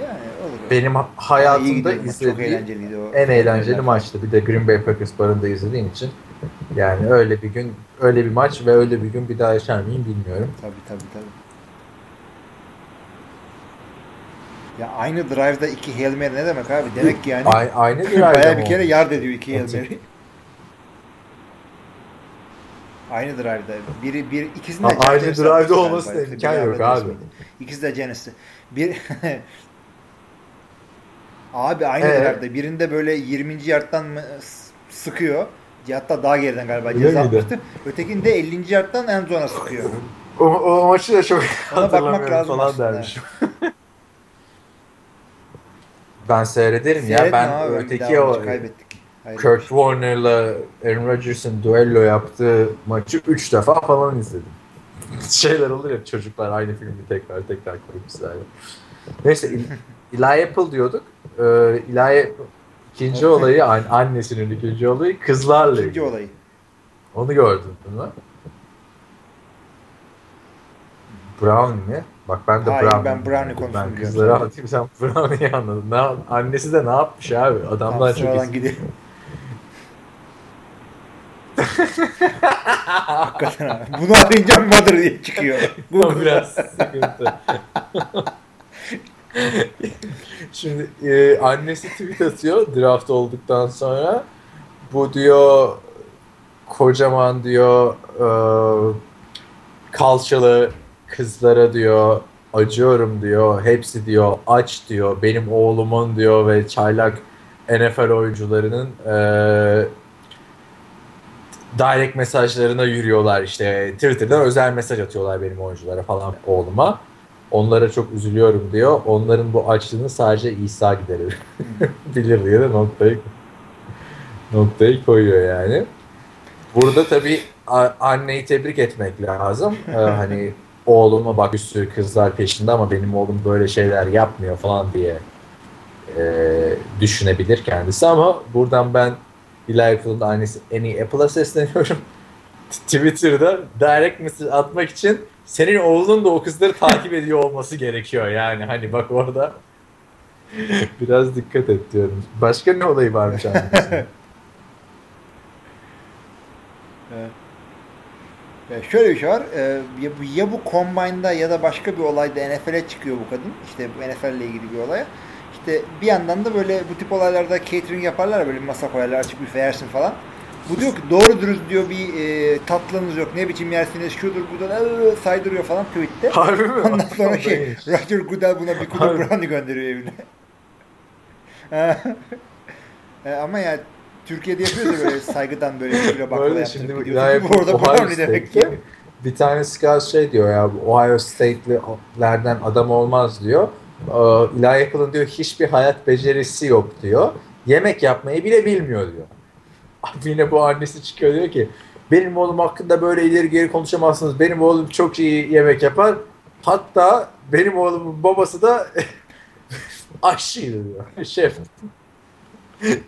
Yani 0.00 0.12
olur. 0.44 0.70
benim 0.70 0.92
hayatımda 1.16 1.96
Çok 1.96 2.06
izlediğim 2.06 2.58
en 3.14 3.28
eğlenceli 3.28 3.62
Filmlerden. 3.64 3.84
maçtı. 3.84 4.22
Bir 4.22 4.32
de 4.32 4.40
Green 4.40 4.68
Bay 4.68 4.82
Packers 4.82 5.18
barında 5.18 5.48
izlediğim 5.48 5.88
için 5.88 6.10
yani 6.76 7.12
öyle 7.12 7.42
bir 7.42 7.48
gün 7.48 7.74
öyle 8.00 8.24
bir 8.24 8.30
maç 8.30 8.66
ve 8.66 8.72
öyle 8.72 9.02
bir 9.02 9.08
gün 9.08 9.28
bir 9.28 9.38
daha 9.38 9.52
yaşar 9.54 9.82
mıyım 9.82 10.04
bilmiyorum. 10.04 10.50
Tabii 10.60 10.72
tabii 10.88 11.10
tabii. 11.14 11.39
Ya 14.80 14.88
aynı 14.98 15.30
drive'da 15.30 15.66
iki 15.66 15.94
Hail 16.04 16.16
Mary 16.16 16.34
ne 16.34 16.46
demek 16.46 16.70
abi? 16.70 16.88
Demek 16.96 17.24
ki 17.24 17.30
yani 17.30 17.48
A- 17.48 17.80
aynı 17.80 18.20
bayağı 18.20 18.58
bir 18.58 18.64
kere 18.64 18.84
yard 18.84 19.10
ediyor 19.10 19.34
iki 19.34 19.58
Hail. 19.58 19.74
Mary. 19.74 19.98
Aynı 23.10 23.38
drive'da. 23.38 23.72
Biri 24.02 24.30
bir 24.30 24.42
ikisinde 24.56 24.86
A- 24.86 25.08
aynı 25.10 25.22
drive'da 25.36 25.74
olmasına 25.80 26.12
galiba. 26.14 26.32
imkan 26.34 26.54
yok 26.64 26.80
abi. 26.80 27.04
mıydı? 27.04 27.18
İkisi 27.60 27.82
de 27.82 27.90
Genes'ti. 27.90 28.32
Bir 28.70 28.96
Abi 31.54 31.86
aynı 31.86 32.06
Ee? 32.06 32.20
drive'da. 32.20 32.54
Birinde 32.54 32.90
böyle 32.90 33.12
20. 33.14 33.58
yardtan 33.64 34.06
mı 34.06 34.22
sıkıyor. 34.90 35.46
Hatta 35.92 36.22
daha 36.22 36.36
geriden 36.36 36.66
galiba 36.66 36.88
Öyle 36.88 36.98
ceza 36.98 37.20
atmıştı. 37.20 37.60
Ötekinde 37.86 38.38
50. 38.38 38.72
yardtan 38.74 39.08
en 39.08 39.26
zona 39.26 39.48
sıkıyor. 39.48 39.84
O, 40.40 40.44
o 40.44 40.88
maçı 40.88 41.12
da 41.12 41.22
çok 41.22 41.42
Ona 41.76 41.92
bakmak 41.92 42.30
lazım 42.30 42.56
falan 42.56 42.68
aslında. 42.68 42.92
dermişim. 42.92 43.22
ben 46.30 46.44
seyrederim 46.44 47.08
ya. 47.08 47.18
Seyretme 47.18 47.32
Ben 47.32 47.48
abi, 47.48 47.72
öteki 47.76 48.20
o 48.20 48.44
kaybettik. 48.44 48.86
Hayır. 49.24 49.38
Kurt 49.38 49.60
Warner'la 49.60 50.54
Aaron 50.84 51.06
Rodgers'ın 51.06 51.62
duello 51.62 52.00
yaptığı 52.00 52.68
maçı 52.86 53.20
3 53.26 53.52
defa 53.52 53.80
falan 53.80 54.18
izledim. 54.18 54.46
Şeyler 55.30 55.70
olur 55.70 55.90
ya 55.90 56.04
çocuklar 56.04 56.52
aynı 56.52 56.74
filmi 56.76 57.06
tekrar 57.08 57.40
tekrar 57.40 57.76
koymuşlar. 57.92 58.32
Neyse 59.24 59.50
Eli 60.16 60.26
Apple 60.26 60.70
diyorduk. 60.72 61.02
Ee, 61.38 61.42
Eli 61.92 62.32
ikinci 62.94 63.26
olayı 63.26 63.66
an- 63.66 63.84
annesinin 63.90 64.50
ikinci 64.50 64.88
olayı 64.88 65.20
kızlarla 65.20 65.80
İkinci 65.82 66.02
olayı. 66.02 66.28
Onu 67.14 67.34
gördün 67.34 67.70
mü? 67.70 68.10
Brownie 71.42 71.96
mi? 71.96 72.04
Bak 72.30 72.38
ben 72.48 72.66
de 72.66 72.70
Hayır, 72.70 72.90
Brownie. 72.90 73.04
ben 73.04 73.26
Brownie 73.26 73.54
konusunu 73.54 73.74
Ben 73.82 73.90
biliyorum. 73.92 74.12
kızları 74.12 74.34
atayım 74.34 74.68
sen 74.68 74.88
Brownie'yi 75.00 75.52
anladın. 75.52 75.84
Ne, 75.90 75.96
annesi 76.30 76.72
de 76.72 76.86
ne 76.86 76.90
yapmış 76.90 77.32
abi? 77.32 77.58
Adamlar 77.70 78.08
çok 78.08 78.18
sıradan 78.18 78.48
iyi. 78.48 78.52
gidelim. 78.52 78.92
Hakikaten 83.06 83.68
abi. 83.68 83.84
Bunu 84.00 84.16
arayınca 84.18 84.60
mother 84.60 84.98
diye 84.98 85.22
çıkıyor. 85.22 85.58
Bu 85.92 86.20
biraz 86.20 86.48
sıkıntı. 86.52 87.34
Şimdi 90.52 90.90
e, 91.04 91.38
annesi 91.38 91.88
tweet 91.88 92.20
atıyor 92.20 92.74
draft 92.76 93.10
olduktan 93.10 93.66
sonra. 93.66 94.24
Bu 94.92 95.12
diyor 95.12 95.68
kocaman 96.68 97.44
diyor 97.44 97.94
e, 97.94 98.26
kalçalı 99.92 100.70
kızlara 101.10 101.72
diyor 101.72 102.20
acıyorum 102.54 103.22
diyor. 103.22 103.64
Hepsi 103.64 104.06
diyor 104.06 104.38
aç 104.46 104.82
diyor. 104.88 105.22
Benim 105.22 105.52
oğlumun 105.52 106.16
diyor 106.16 106.46
ve 106.46 106.68
çaylak 106.68 107.18
NFL 107.70 108.10
oyuncularının 108.10 108.88
e, 109.06 109.14
direct 111.78 112.16
mesajlarına 112.16 112.84
yürüyorlar 112.84 113.42
işte 113.42 113.92
Twitter'dan 113.94 114.40
özel 114.40 114.72
mesaj 114.72 115.00
atıyorlar 115.00 115.42
benim 115.42 115.60
oyunculara 115.60 116.02
falan 116.02 116.34
oğluma. 116.46 117.00
Onlara 117.50 117.90
çok 117.90 118.12
üzülüyorum 118.12 118.68
diyor. 118.72 119.00
Onların 119.06 119.52
bu 119.52 119.70
açlığını 119.70 120.08
sadece 120.08 120.52
İsa 120.52 120.94
giderir. 120.94 121.38
Bilir 122.16 122.44
diye 122.44 122.60
de 122.60 122.70
noktayı 122.70 123.18
noktayı 124.52 125.04
koyuyor 125.04 125.48
yani. 125.48 125.84
Burada 126.74 127.04
tabii 127.04 127.40
anneyi 128.00 128.44
tebrik 128.44 128.78
etmek 128.78 129.22
lazım. 129.22 129.76
Ee, 129.88 129.92
hani 129.92 130.52
oğluma 130.90 131.36
bak 131.36 131.52
bir 131.52 131.58
sürü 131.58 131.88
kızlar 131.88 132.36
peşinde 132.36 132.72
ama 132.72 132.90
benim 132.90 133.14
oğlum 133.14 133.42
böyle 133.44 133.68
şeyler 133.68 134.06
yapmıyor 134.06 134.56
falan 134.56 134.92
diye 134.92 135.18
e, 136.16 136.22
düşünebilir 137.00 137.64
kendisi 137.64 138.06
ama 138.06 138.42
buradan 138.54 138.94
ben 138.94 139.14
Eli 139.68 139.82
Apple'ın 139.82 140.20
annesi 140.20 140.60
Annie 140.74 141.02
Apple'a 141.02 141.28
sesleniyorum. 141.28 141.98
Twitter'da 142.70 143.58
direct 143.80 144.20
mesaj 144.20 144.48
atmak 144.48 144.90
için 144.90 145.20
senin 145.44 145.78
oğlunun 145.78 146.24
da 146.24 146.28
o 146.28 146.42
kızları 146.42 146.72
takip 146.72 147.12
ediyor 147.12 147.44
olması 147.44 147.76
gerekiyor 147.76 148.28
yani. 148.28 148.64
Hani 148.64 148.92
bak 148.92 149.10
orada 149.10 149.52
biraz 151.00 151.36
dikkat 151.36 151.68
et 151.68 151.92
diyorum. 151.92 152.24
Başka 152.40 152.72
ne 152.72 152.84
olayı 152.84 153.14
varmış 153.14 153.46
annesinin? 153.46 154.04
Ee, 157.12 157.26
şöyle 158.90 159.10
bir 159.10 159.18
şey 159.18 159.28
var. 159.28 159.42
Ee, 159.56 159.60
ya, 160.00 160.10
bu, 160.18 160.24
ya 160.34 160.52
bu 160.52 160.60
Combine'da 160.70 161.32
ya 161.32 161.50
da 161.50 161.62
başka 161.62 161.92
bir 161.92 162.02
olayda 162.02 162.48
NFL'e 162.48 162.88
çıkıyor 162.88 163.16
bu 163.26 163.30
kadın. 163.30 163.52
İşte 163.66 163.88
bu 163.98 164.10
NFL 164.10 164.36
ile 164.36 164.44
ilgili 164.46 164.72
bir 164.72 164.78
olaya. 164.78 165.06
İşte 165.52 165.82
bir 166.02 166.06
yandan 166.06 166.44
da 166.44 166.54
böyle 166.54 166.82
bu 166.90 166.98
tip 166.98 167.12
olaylarda 167.12 167.64
catering 167.64 168.04
yaparlar 168.04 168.40
ya 168.40 168.46
böyle 168.46 168.60
masa 168.60 168.92
koyarlar 168.92 169.18
açık 169.18 169.40
büfe 169.40 169.58
yersin 169.58 169.88
falan. 169.88 170.14
Bu 170.68 170.80
diyor 170.80 170.94
ki 170.94 171.00
doğru 171.10 171.40
dürüst 171.40 171.60
diyor 171.68 171.90
bir 171.90 172.14
e, 172.14 172.58
tatlınız 172.66 173.16
yok. 173.16 173.28
Ne 173.36 173.48
biçim 173.48 173.72
yersiniz 173.72 174.12
şudur 174.12 174.42
budur 174.54 174.70
ee, 174.70 175.16
saydırıyor 175.16 175.64
falan 175.64 175.84
tweette. 175.84 176.28
Harbi 176.40 176.62
mi? 176.62 176.80
Ondan 176.80 177.06
sonra 177.16 177.38
şey. 177.38 177.76
Roger 177.86 178.18
Goodell 178.18 178.60
buna 178.60 178.80
bir 178.80 178.88
kutu 178.88 179.18
brownie 179.18 179.48
gönderiyor 179.48 179.86
evine. 179.86 180.12
E, 183.24 183.30
Ama 183.30 183.58
ya 183.58 183.80
Türkiye'de 184.30 184.62
yapıyoruz 184.62 185.00
ya 185.00 185.06
böyle 185.06 185.20
saygıdan 185.20 185.80
böyle 185.80 185.92
bir 185.92 186.30
baklava 186.30 186.44
yaptırıp 186.44 186.68
şimdi 186.68 186.96
Bu 187.42 187.54
orada 187.54 187.72
brownie 187.72 188.16
demek 188.16 188.52
ki. 188.52 188.68
Bir 189.24 189.34
tane 189.34 189.64
Scott 189.64 190.02
şey 190.02 190.32
diyor 190.32 190.50
ya 190.50 190.70
Ohio 190.86 191.18
State'lilerden 191.18 192.58
adam 192.64 192.90
olmaz 192.90 193.44
diyor. 193.44 193.68
Ee, 194.08 194.58
Eli 194.58 194.66
Apple'ın 194.66 195.12
diyor 195.12 195.26
hiçbir 195.26 195.68
hayat 195.68 196.06
becerisi 196.06 196.66
yok 196.66 196.90
diyor. 197.02 197.32
Yemek 197.66 198.02
yapmayı 198.02 198.44
bile 198.44 198.64
bilmiyor 198.64 199.12
diyor. 199.12 199.26
Abi 200.02 200.28
Yine 200.28 200.50
bu 200.50 200.64
annesi 200.64 201.02
çıkıyor 201.02 201.34
diyor 201.34 201.50
ki 201.50 201.68
benim 202.10 202.36
oğlum 202.36 202.58
hakkında 202.58 203.02
böyle 203.02 203.24
ileri 203.24 203.50
geri 203.50 203.72
konuşamazsınız. 203.72 204.40
Benim 204.40 204.62
oğlum 204.62 204.88
çok 204.88 205.18
iyi 205.18 205.52
yemek 205.52 205.82
yapar. 205.82 206.14
Hatta 206.62 207.30
benim 207.52 207.78
oğlumun 207.78 208.22
babası 208.22 208.62
da 208.62 208.86
aşçıydı 210.22 210.84
diyor. 210.84 211.04
Şef. 211.24 211.56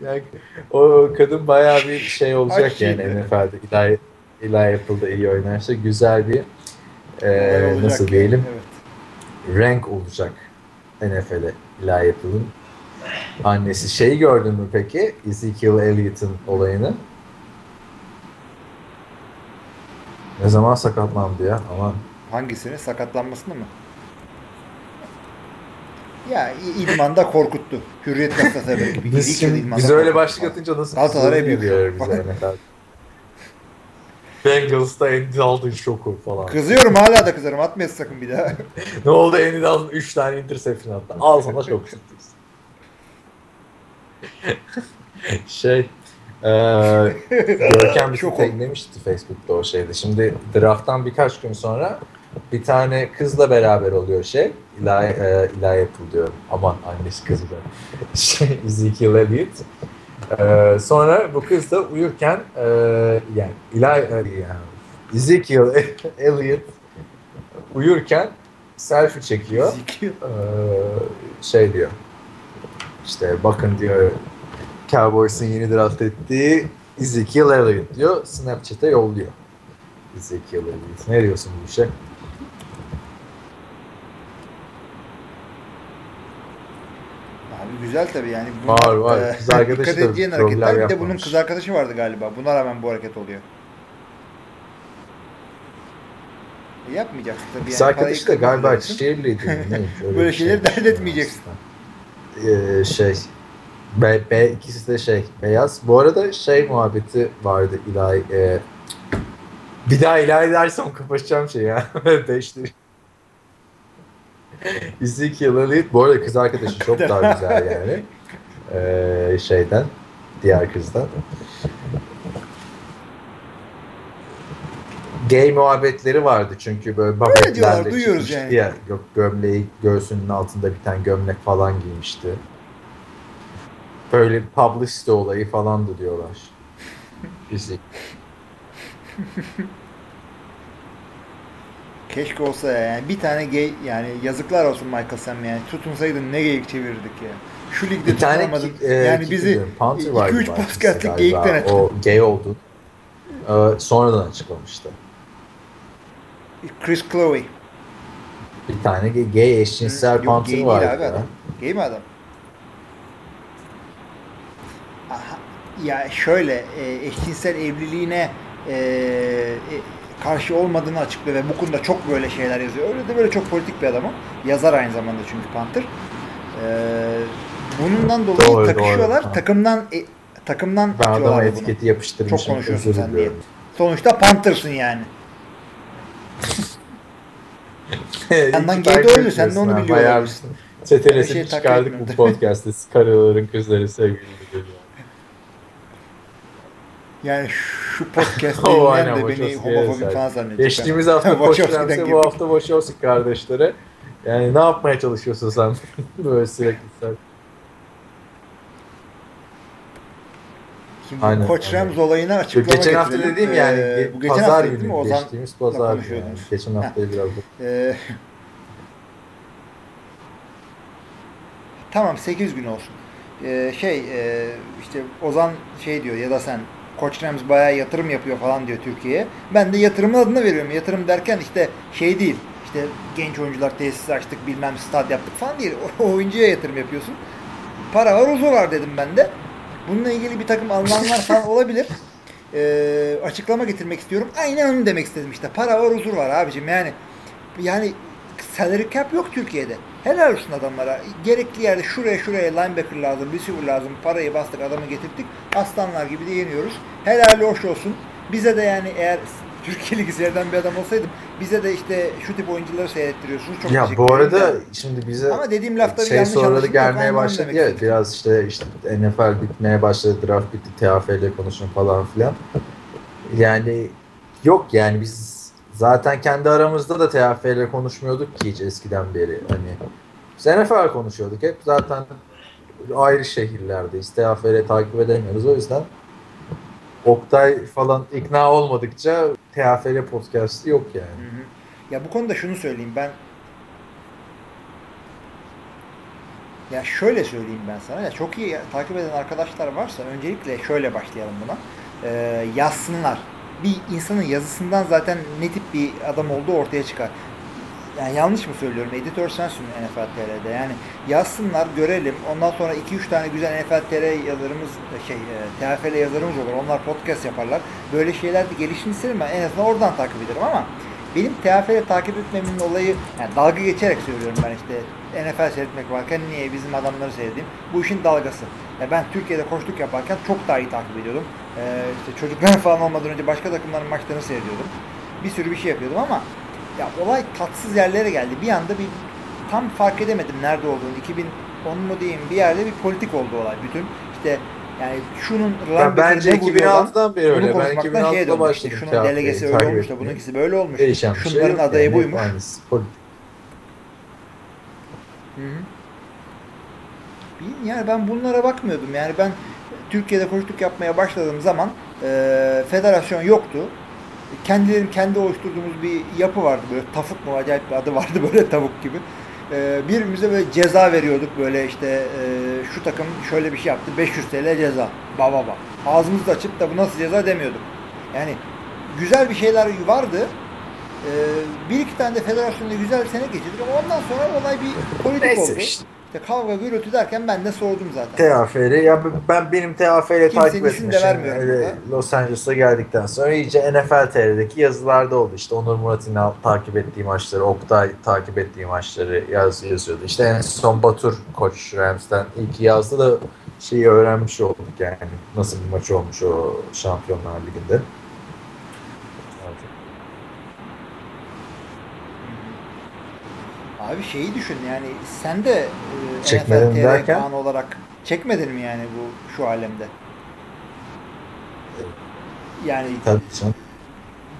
Yani, 0.05 0.23
o 0.71 1.09
kadın 1.19 1.47
bayağı 1.47 1.79
bir 1.89 1.99
şey 1.99 2.37
olacak 2.37 2.65
Aşçıydı. 2.65 3.03
yani 3.03 3.21
NFL'de. 3.23 3.57
Eli, 3.87 3.99
Eli 4.43 4.57
Apple'da 4.77 5.09
iyi 5.11 5.29
oynarsa 5.29 5.73
güzel 5.73 6.29
bir 6.29 6.43
e, 7.23 7.83
nasıl 7.83 8.09
diyelim 8.09 8.45
Evet. 8.53 9.59
rank 9.59 9.89
olacak 9.89 10.33
NFL'e 11.03 11.53
Eli 11.83 11.93
Apple'ın 11.93 12.47
annesi. 13.45 13.89
Şeyi 13.89 14.19
gördün 14.19 14.55
mü 14.55 14.69
peki? 14.73 15.15
Ezekiel 15.29 15.79
Elliott'ın 15.79 16.31
olayını. 16.47 16.95
Ne 20.43 20.49
zaman 20.49 20.75
sakatlandı 20.75 21.47
ya? 21.47 21.61
Aman. 21.77 21.93
Hangisini? 22.31 22.79
Sakatlanmasını 22.79 23.55
mı? 23.55 23.65
Ya 26.31 26.53
idmanda 26.79 27.31
korkuttu. 27.31 27.81
Hürriyet 28.07 28.37
gazetesi 28.37 28.71
haberi 28.73 28.93
gibi. 28.93 29.17
Biz, 29.17 29.41
şimdi, 29.41 29.77
biz 29.77 29.91
öyle 29.91 30.15
başlık 30.15 30.45
atınca 30.45 30.77
nasıl 30.79 30.97
Galatasaray 30.97 31.41
sorun 31.41 31.47
büyük. 31.47 31.61
geliyor 31.61 31.93
bize 31.95 32.23
NFL. 32.23 32.57
Bengals'ta 34.45 35.07
Andy 35.07 35.39
Dalton 35.39 35.71
şoku 35.71 36.19
falan. 36.25 36.47
Kızıyorum 36.47 36.95
hala 36.95 37.27
da 37.27 37.35
kızarım. 37.35 37.61
Atmayasın 37.61 37.97
sakın 37.97 38.21
bir 38.21 38.31
daha. 38.31 38.53
ne 39.05 39.11
oldu 39.11 39.37
Andy 39.37 39.63
Dalton 39.63 39.89
3 39.89 40.15
tane 40.15 40.39
interception 40.41 40.95
attı. 40.95 41.15
Al 41.21 41.43
sana 41.43 41.63
şok. 41.63 41.85
şey 45.47 45.89
eee 46.45 47.17
Görkem 47.59 48.13
bizi 48.13 48.37
teklemişti 48.37 49.01
Facebook'ta 49.01 49.53
o 49.53 49.65
şeyde. 49.65 49.95
Şimdi 49.95 50.35
draft'tan 50.55 51.07
birkaç 51.07 51.41
gün 51.41 51.53
sonra 51.53 51.99
bir 52.53 52.65
tane 52.65 53.13
kızla 53.13 53.51
beraber 53.51 53.93
oluyor 53.93 54.23
şey. 54.25 54.53
Eli, 54.81 54.89
e, 54.89 55.51
Eli 55.59 55.67
Apple 55.67 56.13
diyorum. 56.13 56.35
Aman 56.51 56.77
annesi 56.87 57.25
kızı 57.25 57.45
da. 57.45 57.57
Şey, 58.15 58.61
Ezekiel 58.67 59.15
Elliott. 59.15 59.49
Eee, 60.39 60.79
sonra 60.79 61.35
bu 61.35 61.41
kız 61.41 61.71
da 61.71 61.81
uyurken 61.81 62.41
eee, 62.57 63.21
yani 63.37 63.51
Eli, 63.75 63.85
e, 63.85 64.41
yani 64.41 64.61
Ezekiel 65.15 65.85
Elliott 66.19 66.63
uyurken 67.75 68.31
selfie 68.77 69.23
çekiyor. 69.23 69.73
Ee, 70.03 70.09
şey 71.43 71.73
diyor. 71.73 71.91
İşte 73.07 73.37
bakın 73.45 73.79
diyor 73.79 74.11
Cowboys'un 74.89 75.47
yeni 75.47 75.71
draft 75.73 76.03
ettiği 76.03 76.67
Ezekiel 77.01 77.51
Elliott 77.51 77.95
diyor. 77.95 78.25
Snapchat'e 78.25 78.87
yolluyor. 78.87 79.29
Ezekiel 80.17 80.61
Elliott. 80.63 81.09
Ne 81.09 81.23
diyorsun 81.23 81.53
bu 81.63 81.71
işe? 81.71 81.89
Abi 87.63 87.87
güzel 87.87 88.09
tabii 88.13 88.31
yani. 88.31 88.49
Var, 88.67 88.95
var. 88.95 89.19
e, 89.19 89.37
Kız 89.37 89.51
arkadaşı 89.61 89.97
dikkat 89.97 90.33
da 90.33 90.37
hareketler. 90.37 90.85
Bir 90.85 90.89
de 90.89 91.01
bunun 91.01 91.17
kız 91.17 91.35
arkadaşı 91.35 91.75
vardı 91.75 91.93
galiba. 91.97 92.33
Buna 92.37 92.55
rağmen 92.55 92.83
bu 92.83 92.91
hareket 92.91 93.17
oluyor. 93.17 93.41
E, 96.91 96.95
yapmayacaksın 96.95 97.47
tabii. 97.55 97.71
Kız 97.71 97.81
yani. 97.81 97.89
arkadaşı 97.89 98.27
da 98.27 98.35
galiba 98.35 98.69
öyle 100.01 100.17
Böyle 100.17 100.29
bir 100.29 100.33
şeyleri 100.33 100.65
dert 100.65 100.87
etmeyeceksin. 100.87 101.43
Ee, 102.47 102.85
şey 102.85 103.15
B, 103.97 104.21
B 104.31 104.51
ikisi 104.51 104.93
de 104.93 104.99
şey 104.99 105.25
beyaz. 105.43 105.81
Bu 105.83 106.01
arada 106.01 106.33
şey 106.33 106.67
muhabbeti 106.69 107.29
vardı 107.43 107.81
ilahi 107.93 108.23
e, 108.33 108.59
bir 109.91 110.01
daha 110.01 110.19
ilahi 110.19 110.51
dersem 110.51 110.93
kapatacağım 110.93 111.49
şey 111.49 111.63
ya. 111.63 111.87
Değiştir. 112.29 112.75
Ezekiel 115.03 115.57
Elliott 115.57 115.93
bu 115.93 116.05
arada 116.05 116.25
kız 116.25 116.37
arkadaşı 116.37 116.79
çok 116.79 116.99
daha 116.99 117.21
güzel 117.35 117.71
yani. 117.71 118.03
Ee, 118.75 119.39
şeyden 119.39 119.85
diğer 120.43 120.73
kızdan. 120.73 121.07
Gay 125.31 125.53
muhabbetleri 125.53 126.25
vardı 126.25 126.55
çünkü 126.59 126.97
böyle 126.97 127.21
babetlerle 127.21 127.91
duyuyoruz 127.91 128.31
yani. 128.31 128.55
ya. 128.55 128.73
Yok 128.89 129.05
gömleği 129.15 129.67
göğsünün 129.83 130.29
altında 130.29 130.75
biten 130.75 131.03
gömlek 131.03 131.45
falan 131.45 131.81
giymişti. 131.81 132.29
Böyle 134.13 134.43
publicity 134.55 135.11
olayı 135.11 135.51
falan 135.51 135.89
da 135.89 135.99
diyorlar. 135.99 136.39
Fizik. 137.51 137.81
Keşke 142.13 142.43
olsa 142.43 142.73
ya. 142.73 142.79
Yani 142.79 143.09
bir 143.09 143.21
tane 143.21 143.45
gay 143.45 143.71
yani 143.87 144.09
yazıklar 144.23 144.65
olsun 144.65 144.87
Michael 144.89 145.17
Sam 145.17 145.45
yani. 145.45 145.61
Tutunsaydın 145.71 146.33
ne 146.33 146.43
geyik 146.43 146.69
çevirdik 146.69 147.23
ya. 147.25 147.31
Şu 147.73 147.91
ligde 147.91 148.07
Bir 148.07 148.19
tane 148.19 148.51
ki- 148.61 148.73
e, 148.83 148.95
yani 148.95 149.31
bizi 149.31 149.47
biliyorum, 149.47 149.71
Panther 149.79 150.11
vardı 150.11 150.33
2-3 150.33 150.47
galiba 150.47 150.55
podcast'lik 150.55 151.03
galiba. 151.03 151.17
geyikten 151.19 151.55
ettin. 151.55 151.75
O 151.75 151.91
gay 152.05 152.21
oldu. 152.23 152.57
Ee, 153.49 153.53
sonradan 153.81 154.29
açıklamıştı. 154.31 154.89
Chris 156.83 157.05
Chloe. 157.13 157.43
Bir 158.69 158.83
tane 158.83 159.09
gay 159.09 159.63
eşcinsel 159.63 160.15
Yok, 160.17 160.25
Panther 160.27 160.53
gay 160.55 160.67
vardı. 160.67 160.89
abi 160.91 161.05
adam. 161.05 161.23
Gay 161.61 161.75
mi 161.75 161.83
adam? 161.83 162.01
Aha, 165.11 165.39
ya 165.85 166.11
şöyle 166.11 166.65
e, 166.81 167.07
eşcinsel 167.07 167.55
evliliğine 167.57 168.31
e, 168.69 168.75
e, 168.75 169.57
karşı 170.23 170.57
olmadığını 170.57 170.99
açıklıyor 171.01 171.37
ve 171.45 171.49
bu 171.49 171.57
konuda 171.59 171.83
çok 171.83 172.11
böyle 172.11 172.31
şeyler 172.31 172.61
yazıyor. 172.61 172.89
Öyle 172.89 173.09
de 173.09 173.17
böyle 173.17 173.31
çok 173.31 173.51
politik 173.51 173.83
bir 173.83 173.87
adam 173.87 174.05
o. 174.05 174.13
Yazar 174.49 174.75
aynı 174.75 174.93
zamanda 174.93 175.23
çünkü 175.31 175.49
Panther. 175.55 175.83
E, 175.83 175.87
bundan 177.83 178.27
dolayı 178.27 178.49
Doğru, 178.49 178.67
takışıyorlar. 178.67 179.25
doğru. 179.25 179.33
Takımdan 179.33 179.79
e, 179.93 180.05
takımdan 180.45 180.95
Ben 181.01 181.11
atıyorlar 181.11 181.43
bunu. 181.43 181.49
etiketi 181.49 181.87
yapıştırmışım. 181.87 182.39
Çok 182.39 182.47
konuşuyorsun 182.47 182.93
sen 182.93 183.17
diye. 183.17 183.31
Sonuçta 183.79 184.19
Panther'sın 184.19 184.71
yani. 184.71 185.01
Yandan 188.53 188.83
takip 188.83 189.19
öyle, 189.19 189.31
sen 189.31 189.55
de 189.55 189.59
onu 189.59 189.77
biliyor 189.83 189.99
olabilirsin. 189.99 190.51
Çetelesini 190.85 191.35
takip 191.35 191.51
çıkardık 191.51 192.01
bu 192.01 192.17
podcast'te. 192.17 192.71
Karıların 192.93 193.47
kızları 193.47 193.89
sevgili 193.89 194.21
geliyor. 194.53 194.67
Yani 197.25 197.49
şu 197.49 198.09
podcast 198.13 198.65
O 198.65 198.67
dinleyen 198.67 198.87
aynen, 198.87 199.17
de 199.17 199.29
beni 199.29 199.57
homofobik 199.57 200.03
evet. 200.03 200.13
falan 200.15 200.29
zannedecek. 200.29 200.65
Geçtiğimiz 200.65 201.07
hafta 201.07 201.31
Wachowski'den 201.39 202.11
bu 202.11 202.19
hafta 202.19 202.39
Wachowski 202.49 203.01
kardeşlere. 203.01 203.73
Yani 204.25 204.55
ne 204.55 204.59
yapmaya 204.59 204.99
çalışıyorsun 204.99 205.51
sen? 205.51 205.77
Böyle 206.19 206.47
sürekli 206.47 206.87
sen. 207.01 207.17
Şimdi 211.09 211.27
Aynen, 211.27 211.47
Koç. 211.47 211.75
Rams 211.75 211.99
olayına 211.99 212.37
açıklama 212.37 212.77
Geçen 212.77 212.95
hafta 212.95 213.17
getirelim. 213.17 213.37
dediğim 213.37 213.55
yani 213.55 213.81
Ee, 213.81 214.11
bu 214.15 214.21
geçen 214.21 214.37
pazar 214.37 214.51
hafta 214.51 214.67
günü 214.67 214.83
mi? 214.87 214.95
Ozan 214.95 215.19
geçtiğimiz 215.19 215.57
pazar 215.59 215.97
günü. 215.97 216.19
Yani. 216.19 216.25
Geçen 216.51 216.75
haftayı 216.75 217.13
biraz 217.13 217.29
Ee, 217.61 217.97
tamam 221.91 222.19
8 222.19 222.55
gün 222.55 222.65
olsun. 222.65 222.95
Ee, 223.45 223.73
şey 223.79 223.99
e, 223.99 224.49
işte 224.83 225.03
Ozan 225.23 225.53
şey 225.85 226.03
diyor 226.03 226.17
ya 226.17 226.31
da 226.31 226.41
sen 226.41 226.61
Koç 226.97 227.23
Rams 227.23 227.41
bayağı 227.49 227.77
yatırım 227.77 228.11
yapıyor 228.11 228.39
falan 228.39 228.67
diyor 228.67 228.79
Türkiye'ye. 228.85 229.27
Ben 229.55 229.73
de 229.73 229.79
yatırımın 229.79 230.19
adını 230.19 230.45
veriyorum. 230.45 230.71
Yatırım 230.71 231.09
derken 231.09 231.39
işte 231.39 231.69
şey 231.93 232.19
değil. 232.21 232.37
İşte 232.65 232.85
genç 233.17 233.39
oyuncular 233.39 233.79
tesis 233.79 234.11
açtık 234.11 234.47
bilmem 234.47 234.75
stad 234.79 235.11
yaptık 235.11 235.37
falan 235.39 235.59
değil. 235.59 235.73
O 236.01 236.13
oyuncuya 236.13 236.49
yatırım 236.49 236.77
yapıyorsun. 236.77 237.15
Para 237.93 238.15
var 238.21 238.33
huzur 238.33 238.53
var 238.53 238.71
dedim 238.71 238.91
ben 238.97 239.17
de. 239.17 239.31
Bununla 239.89 240.13
ilgili 240.13 240.41
bir 240.41 240.47
takım 240.47 240.71
alınanlar 240.71 241.21
falan 241.29 241.49
olabilir. 241.49 241.87
Ee, 242.55 243.19
açıklama 243.25 243.65
getirmek 243.65 244.01
istiyorum. 244.01 244.29
Aynen 244.39 244.75
onu 244.75 244.87
demek 244.87 245.07
istedim 245.07 245.31
işte. 245.33 245.49
Para 245.55 245.83
var 245.83 245.97
huzur 245.97 246.17
var 246.17 246.31
abicim 246.31 246.69
yani. 246.69 246.93
Yani 247.61 247.93
salary 248.57 248.91
cap 248.91 249.13
yok 249.15 249.33
Türkiye'de. 249.35 249.77
Helal 250.05 250.33
olsun 250.33 250.53
adamlara. 250.53 251.01
Gerekli 251.25 251.63
yerde 251.63 251.83
şuraya 251.83 252.19
şuraya 252.19 252.51
linebacker 252.61 252.97
lazım, 252.97 253.29
receiver 253.33 253.63
lazım. 253.67 253.93
Parayı 254.05 254.35
bastık, 254.35 254.61
adamı 254.61 254.87
getirdik. 254.87 255.27
Aslanlar 255.55 256.07
gibi 256.07 256.27
de 256.27 256.31
yeniyoruz. 256.31 256.73
Helal 257.05 257.41
hoş 257.41 257.65
olsun. 257.65 257.95
Bize 258.33 258.57
de 258.57 258.63
yani 258.63 258.93
eğer 258.97 259.19
Türkiye 259.65 260.01
Ligi 260.01 260.13
seyreden 260.13 260.53
bir 260.53 260.57
adam 260.57 260.77
olsaydım 260.77 261.11
bize 261.41 261.63
de 261.63 261.75
işte 261.75 262.11
şu 262.27 262.37
tip 262.37 262.51
oyuncuları 262.51 262.89
seyrettiriyorsunuz. 262.89 263.59
Çok 263.63 263.73
Ya 263.73 263.89
bu 263.97 264.15
arada 264.15 264.41
de. 264.55 264.61
şimdi 264.73 265.07
bize 265.09 265.33
ama 265.33 265.51
dediğim 265.51 265.79
lafta 265.79 266.03
bir 266.03 266.09
şey 266.09 266.27
soruları 266.27 266.67
gelmeye 266.67 267.15
başladı 267.15 267.53
ya 267.53 267.63
istedim. 267.69 267.79
biraz 267.89 268.15
işte 268.15 268.47
işte 268.49 268.65
NFL 268.85 269.43
bitmeye 269.43 269.83
başladı 269.83 270.17
draft 270.29 270.47
bitti 270.55 270.71
TFL 270.79 271.37
konuşun 271.37 271.67
falan 271.69 272.07
filan. 272.07 272.35
Yani 273.37 273.87
yok 274.45 274.67
yani 274.73 275.01
biz 275.01 275.32
zaten 275.73 276.21
kendi 276.21 276.51
aramızda 276.51 277.01
da 277.01 277.09
TFL 277.09 277.71
konuşmuyorduk 277.71 278.39
ki 278.39 278.53
hiç 278.53 278.61
eskiden 278.61 279.15
beri. 279.15 279.41
Hani 279.49 280.63
NFL 280.63 280.93
konuşuyorduk 280.93 281.43
hep. 281.43 281.57
Zaten 281.65 282.05
ayrı 282.95 283.25
şehirlerdeyiz 283.25 284.11
TFL 284.11 284.67
takip 284.69 285.01
edemiyoruz. 285.01 285.47
O 285.47 285.55
yüzden 285.55 285.83
Oktay 287.05 287.67
falan 287.67 288.07
ikna 288.13 288.53
olmadıkça 288.53 289.29
TFL 289.53 290.07
podcast'ı 290.11 290.71
yok 290.71 290.87
yani. 290.95 291.07
Hı 291.07 291.37
hı. 291.37 291.43
Ya 291.91 292.05
bu 292.05 292.11
konuda 292.11 292.35
şunu 292.35 292.57
söyleyeyim 292.57 292.93
ben. 292.97 293.11
Ya 296.73 296.85
şöyle 296.85 297.25
söyleyeyim 297.25 297.63
ben 297.69 297.79
sana. 297.79 298.01
Ya 298.01 298.11
çok 298.11 298.39
iyi 298.39 298.57
takip 298.73 298.97
eden 298.97 299.11
arkadaşlar 299.11 299.73
varsa 299.73 300.03
öncelikle 300.03 300.59
şöyle 300.59 300.95
başlayalım 300.95 301.35
buna. 301.45 301.57
Ee, 302.05 302.47
yazsınlar 302.57 303.19
bir 303.65 303.97
insanın 303.97 304.23
yazısından 304.23 304.85
zaten 304.91 305.19
ne 305.41 305.49
tip 305.49 305.63
bir 305.75 305.91
adam 306.09 306.31
olduğu 306.31 306.53
ortaya 306.53 306.83
çıkar. 306.83 307.11
Yani 307.99 308.17
yanlış 308.17 308.47
mı 308.47 308.55
söylüyorum? 308.61 308.93
Editör 308.95 309.29
sensin 309.29 309.63
NFL 309.63 309.95
TR'de 309.95 310.53
yani 310.53 310.73
yazsınlar 311.09 311.69
görelim. 311.77 312.15
Ondan 312.33 312.51
sonra 312.51 312.75
2-3 312.75 313.09
tane 313.11 313.29
güzel 313.29 313.63
NFL 313.63 313.81
TR 313.91 314.27
yazarımız 314.27 314.71
şey 315.09 315.17
e, 315.17 315.77
TFL 315.77 315.95
yazarımız 315.95 316.39
olur. 316.39 316.65
Onlar 316.65 316.85
podcast 316.85 317.25
yaparlar. 317.25 317.61
Böyle 317.93 318.13
şeyler 318.13 318.51
de 318.51 318.55
gelişini 318.59 318.91
isterim 318.91 319.23
en 319.23 319.43
azından 319.43 319.67
oradan 319.67 319.97
takip 319.97 320.17
ederim 320.23 320.43
ama 320.43 320.67
benim 321.17 321.35
TFL 321.35 321.89
takip 321.89 322.17
etmemin 322.17 322.59
olayı 322.59 322.97
yani 323.21 323.31
dalga 323.37 323.61
geçerek 323.61 323.99
söylüyorum 324.07 324.39
ben 324.45 324.51
işte 324.51 324.81
NFL 325.31 325.55
seyretmek 325.55 325.91
varken 325.91 326.21
niye 326.31 326.53
bizim 326.53 326.75
adamları 326.75 327.13
seyredeyim? 327.13 327.47
Bu 327.73 327.81
işin 327.81 328.05
dalgası 328.05 328.45
ya 328.83 328.91
ben 328.91 329.05
Türkiye'de 329.13 329.45
koştuk 329.51 329.81
yaparken 329.81 330.17
çok 330.27 330.49
daha 330.49 330.59
iyi 330.59 330.71
takip 330.71 330.97
ediyordum 331.01 331.25
ee, 331.59 331.83
işte 332.01 332.21
çocuklar 332.21 332.59
falan 332.63 332.81
olmadan 332.81 333.11
önce 333.11 333.27
başka 333.27 333.51
takımların 333.51 333.89
maçlarını 333.89 334.23
seyrediyordum 334.23 334.67
bir 335.25 335.31
sürü 335.31 335.51
bir 335.51 335.57
şey 335.57 335.71
yapıyordum 335.71 335.99
ama 335.99 336.21
ya 336.79 336.89
olay 337.05 337.23
tatsız 337.39 337.77
yerlere 337.77 338.11
geldi. 338.11 338.31
Bir 338.43 338.49
anda 338.49 338.79
bir 338.79 338.87
tam 339.51 339.69
fark 339.69 340.01
edemedim 340.01 340.35
nerede 340.43 340.67
olduğunu. 340.67 340.97
2010 341.03 341.79
mu 341.79 342.01
diyeyim 342.01 342.21
bir 342.31 342.37
yerde 342.37 342.67
bir 342.67 342.73
politik 342.83 343.15
oldu 343.15 343.37
olay. 343.43 343.57
Bütün 343.69 343.87
işte 344.17 344.39
yani 344.81 344.97
şunun 345.21 345.55
Ben 345.79 345.97
bence 345.97 346.31
ne 346.35 346.41
vuruyor 346.41 346.67
lan? 346.73 346.87
2006'dan 346.87 347.17
beri 347.17 347.33
öyle. 347.33 347.47
Ben 347.47 347.53
konuşmaktan 347.53 348.11
şeye 348.11 348.23
2006'da 348.23 348.27
döndük. 348.29 348.41
başladım. 348.41 348.71
İşte 348.75 348.87
şunun 348.91 349.05
delegesi 349.05 349.47
öyle 349.47 349.67
olmuş 349.67 349.89
da 349.89 350.01
bununkisi 350.01 350.35
böyle 350.35 350.57
olmuş. 350.57 350.79
Değişen 350.79 351.15
şey 351.15 351.33
Şunların 351.33 351.51
yok 351.51 351.61
adayı 351.61 351.85
yani. 351.85 351.95
buymuş. 351.95 352.21
Spor- 352.23 352.83
Hı 355.37 355.43
Yani 357.65 357.87
ben 357.89 358.09
bunlara 358.09 358.45
bakmıyordum. 358.45 358.95
Yani 358.95 359.13
ben 359.19 359.31
Türkiye'de 359.91 360.29
koştuk 360.29 360.61
yapmaya 360.61 360.97
başladığım 360.97 361.41
zaman 361.41 361.71
e, 362.03 362.09
federasyon 362.71 363.23
yoktu. 363.23 363.59
Kendilerim 364.45 364.91
kendi 364.91 365.19
oluşturduğumuz 365.19 365.83
bir 365.83 366.01
yapı 366.19 366.45
vardı 366.45 366.63
böyle 366.73 366.85
tafuk 366.95 367.27
mu 367.27 367.37
acayip 367.37 367.71
bir 367.71 367.77
adı 367.77 367.95
vardı 367.95 368.23
böyle 368.33 368.49
tavuk 368.49 368.83
gibi. 368.83 368.99
E, 369.53 369.81
birbirimize 369.89 370.31
böyle 370.31 370.53
ceza 370.53 370.93
veriyorduk 370.93 371.39
böyle 371.39 371.67
işte 371.67 371.87
e, 371.87 372.25
şu 372.75 372.85
takım 372.85 373.07
şöyle 373.31 373.53
bir 373.53 373.59
şey 373.59 373.67
yaptı 373.67 373.91
500 373.99 374.27
TL 374.27 374.57
ceza. 374.57 374.89
Ba 375.19 375.33
ba 375.33 375.47
ba. 375.47 375.57
Ağzımızı 375.87 376.31
açıp 376.31 376.61
da 376.61 376.71
bu 376.71 376.77
nasıl 376.77 376.99
ceza 376.99 377.27
demiyorduk. 377.27 377.61
Yani 378.15 378.35
güzel 378.99 379.31
bir 379.31 379.35
şeyler 379.35 379.69
vardı. 379.87 380.29
E, 381.07 381.11
bir 381.71 381.81
iki 381.81 381.97
tane 381.97 382.15
de 382.15 382.21
federasyonda 382.23 382.75
güzel 382.75 383.05
bir 383.05 383.09
sene 383.09 383.27
geçirdik 383.27 383.61
ama 383.63 383.81
ondan 383.85 384.01
sonra 384.09 384.41
olay 384.41 384.57
bir 384.61 385.03
politik 385.03 385.23
Neyse 385.23 385.43
oldu. 385.43 385.53
işte. 385.59 385.85
İşte 386.15 386.27
kavga 386.27 386.55
gürültü 386.55 386.93
derken 386.93 387.29
ben 387.29 387.45
de 387.45 387.53
sordum 387.53 387.89
zaten. 387.95 388.47
TFL 388.47 388.73
ya 388.73 389.03
ben 389.29 389.53
benim 389.53 389.77
Kimsenin 390.29 390.45
takip 390.45 390.67
etmişim. 390.67 390.91
Öyle. 391.41 391.75
Los 391.91 392.15
Angeles'a 392.15 392.53
geldikten 392.53 393.07
sonra 393.07 393.33
iyice 393.33 393.73
NFL 393.73 394.11
TR'deki 394.13 394.61
yazılarda 394.61 395.17
oldu. 395.17 395.33
İşte 395.37 395.55
Onur 395.55 395.77
Murat 395.77 396.09
İnal 396.09 396.33
takip 396.43 396.77
ettiği 396.77 397.05
maçları, 397.05 397.45
Oktay 397.45 397.91
takip 398.05 398.39
ettiği 398.39 398.67
maçları 398.67 399.25
yaz, 399.31 399.63
yazıyordu. 399.63 400.03
İşte 400.07 400.25
en 400.25 400.41
son 400.41 400.83
Batur 400.83 401.15
koç 401.35 401.75
Rams'ten 401.77 402.27
ilk 402.37 402.61
yazdı 402.61 402.99
da 402.99 403.19
şeyi 403.61 403.89
öğrenmiş 403.89 404.41
olduk 404.41 404.69
yani. 404.79 404.97
Nasıl 405.37 405.57
bir 405.65 405.71
maç 405.71 405.91
olmuş 405.91 406.23
o 406.23 406.57
Şampiyonlar 406.73 407.41
Ligi'nde. 407.41 407.83
Abi 413.93 414.03
şeyi 414.03 414.35
düşün 414.35 414.57
yani 414.69 414.87
sen 415.23 415.45
de 415.45 415.51
e, 415.53 416.25
Çekmedin 416.25 416.71
NFL 416.71 416.75
TR 416.77 416.83
derken? 416.83 417.21
Olarak 417.33 417.77
çekmedin 418.05 418.53
mi 418.53 418.61
yani 418.61 418.83
bu 418.83 419.33
şu 419.37 419.47
alemde? 419.49 419.87
Yani 422.67 422.89
Tabii 423.05 423.21
canım. 423.41 423.55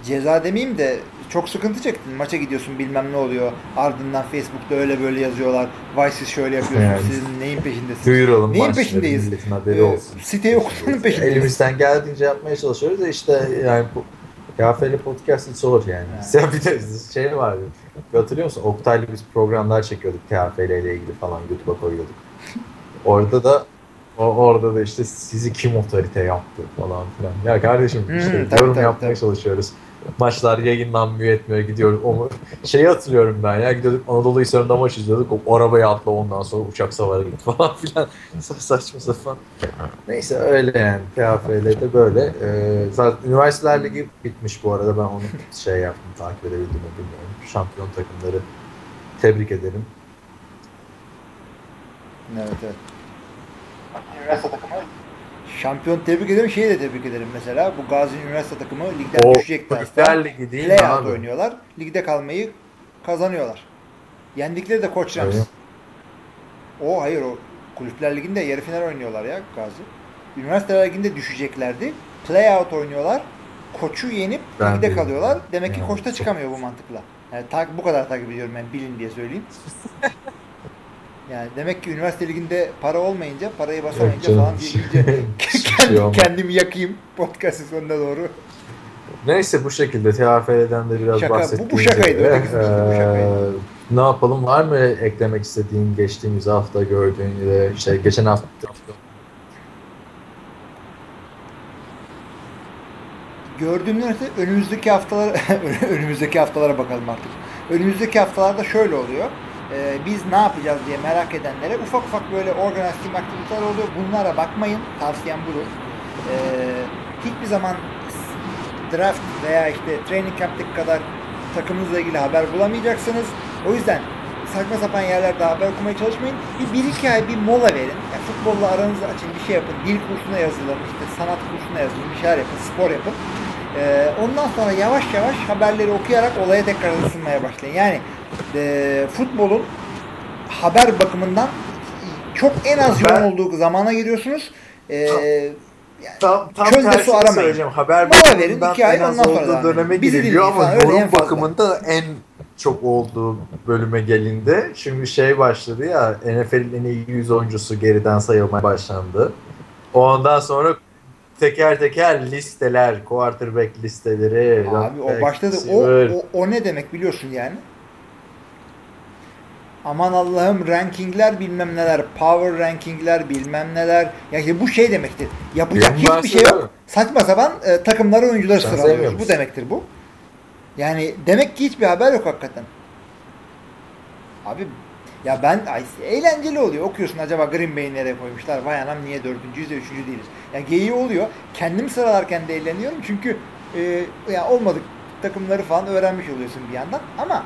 ceza 0.05 0.45
demeyeyim 0.45 0.79
de 0.79 0.99
çok 1.29 1.49
sıkıntı 1.49 1.83
çektin. 1.83 2.13
Maça 2.15 2.37
gidiyorsun 2.37 2.79
bilmem 2.79 3.13
ne 3.13 3.17
oluyor. 3.17 3.53
Ardından 3.77 4.23
Facebook'ta 4.23 4.75
öyle 4.75 5.01
böyle 5.01 5.21
yazıyorlar. 5.21 5.69
Vay 5.97 6.11
siz 6.11 6.29
şöyle 6.29 6.57
yapıyorsunuz. 6.57 6.93
Yani. 6.93 7.13
Siz 7.15 7.39
neyin 7.39 7.61
peşindesiniz? 7.61 8.07
Duyuralım 8.07 8.53
Neyin 8.53 8.73
peşindeyiz? 8.73 9.31
haberi 9.51 9.79
Ee, 9.79 9.83
olsun. 9.83 10.19
siteyi 10.23 10.57
okumanın 10.57 11.01
peşindeyiz. 11.01 11.37
Elimizden 11.37 11.79
geldiğince 11.79 12.25
yapmaya 12.25 12.57
çalışıyoruz 12.57 13.01
da 13.01 13.09
işte 13.09 13.49
yani 13.67 13.85
bu 13.95 14.05
KFL 14.57 14.97
podcast'ı 15.05 15.55
zor 15.55 15.87
yani. 15.87 16.07
Evet. 16.17 16.35
Ya 16.35 16.53
bir 16.53 16.65
de 16.65 16.81
şey 17.13 17.37
vardı. 17.37 17.61
Hatırlıyor 18.13 18.45
musun? 18.45 18.63
Oktay'la 18.65 19.07
biz 19.13 19.25
programlar 19.35 19.83
çekiyorduk 19.83 20.21
KFL 20.29 20.61
ile 20.61 20.95
ilgili 20.95 21.13
falan 21.21 21.41
YouTube'a 21.51 21.81
koyuyorduk. 21.81 22.15
Orada 23.05 23.45
da 23.45 23.65
O, 24.19 24.25
orada 24.25 24.75
da 24.75 24.83
işte 24.83 25.05
sizi 25.05 25.53
kim 25.53 25.77
otorite 25.77 26.21
yaptı 26.23 26.63
falan 26.81 27.05
filan. 27.19 27.55
Ya 27.55 27.63
kardeşim 27.63 28.05
Hı, 28.09 28.17
işte 28.17 28.49
tabii, 28.51 28.61
yorum 28.61 28.75
tabii, 28.75 28.85
yapmaya 28.85 29.09
tabii. 29.09 29.21
çalışıyoruz. 29.21 29.73
Maçlar 30.19 30.59
yayınlanmıyor 30.59 31.33
etmiyor 31.33 31.61
gidiyoruz. 31.61 32.01
O, 32.05 32.29
şeyi 32.65 32.89
hatırlıyorum 32.89 33.41
ben 33.43 33.61
ya 33.61 33.73
gidiyorduk 33.73 34.05
Anadolu 34.09 34.41
Hisarı'nda 34.41 34.77
maç 34.77 34.99
izliyorduk. 34.99 35.33
O 35.47 35.57
arabaya 35.57 35.89
atla 35.91 36.11
ondan 36.11 36.43
sonra 36.43 36.63
uçak 36.69 36.95
savarı 36.95 37.25
git 37.25 37.41
falan 37.43 37.75
filan. 37.77 38.09
Sa- 38.41 38.61
Saçma 38.61 39.01
sapan. 39.01 39.37
Neyse 40.09 40.37
öyle 40.37 40.79
yani. 40.79 41.01
TFL'de 41.15 41.93
böyle. 41.93 42.33
Ee, 42.43 42.87
zaten 42.93 43.29
Üniversiteler 43.29 43.85
Ligi 43.85 44.09
bitmiş 44.25 44.65
bu 44.65 44.73
arada. 44.73 44.97
Ben 44.97 45.03
onu 45.03 45.21
şey 45.53 45.81
yaptım 45.81 46.05
takip 46.19 46.45
edebildim 46.45 46.65
mi 46.67 46.91
bilmiyorum. 46.99 47.31
Şampiyon 47.53 47.89
takımları 47.97 48.43
tebrik 49.23 49.53
ederim. 49.53 49.85
Evet 52.39 52.49
evet. 52.65 52.75
Üniversite 54.23 54.51
takımı 54.51 54.83
Şampiyon 55.59 56.01
tebrik 56.07 56.31
ederim. 56.31 56.51
Şeyi 56.51 56.69
de 56.71 56.79
tebrik 56.79 57.07
ederim 57.07 57.29
mesela. 57.35 57.73
Bu 57.79 57.91
Gazi 57.91 58.17
Üniversite 58.27 58.59
takımı 58.59 58.85
ligden 58.85 59.29
O 59.31 59.35
düşecekler. 59.35 59.79
Kulüpler 59.79 60.25
Ligi 60.25 60.53
değil 60.53 60.65
Playout 60.77 61.07
oynuyorlar. 61.07 61.57
Ligde 61.79 62.05
kalmayı 62.05 62.51
kazanıyorlar. 63.07 63.65
Yendikleri 64.37 64.83
de 64.83 64.91
Koç 64.91 65.17
Rams. 65.17 65.37
O 66.81 67.03
hayır 67.03 67.23
o 67.23 67.39
Kulüpler 67.75 68.17
Ligi'nde 68.17 68.41
yarı 68.41 68.61
final 68.61 68.83
oynuyorlar 68.83 69.25
ya 69.25 69.41
Gazi. 69.57 69.83
Üniversiteler 70.37 70.87
Ligi'nde 70.87 71.17
düşeceklerdi. 71.17 71.93
Playout 72.29 72.73
oynuyorlar. 72.73 73.23
Koçu 73.81 74.09
yenip 74.09 74.41
Ben 74.61 74.77
ligde 74.77 74.91
de- 74.91 74.95
kalıyorlar. 74.95 75.39
Demek 75.53 75.75
ki 75.75 75.81
koçta 75.89 76.13
çıkamıyor 76.13 76.51
bu 76.51 76.59
mantıkla. 76.59 77.03
Yani 77.33 77.45
tak, 77.51 77.79
bu 77.79 77.83
kadar 77.83 78.09
takip 78.09 78.31
ediyorum 78.31 78.53
ben 78.55 78.65
bilin 78.73 78.99
diye 78.99 79.11
söyleyeyim. 79.11 79.45
Yani 81.33 81.49
demek 81.57 81.83
ki 81.83 81.91
üniversite 81.91 82.29
liginde 82.29 82.71
para 82.81 82.99
olmayınca, 82.99 83.51
parayı 83.59 83.83
basamayınca 83.85 84.37
falan 84.37 84.55
diye 84.59 84.71
şey- 85.49 85.63
kendim, 85.77 86.13
kendimi 86.13 86.55
yakayım 86.55 86.97
podcast'ın 87.17 87.65
sonuna 87.65 87.99
doğru. 87.99 88.29
Neyse 89.27 89.65
bu 89.65 89.71
şekilde 89.71 90.13
TFL'den 90.13 90.91
de 90.91 91.01
biraz 91.03 91.21
Şaka, 91.21 91.35
bu- 91.35 91.37
bu 91.37 91.41
bahsettiğimiz 91.41 91.85
şakaydı, 91.85 92.19
değil, 92.19 92.43
bu 92.43 92.93
şakaydı. 92.93 93.19
eee, 93.19 93.53
ne 93.91 94.01
yapalım 94.01 94.45
var 94.45 94.65
mı 94.65 94.79
eklemek 94.79 95.43
istediğin 95.45 95.97
geçtiğimiz 95.97 96.47
hafta 96.47 96.83
gördüğün 96.83 97.35
ya 97.47 97.55
da 97.55 97.67
işte 97.67 97.97
geçen 97.97 98.25
hafta 98.25 98.47
Gördüğüm 103.61 103.99
üniversite 103.99 104.27
önümüzdeki 104.39 104.91
haftalar 104.91 105.41
önümüzdeki 105.91 106.39
haftalara 106.41 106.79
bakalım 106.79 107.09
artık. 107.09 107.31
Önümüzdeki 107.71 108.21
haftalarda 108.21 108.65
şöyle 108.65 108.95
oluyor. 108.95 109.27
Ee, 109.75 109.99
biz 110.07 110.27
ne 110.27 110.37
yapacağız 110.37 110.81
diye 110.87 110.99
merak 110.99 111.35
edenlere 111.35 111.79
ufak 111.79 112.03
ufak 112.05 112.33
böyle 112.33 112.53
organize 112.53 112.95
team 113.03 113.17
aktiviteler 113.17 113.63
oluyor. 113.63 113.89
Bunlara 113.99 114.37
bakmayın. 114.37 114.81
Tavsiyem 115.01 115.41
budur. 115.47 115.67
Ee, 116.31 116.35
hiçbir 117.25 117.47
zaman 117.47 117.77
draft 118.93 119.21
veya 119.47 119.69
işte 119.69 120.05
training 120.09 120.39
camp'teki 120.39 120.75
kadar 120.75 120.99
takımınızla 121.55 122.01
ilgili 122.01 122.19
haber 122.19 122.53
bulamayacaksınız. 122.53 123.27
O 123.69 123.75
yüzden 123.75 124.01
saçma 124.55 124.77
sapan 124.77 125.01
yerlerde 125.01 125.45
haber 125.45 125.69
okumaya 125.69 125.97
çalışmayın. 125.99 126.37
Bir, 126.61 126.73
bir 126.73 126.89
iki 126.89 127.11
ay 127.11 127.29
bir 127.29 127.37
mola 127.37 127.75
verin. 127.75 127.99
Yani 128.13 128.23
futbolla 128.29 128.71
aranızı 128.73 129.07
açın, 129.07 129.29
bir 129.35 129.47
şey 129.47 129.55
yapın. 129.55 129.75
Dil 129.87 129.99
kursuna 130.09 130.39
yazılın, 130.39 130.79
işte 130.91 131.05
sanat 131.19 131.39
kursuna 131.51 131.81
yazılın, 131.81 132.11
bir 132.15 132.21
şeyler 132.21 132.39
yapın, 132.39 132.59
spor 132.73 132.91
yapın. 132.91 133.13
Ee, 133.79 134.09
ondan 134.23 134.49
sonra 134.57 134.73
yavaş 134.73 135.15
yavaş 135.15 135.37
haberleri 135.49 135.91
okuyarak 135.91 136.33
olaya 136.47 136.65
tekrar 136.65 137.07
ısınmaya 137.07 137.43
başlayın. 137.43 137.75
Yani 137.75 138.01
e, 138.55 139.07
futbolun 139.13 139.63
haber 140.49 140.99
bakımından 141.01 141.49
çok 142.35 142.53
en 142.65 142.79
az 142.79 143.05
Ben- 143.05 143.15
yoğun 143.15 143.33
olduğu 143.33 143.57
zamana 143.57 143.93
giriyorsunuz. 143.93 144.51
Ee, 144.91 145.53
tam, 146.21 146.53
tam 146.53 146.67
Çölde 146.67 146.99
su 146.99 147.17
aramayın. 147.17 147.61
Haber 147.61 148.07
Mola 148.07 148.39
verin, 148.39 148.61
bakımından 148.61 148.73
iki 148.73 148.87
ay, 148.87 148.97
ondan 148.97 149.13
sonra 149.23 149.63
döneme. 149.65 150.03
Bizi 150.03 150.23
giriliyor 150.23 150.45
ama 150.45 150.73
yorum 150.75 151.13
bakımında 151.13 151.81
en 151.87 152.05
çok 152.57 152.85
olduğu 152.85 153.39
bölüme 153.67 154.01
gelindi. 154.01 154.73
Şimdi 154.75 155.07
şey 155.07 155.39
başladı 155.39 155.87
ya 155.87 156.17
NFL'in 156.27 156.75
en 156.75 156.85
iyi 156.85 157.05
100 157.09 157.31
oyuncusu 157.31 157.81
geriden 157.81 158.19
sayılmaya 158.19 158.63
başlandı. 158.63 159.33
Ondan 159.95 160.41
sonra 160.41 160.77
teker 161.41 161.79
teker 161.79 162.31
listeler, 162.31 163.05
quarterback 163.05 163.83
listeleri. 163.83 164.69
Abi 164.71 165.03
o 165.03 165.23
başladı. 165.23 165.57
O, 165.71 165.85
o, 166.17 166.25
o 166.33 166.51
ne 166.51 166.65
demek 166.65 166.93
biliyorsun 166.93 167.29
yani? 167.29 167.55
Aman 169.85 170.13
Allah'ım 170.13 170.69
rankingler 170.69 171.41
bilmem 171.41 171.77
neler, 171.77 172.03
power 172.19 172.59
rankingler 172.59 173.29
bilmem 173.29 173.75
neler. 173.75 174.11
Ya 174.33 174.41
işte 174.41 174.61
bu 174.61 174.69
şey 174.69 174.93
demektir. 174.93 175.29
Yapacak 175.55 175.95
Benim 175.97 176.17
hiçbir 176.17 176.29
şey 176.29 176.43
yok. 176.43 176.71
Saçma 176.87 177.21
sapan 177.21 177.53
e, 177.65 177.83
takımları 177.83 178.27
oyuncuları 178.27 178.61
sıralıyoruz. 178.61 179.19
Bu 179.19 179.29
demektir 179.29 179.71
bu. 179.71 179.85
Yani 180.77 181.15
demek 181.27 181.57
ki 181.57 181.65
hiçbir 181.65 181.87
haber 181.87 182.13
yok 182.13 182.27
hakikaten. 182.27 182.65
Abi 184.47 184.67
ya 185.25 185.41
ben 185.43 185.61
ay, 185.67 185.83
eğlenceli 186.03 186.59
oluyor. 186.59 186.85
Okuyorsun 186.85 187.19
acaba 187.19 187.45
Green 187.45 187.77
Bay'i 187.77 187.95
nereye 187.95 188.19
koymuşlar? 188.19 188.63
Vay 188.63 188.83
anam 188.83 188.99
niye 189.05 189.25
dördüncüyüz 189.25 189.71
de 189.71 189.75
üçüncü 189.75 190.07
değiliz. 190.07 190.27
Yani 190.55 190.65
geyiği 190.71 190.93
oluyor. 190.93 191.27
Kendim 191.55 191.89
sıralarken 191.91 192.49
de 192.49 192.57
eğleniyorum. 192.57 192.99
Çünkü 193.07 193.37
e, 193.77 194.05
ya 194.33 194.49
olmadık 194.49 194.83
takımları 195.23 195.63
falan 195.63 195.87
öğrenmiş 195.87 196.29
oluyorsun 196.29 196.63
bir 196.69 196.75
yandan. 196.75 197.01
Ama 197.19 197.45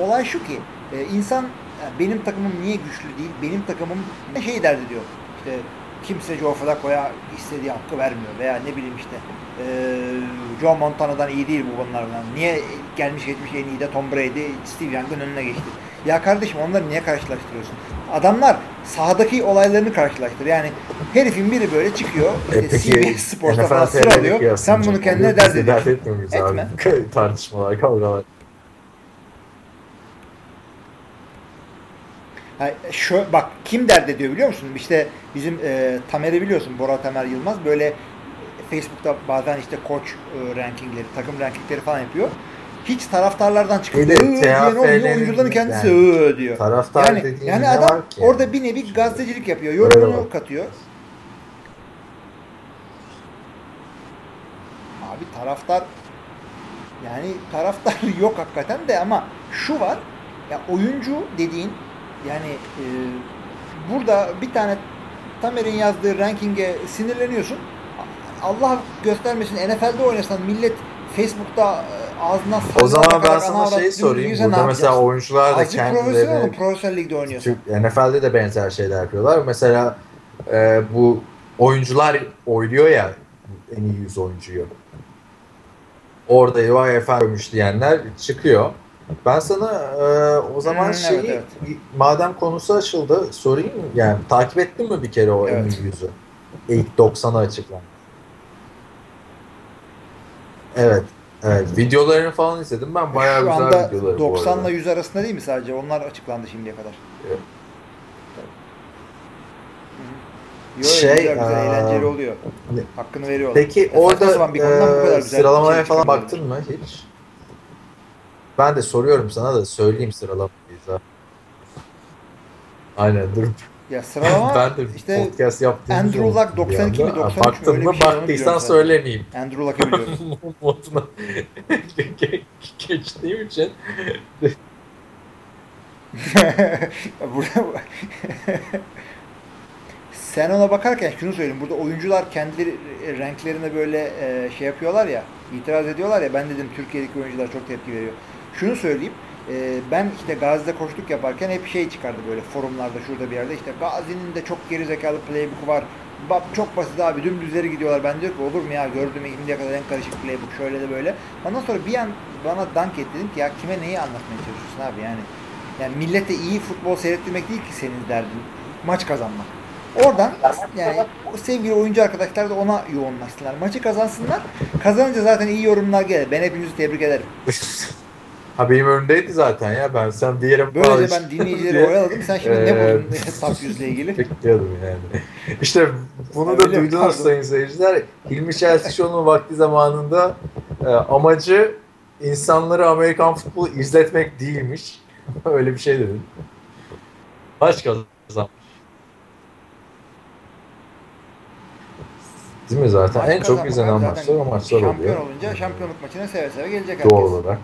olay 0.00 0.24
şu 0.24 0.46
ki 0.46 0.58
e, 0.92 1.02
insan 1.16 1.46
ya 1.82 1.90
benim 1.98 2.24
takımım 2.24 2.52
niye 2.62 2.76
güçlü 2.76 3.18
değil? 3.18 3.30
Benim 3.42 3.62
takımım 3.66 3.98
ne 4.36 4.42
şey 4.42 4.62
derdi 4.62 4.88
diyor. 4.88 5.00
İşte 5.38 5.58
kimse 6.04 6.36
Joe 6.36 6.54
Flacco'ya 6.54 7.10
istediği 7.38 7.70
hakkı 7.70 7.98
vermiyor 7.98 8.32
veya 8.38 8.54
ne 8.66 8.76
bileyim 8.76 8.96
işte 8.96 9.16
e, 9.58 9.64
Joe 10.60 10.76
Montana'dan 10.76 11.30
iyi 11.30 11.48
değil 11.48 11.64
bu 11.74 11.78
bunlardan. 11.88 12.24
Niye 12.34 12.60
gelmiş 12.96 13.26
geçmiş 13.26 13.50
en 13.54 13.64
iyi 13.68 13.80
de 13.80 13.90
Tom 13.90 14.12
Brady 14.12 14.46
Steve 14.64 14.90
Young'ın 14.96 15.20
önüne 15.20 15.44
geçti. 15.44 15.62
Ya 16.06 16.22
kardeşim 16.22 16.60
onları 16.60 16.88
niye 16.88 17.02
karşılaştırıyorsun? 17.02 17.74
Adamlar 18.12 18.56
sahadaki 18.84 19.42
olaylarını 19.42 19.92
karşılaştır. 19.92 20.46
Yani 20.46 20.70
herifin 21.12 21.50
biri 21.50 21.72
böyle 21.72 21.94
çıkıyor. 21.94 22.32
E 22.52 22.60
işte 22.62 22.68
peki 22.70 23.14
CBS 23.14 23.22
Sports'ta 23.22 23.62
NFL 23.62 23.68
falan 23.68 23.86
sıralıyor. 23.86 24.56
Sen 24.56 24.84
bunu 24.84 25.00
kendine 25.00 25.36
dert 25.36 25.38
dert 25.38 25.56
ediyorsun. 25.56 25.90
etmiyor 25.90 26.16
muyuz 26.16 26.34
Etme. 26.34 26.68
abi? 26.86 27.10
Tartışmalar, 27.14 27.80
kavgalar. 27.80 28.24
Ha, 32.58 32.70
şu, 32.90 33.24
bak 33.32 33.50
kim 33.64 33.88
dert 33.88 34.08
ediyor 34.08 34.32
biliyor 34.32 34.48
musun? 34.48 34.68
İşte 34.76 35.08
bizim 35.34 35.58
e, 35.64 35.98
Tamer'i 36.10 36.42
biliyorsun 36.42 36.78
Bora 36.78 37.02
Tamer 37.02 37.24
Yılmaz 37.24 37.64
böyle 37.64 37.92
Facebook'ta 38.70 39.16
bazen 39.28 39.60
işte 39.60 39.76
koç 39.88 40.02
e, 40.02 40.56
rankingleri, 40.56 41.04
takım 41.14 41.40
rankingleri 41.40 41.80
falan 41.80 41.98
yapıyor. 41.98 42.28
Hiç 42.84 43.06
taraftarlardan 43.06 43.80
olmuyor. 43.94 44.86
TFL'nin 44.86 45.16
Oyuncuların 45.16 45.50
kendisi 45.50 45.86
yani 45.86 46.36
diyor. 46.38 46.56
Taraftar 46.58 47.16
Yani, 47.16 47.34
yani 47.44 47.68
adam 47.68 48.02
orada 48.20 48.52
bir 48.52 48.62
nevi 48.62 48.92
gazetecilik 48.92 49.48
yapıyor. 49.48 49.74
Yorumunu 49.74 50.30
katıyor. 50.30 50.64
Abi 55.02 55.24
taraftar 55.38 55.82
yani 57.04 57.26
taraftar 57.52 57.94
yok 58.20 58.38
hakikaten 58.38 58.88
de 58.88 58.98
ama 58.98 59.24
şu 59.52 59.80
var 59.80 59.98
ya 60.50 60.60
oyuncu 60.68 61.24
dediğin 61.38 61.70
yani 62.28 62.46
e, 62.48 62.84
burada 63.92 64.28
bir 64.42 64.52
tane 64.52 64.76
Tamer'in 65.42 65.74
yazdığı 65.74 66.18
ranking'e 66.18 66.76
sinirleniyorsun. 66.86 67.58
Allah 68.42 68.80
göstermesin 69.04 69.56
NFL'de 69.56 70.02
oynasan 70.02 70.42
millet 70.42 70.72
Facebook'ta 71.16 71.74
e, 71.74 72.20
ağzından 72.22 72.60
O 72.82 72.86
zaman 72.86 73.22
ben 73.22 73.38
sana 73.38 73.56
ana 73.56 73.66
avrat 73.66 73.80
şey 73.80 73.92
sorayım. 73.92 74.38
Burada 74.44 74.66
mesela 74.66 75.00
oyuncular 75.00 75.58
da 75.58 75.68
kendilerini 75.68 76.52
Profesyonel 76.52 76.96
ligde 76.96 77.16
oynuyorsan. 77.16 77.54
Türk 77.66 77.84
NFL'de 77.84 78.22
de 78.22 78.34
benzer 78.34 78.70
şeyler 78.70 79.02
yapıyorlar. 79.02 79.42
Mesela 79.46 79.96
e, 80.52 80.82
bu 80.94 81.22
oyuncular 81.58 82.22
oyluyor 82.46 82.88
ya 82.88 83.10
en 83.76 83.82
iyi 83.82 83.96
100 83.96 84.18
oyuncuyu. 84.18 84.66
Orada 86.28 86.74
vay 86.74 86.96
efendim 86.96 87.38
diyenler 87.52 88.00
çıkıyor. 88.18 88.70
Ben 89.26 89.38
sana 89.40 89.72
e, 89.82 90.38
o 90.38 90.60
zaman 90.60 90.86
Hmm, 90.86 90.94
şeyi 90.94 91.20
evet, 91.26 91.44
madem 91.96 92.34
konusu 92.34 92.74
açıldı 92.74 93.28
sorayım 93.32 93.72
yani 93.94 94.18
takip 94.28 94.58
ettin 94.58 94.92
mi 94.92 95.02
bir 95.02 95.12
kere 95.12 95.32
o 95.32 95.48
Evet. 95.48 95.72
iyi 95.72 95.92
100'ü? 95.92 96.08
İlk 96.68 96.86
90'ı 96.98 97.38
açıklandı. 97.38 97.82
Evet. 100.76 101.02
Evet. 101.42 101.68
Videolarını 101.78 102.30
falan 102.30 102.60
izledim. 102.60 102.94
Ben 102.94 103.14
bayağı 103.14 103.40
Şu 103.40 103.46
güzel 103.46 103.64
anda 103.66 103.88
videoları 103.90 104.14
bu 104.14 104.18
90 104.18 104.58
arada. 104.58 104.70
ile 104.70 104.76
100 104.76 104.86
arasında 104.86 105.22
değil 105.22 105.34
mi 105.34 105.40
sadece? 105.40 105.74
Onlar 105.74 106.00
açıklandı 106.00 106.48
şimdiye 106.48 106.76
kadar. 106.76 106.92
Evet. 107.28 107.38
Yo, 110.78 110.84
Şey, 110.84 111.16
güzel, 111.16 111.38
güzel, 111.38 111.66
eğlenceli 111.66 112.04
oluyor. 112.06 112.34
ne- 112.72 112.80
Hakkını 112.96 113.28
veriyorlar. 113.28 113.62
Peki 113.62 113.82
saçma 113.84 114.00
orada 114.00 114.28
sapan 114.30 114.54
bir 114.54 114.58
konudan 114.60 114.88
bu 114.88 115.02
kadar 115.02 115.12
e, 115.18 115.20
güzel 115.20 115.38
sıralamaya 115.38 115.76
şey 115.76 115.84
falan 115.84 116.06
baktın 116.06 116.46
mı 116.46 116.58
hiç? 116.82 117.04
Ben 118.58 118.76
de 118.76 118.82
soruyorum 118.82 119.30
sana 119.30 119.54
da 119.54 119.64
söyleyeyim 119.64 120.12
sıralamayı. 120.12 120.50
zaten. 120.86 121.00
Aynen 122.96 123.34
dur. 123.36 123.46
Ya 123.90 124.02
sıralama 124.02 124.54
ben 124.76 124.76
de 124.76 124.90
işte 124.96 125.24
podcast 125.24 125.62
yaptığımız 125.62 126.04
Andrew 126.04 126.20
Luck 126.28 126.36
olmuştu 126.36 126.56
bir 126.56 126.78
92 126.78 127.04
mi, 127.04 127.10
anda. 127.10 127.20
93 127.20 127.36
mü 127.36 127.44
Baktın 127.44 127.84
mı 127.84 127.94
şey 127.94 128.06
baktıysan 128.06 128.58
söylemeyeyim. 128.58 129.26
Andrew 129.34 129.62
Luck'ı 129.62 129.86
biliyorum. 129.86 130.18
Moduna 130.60 131.04
geçtiğim 132.88 133.46
için 133.46 133.72
burada 137.20 137.80
sen 140.12 140.50
ona 140.50 140.70
bakarken 140.70 141.12
şunu 141.20 141.32
söyleyeyim. 141.32 141.60
Burada 141.60 141.74
oyuncular 141.74 142.30
kendileri 142.30 142.74
renklerine 143.18 143.74
böyle 143.74 144.12
e, 144.20 144.50
şey 144.58 144.66
yapıyorlar 144.66 145.06
ya, 145.06 145.22
itiraz 145.54 145.86
ediyorlar 145.86 146.22
ya. 146.22 146.34
Ben 146.34 146.50
dedim 146.50 146.68
Türkiye'deki 146.76 147.20
oyuncular 147.20 147.52
çok 147.52 147.68
tepki 147.68 147.92
veriyor. 147.92 148.12
Şunu 148.60 148.76
söyleyeyim. 148.76 149.12
e, 149.50 149.80
ben 149.90 150.10
işte 150.20 150.34
Gazi'de 150.34 150.74
koştuk 150.74 151.10
yaparken 151.10 151.50
hep 151.50 151.66
şey 151.66 151.88
çıkardı 151.90 152.18
böyle 152.28 152.40
forumlarda 152.40 152.98
şurada 153.06 153.30
bir 153.30 153.36
yerde. 153.36 153.54
işte 153.54 153.72
Gazi'nin 153.80 154.34
de 154.34 154.44
çok 154.44 154.70
geri 154.70 154.86
zekalı 154.86 155.20
playbook'u 155.20 155.66
var. 155.66 155.84
Bak 156.30 156.42
çok 156.56 156.76
basit 156.76 157.00
abi 157.00 157.22
dümdüzleri 157.22 157.70
gidiyorlar. 157.70 158.04
Ben 158.04 158.20
diyor 158.20 158.36
ki 158.36 158.42
olur 158.42 158.62
mu 158.64 158.72
ya 158.72 158.88
gördüm 158.88 159.22
şimdiye 159.36 159.58
kadar 159.58 159.72
en 159.72 159.82
karışık 159.88 160.22
playbook 160.22 160.48
şöyle 160.58 160.80
de 160.80 160.90
böyle. 160.90 161.14
Ondan 161.44 161.60
sonra 161.60 161.78
bir 161.86 161.94
an 161.94 162.08
bana 162.44 162.66
dank 162.74 162.98
et 162.98 163.06
dedim 163.14 163.30
ki 163.34 163.40
ya 163.40 163.50
kime 163.60 163.80
neyi 163.80 163.98
anlatmaya 163.98 164.38
çalışıyorsun 164.38 164.80
abi 164.92 165.00
yani. 165.04 165.20
Yani 165.80 165.96
millete 165.96 166.34
iyi 166.34 166.60
futbol 166.60 166.96
seyrettirmek 166.96 167.48
değil 167.48 167.60
ki 167.60 167.74
senin 167.74 168.08
derdin. 168.08 168.42
Maç 168.86 169.06
kazanmak. 169.06 169.46
Oradan 170.04 170.32
yani 170.76 170.96
sevgili 171.42 171.72
oyuncu 171.72 172.02
arkadaşlar 172.02 172.50
da 172.50 172.54
ona 172.54 172.84
yoğunlaştılar. 172.94 173.54
Maçı 173.60 173.82
kazansınlar. 173.82 174.40
Kazanınca 174.82 175.22
zaten 175.22 175.48
iyi 175.48 175.62
yorumlar 175.64 176.02
gelir. 176.02 176.28
Ben 176.30 176.42
hepinizi 176.42 176.76
tebrik 176.76 177.02
ederim. 177.02 177.26
ha 178.56 178.70
benim 178.70 178.86
önündeydi 178.86 179.32
zaten 179.32 179.72
ya 179.72 179.94
ben 179.94 180.10
sen 180.10 180.42
bir 180.42 180.48
yere 180.48 180.74
Böylece 180.74 181.14
ben 181.14 181.30
dinleyicileri 181.30 181.86
oyaladım. 181.86 182.22
Sen 182.22 182.38
şimdi 182.38 182.56
ne 182.56 182.94
buldun 182.94 183.56
100 183.62 183.80
ile 183.80 183.88
ilgili? 183.88 184.18
Bekliyordum 184.18 184.78
yani. 184.84 185.22
İşte 185.62 185.88
bunu 186.34 186.50
Öyle 186.50 186.60
da 186.62 186.72
duydunuz 186.72 187.00
Pardon. 187.02 187.22
sayın 187.24 187.42
seyirciler. 187.42 188.02
Hilmi 188.30 188.54
Çeltikçioğlu'nun 188.56 189.26
vakti 189.26 189.54
zamanında 189.54 190.36
e, 190.84 190.86
amacı 190.88 191.74
insanları 192.20 192.86
Amerikan 192.88 193.34
futbolu 193.34 193.68
izletmek 193.68 194.40
değilmiş. 194.40 195.00
Öyle 195.44 195.72
bir 195.72 195.78
şey 195.78 195.94
dedim. 195.98 196.22
Maç 197.60 197.84
kazan. 197.84 198.48
Değil 202.70 202.80
mi 202.80 202.88
zaten? 202.88 203.22
Maç 203.22 203.30
en 203.30 203.42
çok 203.42 203.66
izlenen 203.66 204.00
maçlar 204.00 204.34
o 204.34 204.44
maçlar 204.44 204.80
Şampiyon 204.80 205.14
oluyor. 205.16 205.16
olunca 205.30 205.54
şampiyonluk 205.54 206.02
maçına 206.02 206.28
seve 206.28 206.50
seve 206.50 206.68
gelecek 206.68 206.98
herkes. 206.98 207.10
Doğal 207.10 207.22
olarak. 207.22 207.58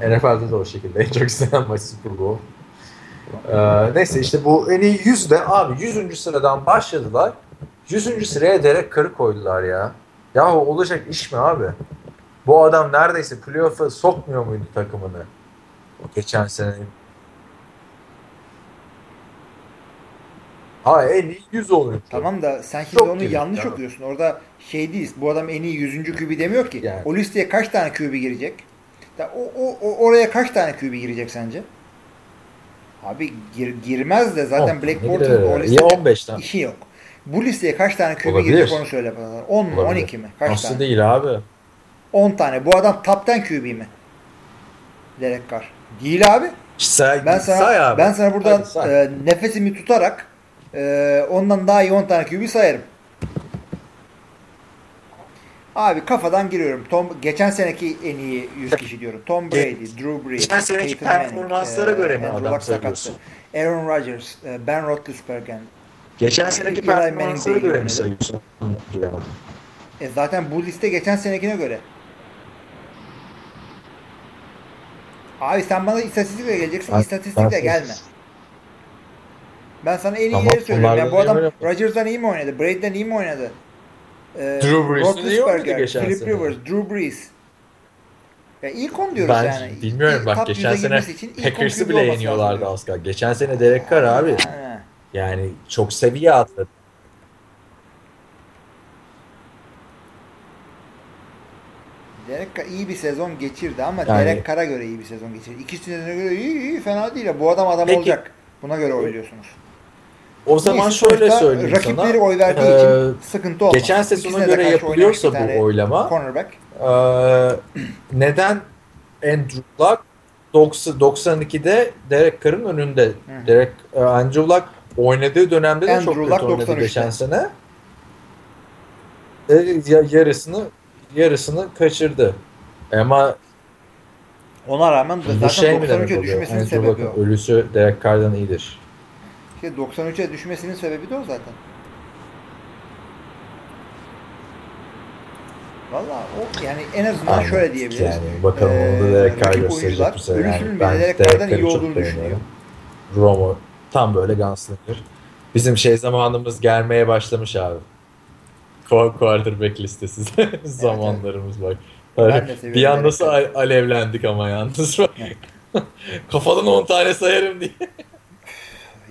NFL'de 0.00 0.50
de 0.50 0.54
o 0.54 0.64
şekilde. 0.64 1.00
En 1.00 1.10
çok 1.10 1.22
izlenen 1.22 1.68
maç 1.68 1.80
Super 1.80 2.18
Bowl. 2.18 2.42
Ee, 3.52 3.94
neyse 3.94 4.20
işte 4.20 4.44
bu 4.44 4.72
en 4.72 4.80
iyi 4.80 4.98
100'de 4.98 5.46
abi 5.46 5.82
100. 5.82 6.20
sıradan 6.20 6.66
başladılar. 6.66 7.32
100. 7.88 8.30
sıraya 8.30 8.62
Derek 8.62 8.94
Carr'ı 8.96 9.14
koydular 9.14 9.62
ya. 9.62 9.92
Ya 10.34 10.54
olacak 10.56 11.02
iş 11.10 11.32
mi 11.32 11.38
abi? 11.38 11.64
Bu 12.46 12.64
adam 12.64 12.92
neredeyse 12.92 13.40
playoff'a 13.40 13.90
sokmuyor 13.90 14.46
muydu 14.46 14.64
takımını? 14.74 15.24
Geçen 16.14 16.46
sene. 16.46 16.74
Ha 20.84 21.04
en 21.04 21.28
iyi 21.28 21.42
100 21.52 21.70
oyuncu. 21.70 22.02
Tamam 22.10 22.42
da 22.42 22.62
sen 22.62 22.84
şimdi 22.84 22.94
Çok 22.96 23.08
onu 23.08 23.22
yanlış 23.22 23.64
ya. 23.64 23.70
okuyorsun. 23.70 24.04
Orada 24.04 24.40
şey 24.58 24.92
değil. 24.92 25.12
Bu 25.16 25.30
adam 25.30 25.48
en 25.48 25.62
iyi 25.62 25.74
100. 25.74 26.16
QB 26.16 26.38
demiyor 26.38 26.70
ki. 26.70 26.80
Yani. 26.82 27.02
O 27.04 27.14
listeye 27.14 27.48
kaç 27.48 27.68
tane 27.68 27.92
QB 27.92 28.14
girecek? 28.14 28.54
Ya 29.18 29.30
o, 29.36 29.60
o, 29.62 29.76
o- 29.82 29.96
oraya 30.06 30.30
kaç 30.30 30.50
tane 30.50 30.72
QB 30.76 30.92
girecek 30.94 31.30
sence? 31.30 31.62
Abi 33.04 33.32
gir- 33.56 33.74
girmez 33.84 34.36
de 34.36 34.46
zaten 34.46 34.76
On 34.76 34.82
Black 34.82 35.02
Bortles'ın 35.08 35.42
o 35.52 35.60
listede 35.60 35.80
Ya 35.80 35.86
15 35.98 36.24
tane. 36.24 36.38
işi 36.40 36.58
yok. 36.58 36.76
Bu 37.26 37.44
listeye 37.44 37.76
kaç 37.76 37.96
tane 37.96 38.14
QB 38.14 38.26
Olabilir. 38.34 38.44
girecek 38.56 38.78
onu 38.78 38.86
söyle 38.86 39.12
bana. 39.18 39.42
10 39.48 39.66
mu 39.66 39.80
Olabilir. 39.80 40.02
12 40.02 40.18
mi? 40.18 40.28
Kaç 40.38 40.50
Nasıl 40.50 40.68
tane? 40.68 40.80
değil 40.80 41.14
abi? 41.14 41.28
10 42.12 42.30
tane. 42.30 42.66
Bu 42.66 42.76
adam 42.76 43.02
top 43.02 43.28
10 43.28 43.40
QB 43.40 43.64
mi? 43.64 43.86
Derek 45.20 45.50
Carr. 45.50 45.70
Değil 46.04 46.34
abi. 46.34 46.46
Say, 46.78 47.26
Ben 47.26 47.38
sana 47.38 47.56
say 47.56 47.80
abi. 47.80 47.98
ben 47.98 48.12
sana 48.12 48.34
buradan 48.34 48.52
Hadi 48.58 48.66
say. 48.66 49.02
e, 49.04 49.10
nefesimi 49.24 49.74
tutarak 49.74 50.26
e, 50.74 51.22
ondan 51.30 51.68
daha 51.68 51.82
iyi 51.82 51.92
10 51.92 52.04
tane 52.06 52.24
QB 52.26 52.46
sayarım. 52.48 52.80
Abi 55.76 56.04
kafadan 56.04 56.50
giriyorum. 56.50 56.84
Tom 56.90 57.08
geçen 57.22 57.50
seneki 57.50 57.96
en 58.04 58.16
iyi 58.16 58.48
100 58.58 58.76
kişi 58.76 59.00
diyorum. 59.00 59.22
Tom 59.26 59.50
Brady, 59.50 59.74
Drew 59.74 60.28
Brees, 60.28 60.40
Geçen 60.40 60.60
seneki 60.60 60.98
Peyton 60.98 61.16
Manning, 61.16 61.30
performanslara 61.32 61.90
e, 61.90 61.94
göre 61.94 62.18
mi 62.18 62.26
adam 62.26 62.60
sayıyorsun? 62.60 63.14
Aaron 63.54 63.88
Rodgers, 63.88 64.34
e, 64.44 64.66
Ben 64.66 64.86
Roethlisberger. 64.86 65.58
Geçen 66.18 66.50
seneki 66.50 66.80
Eli 66.80 66.86
Manning 66.86 67.14
performanslara 67.14 67.58
göre 67.58 67.80
mi 67.80 67.90
sayıyorsun? 67.90 68.40
E 70.00 70.08
zaten 70.08 70.44
bu 70.50 70.62
liste 70.62 70.88
geçen 70.88 71.16
senekine 71.16 71.56
göre. 71.56 71.78
Abi 75.40 75.62
sen 75.62 75.86
bana 75.86 76.00
istatistikle 76.00 76.56
geleceksin. 76.56 76.94
Ben- 76.94 77.00
istatistikle 77.00 77.50
ben- 77.52 77.62
gelme. 77.62 77.94
Ben 79.84 79.96
sana 79.96 80.16
en 80.16 80.30
Tamam, 80.30 80.46
iyileri 80.46 80.64
söylüyorum. 80.64 80.98
Yani 80.98 81.12
bunlardan 81.12 81.36
bu 81.36 81.40
adam. 81.42 81.52
Rodgers'dan 81.62 82.06
iyi 82.06 82.18
mi 82.18 82.26
oynadı? 82.26 82.58
Brady'den 82.58 82.92
iyi 82.92 83.04
mi 83.04 83.14
oynadı? 83.14 83.50
Ee, 84.38 84.60
Drew 84.62 85.74
geçen 85.76 86.04
Philip. 86.04 86.26
Rivers, 86.26 86.54
Drew 86.66 86.94
Brees. 86.94 87.28
Ya 88.62 88.70
ilk 88.70 88.98
10 88.98 89.16
diyoruz 89.16 89.34
Ben 89.34 89.44
yani. 89.44 89.82
bilmiyorum 89.82 90.18
İlk 90.20 90.26
bak 90.26 90.46
geçen 90.46 90.62
100'e 90.72 90.76
sene 90.76 90.88
girmesi 90.88 91.12
için 91.12 91.28
ilk 91.36 91.38
10 91.38 91.42
Packers'ı 91.50 91.88
bile 91.88 92.00
yeniyorlardı 92.02 92.66
az 92.66 92.84
kalsın. 92.84 93.02
Geçen 93.04 93.32
sene 93.32 93.60
Derek 93.60 93.90
Carr 93.90 94.02
abi. 94.02 94.36
Ha. 94.36 94.80
Yani 95.14 95.50
çok 95.68 95.92
seviye 95.92 96.32
atladı. 96.32 96.68
Derek 102.28 102.54
Carr 102.56 102.66
iyi 102.66 102.88
bir 102.88 102.94
sezon 102.96 103.38
geçirdi 103.38 103.82
ama 103.84 104.02
Yani- 104.08 104.26
Derek 104.26 104.46
Carr'a 104.46 104.64
göre 104.64 104.84
iyi 104.86 104.98
bir 104.98 105.04
sezon 105.04 105.34
geçirdi. 105.34 105.62
İkisine 105.62 106.14
göre 106.14 106.34
iyi, 106.34 106.60
iyi 106.60 106.80
fena 106.80 107.14
değil. 107.14 107.26
ya. 107.26 107.40
Bu 107.40 107.50
adam 107.50 107.68
adam 107.68 107.86
Peki- 107.86 107.98
olacak. 107.98 108.30
Buna 108.62 108.76
göre 108.76 108.94
oyluyorsunuz. 108.94 109.46
O 110.46 110.58
zaman 110.58 110.84
Neyse, 110.86 110.98
şöyle 111.08 111.30
söyleyeyim 111.30 111.70
sana. 111.84 111.96
Rakipleri 111.96 112.18
oy 112.20 112.38
verdiği 112.38 112.60
Ee, 112.66 112.78
için 113.10 113.18
sıkıntı 113.22 113.64
olmaz. 113.64 113.74
Geçen 113.80 114.02
sezona 114.02 114.44
göre 114.44 114.62
yapılıyorsa 114.68 115.32
bu 115.32 115.62
oylama 115.62 116.08
Cornerback. 116.08 116.48
ee, 116.80 117.56
neden 118.12 118.60
Andrew 119.24 119.62
Luck 119.80 119.98
90, 120.54 120.98
92'de 120.98 121.90
Derek 122.10 122.42
Carr'ın 122.44 122.64
önünde. 122.64 123.06
Hı. 123.06 123.46
Derek 123.46 123.72
e, 123.94 124.00
Andrew 124.00 124.42
Luck 124.42 124.64
oynadığı 124.96 125.50
dönemde 125.50 125.86
de 125.86 125.92
Andrew 125.92 126.14
çok 126.14 126.22
Luck 126.22 126.30
kötü 126.40 126.44
oynadı 126.52 126.70
93'te. 126.70 126.80
geçen 126.80 127.10
sene. 127.10 127.48
E, 129.48 129.54
ya- 129.86 130.04
yarısını 130.10 130.64
yarısını 131.16 131.66
kaçırdı. 131.78 132.34
Ama 132.92 133.36
Ona 134.68 134.92
rağmen 134.92 135.18
bu 135.28 135.32
zaten 135.32 135.48
şey 135.48 135.78
mi 135.78 135.88
demek 135.88 136.08
93'e 136.10 136.18
oluyor? 136.18 136.22
düşmesinin 136.42 136.58
Andrew 136.60 136.76
sebebi 136.96 137.08
o. 137.16 137.20
ölüsü 137.22 137.66
Derek 137.74 138.02
Carr'dan 138.04 138.34
iyidir. 138.34 138.78
İşte 139.64 139.82
93'e 139.82 140.32
düşmesinin 140.32 140.74
sebebi 140.74 141.10
de 141.10 141.14
o 141.16 141.20
zaten. 141.20 141.52
Valla 145.92 146.22
o 146.38 146.64
yani 146.64 146.82
en 146.94 147.04
azından 147.04 147.32
Aynen. 147.38 147.50
şöyle 147.50 147.74
diyebiliriz. 147.74 148.00
Yani 148.16 148.42
bakalım 148.42 148.72
Ee, 148.72 149.00
onu 149.02 149.12
da 149.14 149.24
rakip 149.24 149.62
gösterecek 149.62 150.06
bu 150.14 150.18
sene. 150.18 150.46
Yani 150.46 150.80
ben 150.80 151.24
Carr'dan 151.24 151.48
iyi 151.48 151.64
olduğunu 151.64 151.94
düşünüyor. 151.94 151.96
beğeniyorum. 151.96 152.40
Romo 153.16 153.58
tam 153.92 154.14
böyle 154.14 154.34
gunslinger. 154.34 155.02
Bizim 155.54 155.76
şey 155.76 155.96
zamanımız 155.96 156.60
gelmeye 156.60 157.08
başlamış 157.08 157.56
abi. 157.56 157.78
Qu- 158.90 159.18
Quarterback 159.18 159.80
listesi 159.80 160.22
zamanlarımız 160.64 161.62
bak. 161.62 161.76
Bir 162.62 162.84
an 162.84 163.02
nasıl 163.04 163.26
al- 163.26 163.50
alevlendik 163.54 164.24
ama 164.24 164.48
yalnız 164.48 164.98
bak. 164.98 165.10
Kafadan 166.32 166.66
10 166.66 166.86
tane 166.86 167.14
sayarım 167.14 167.60
diye. 167.60 167.70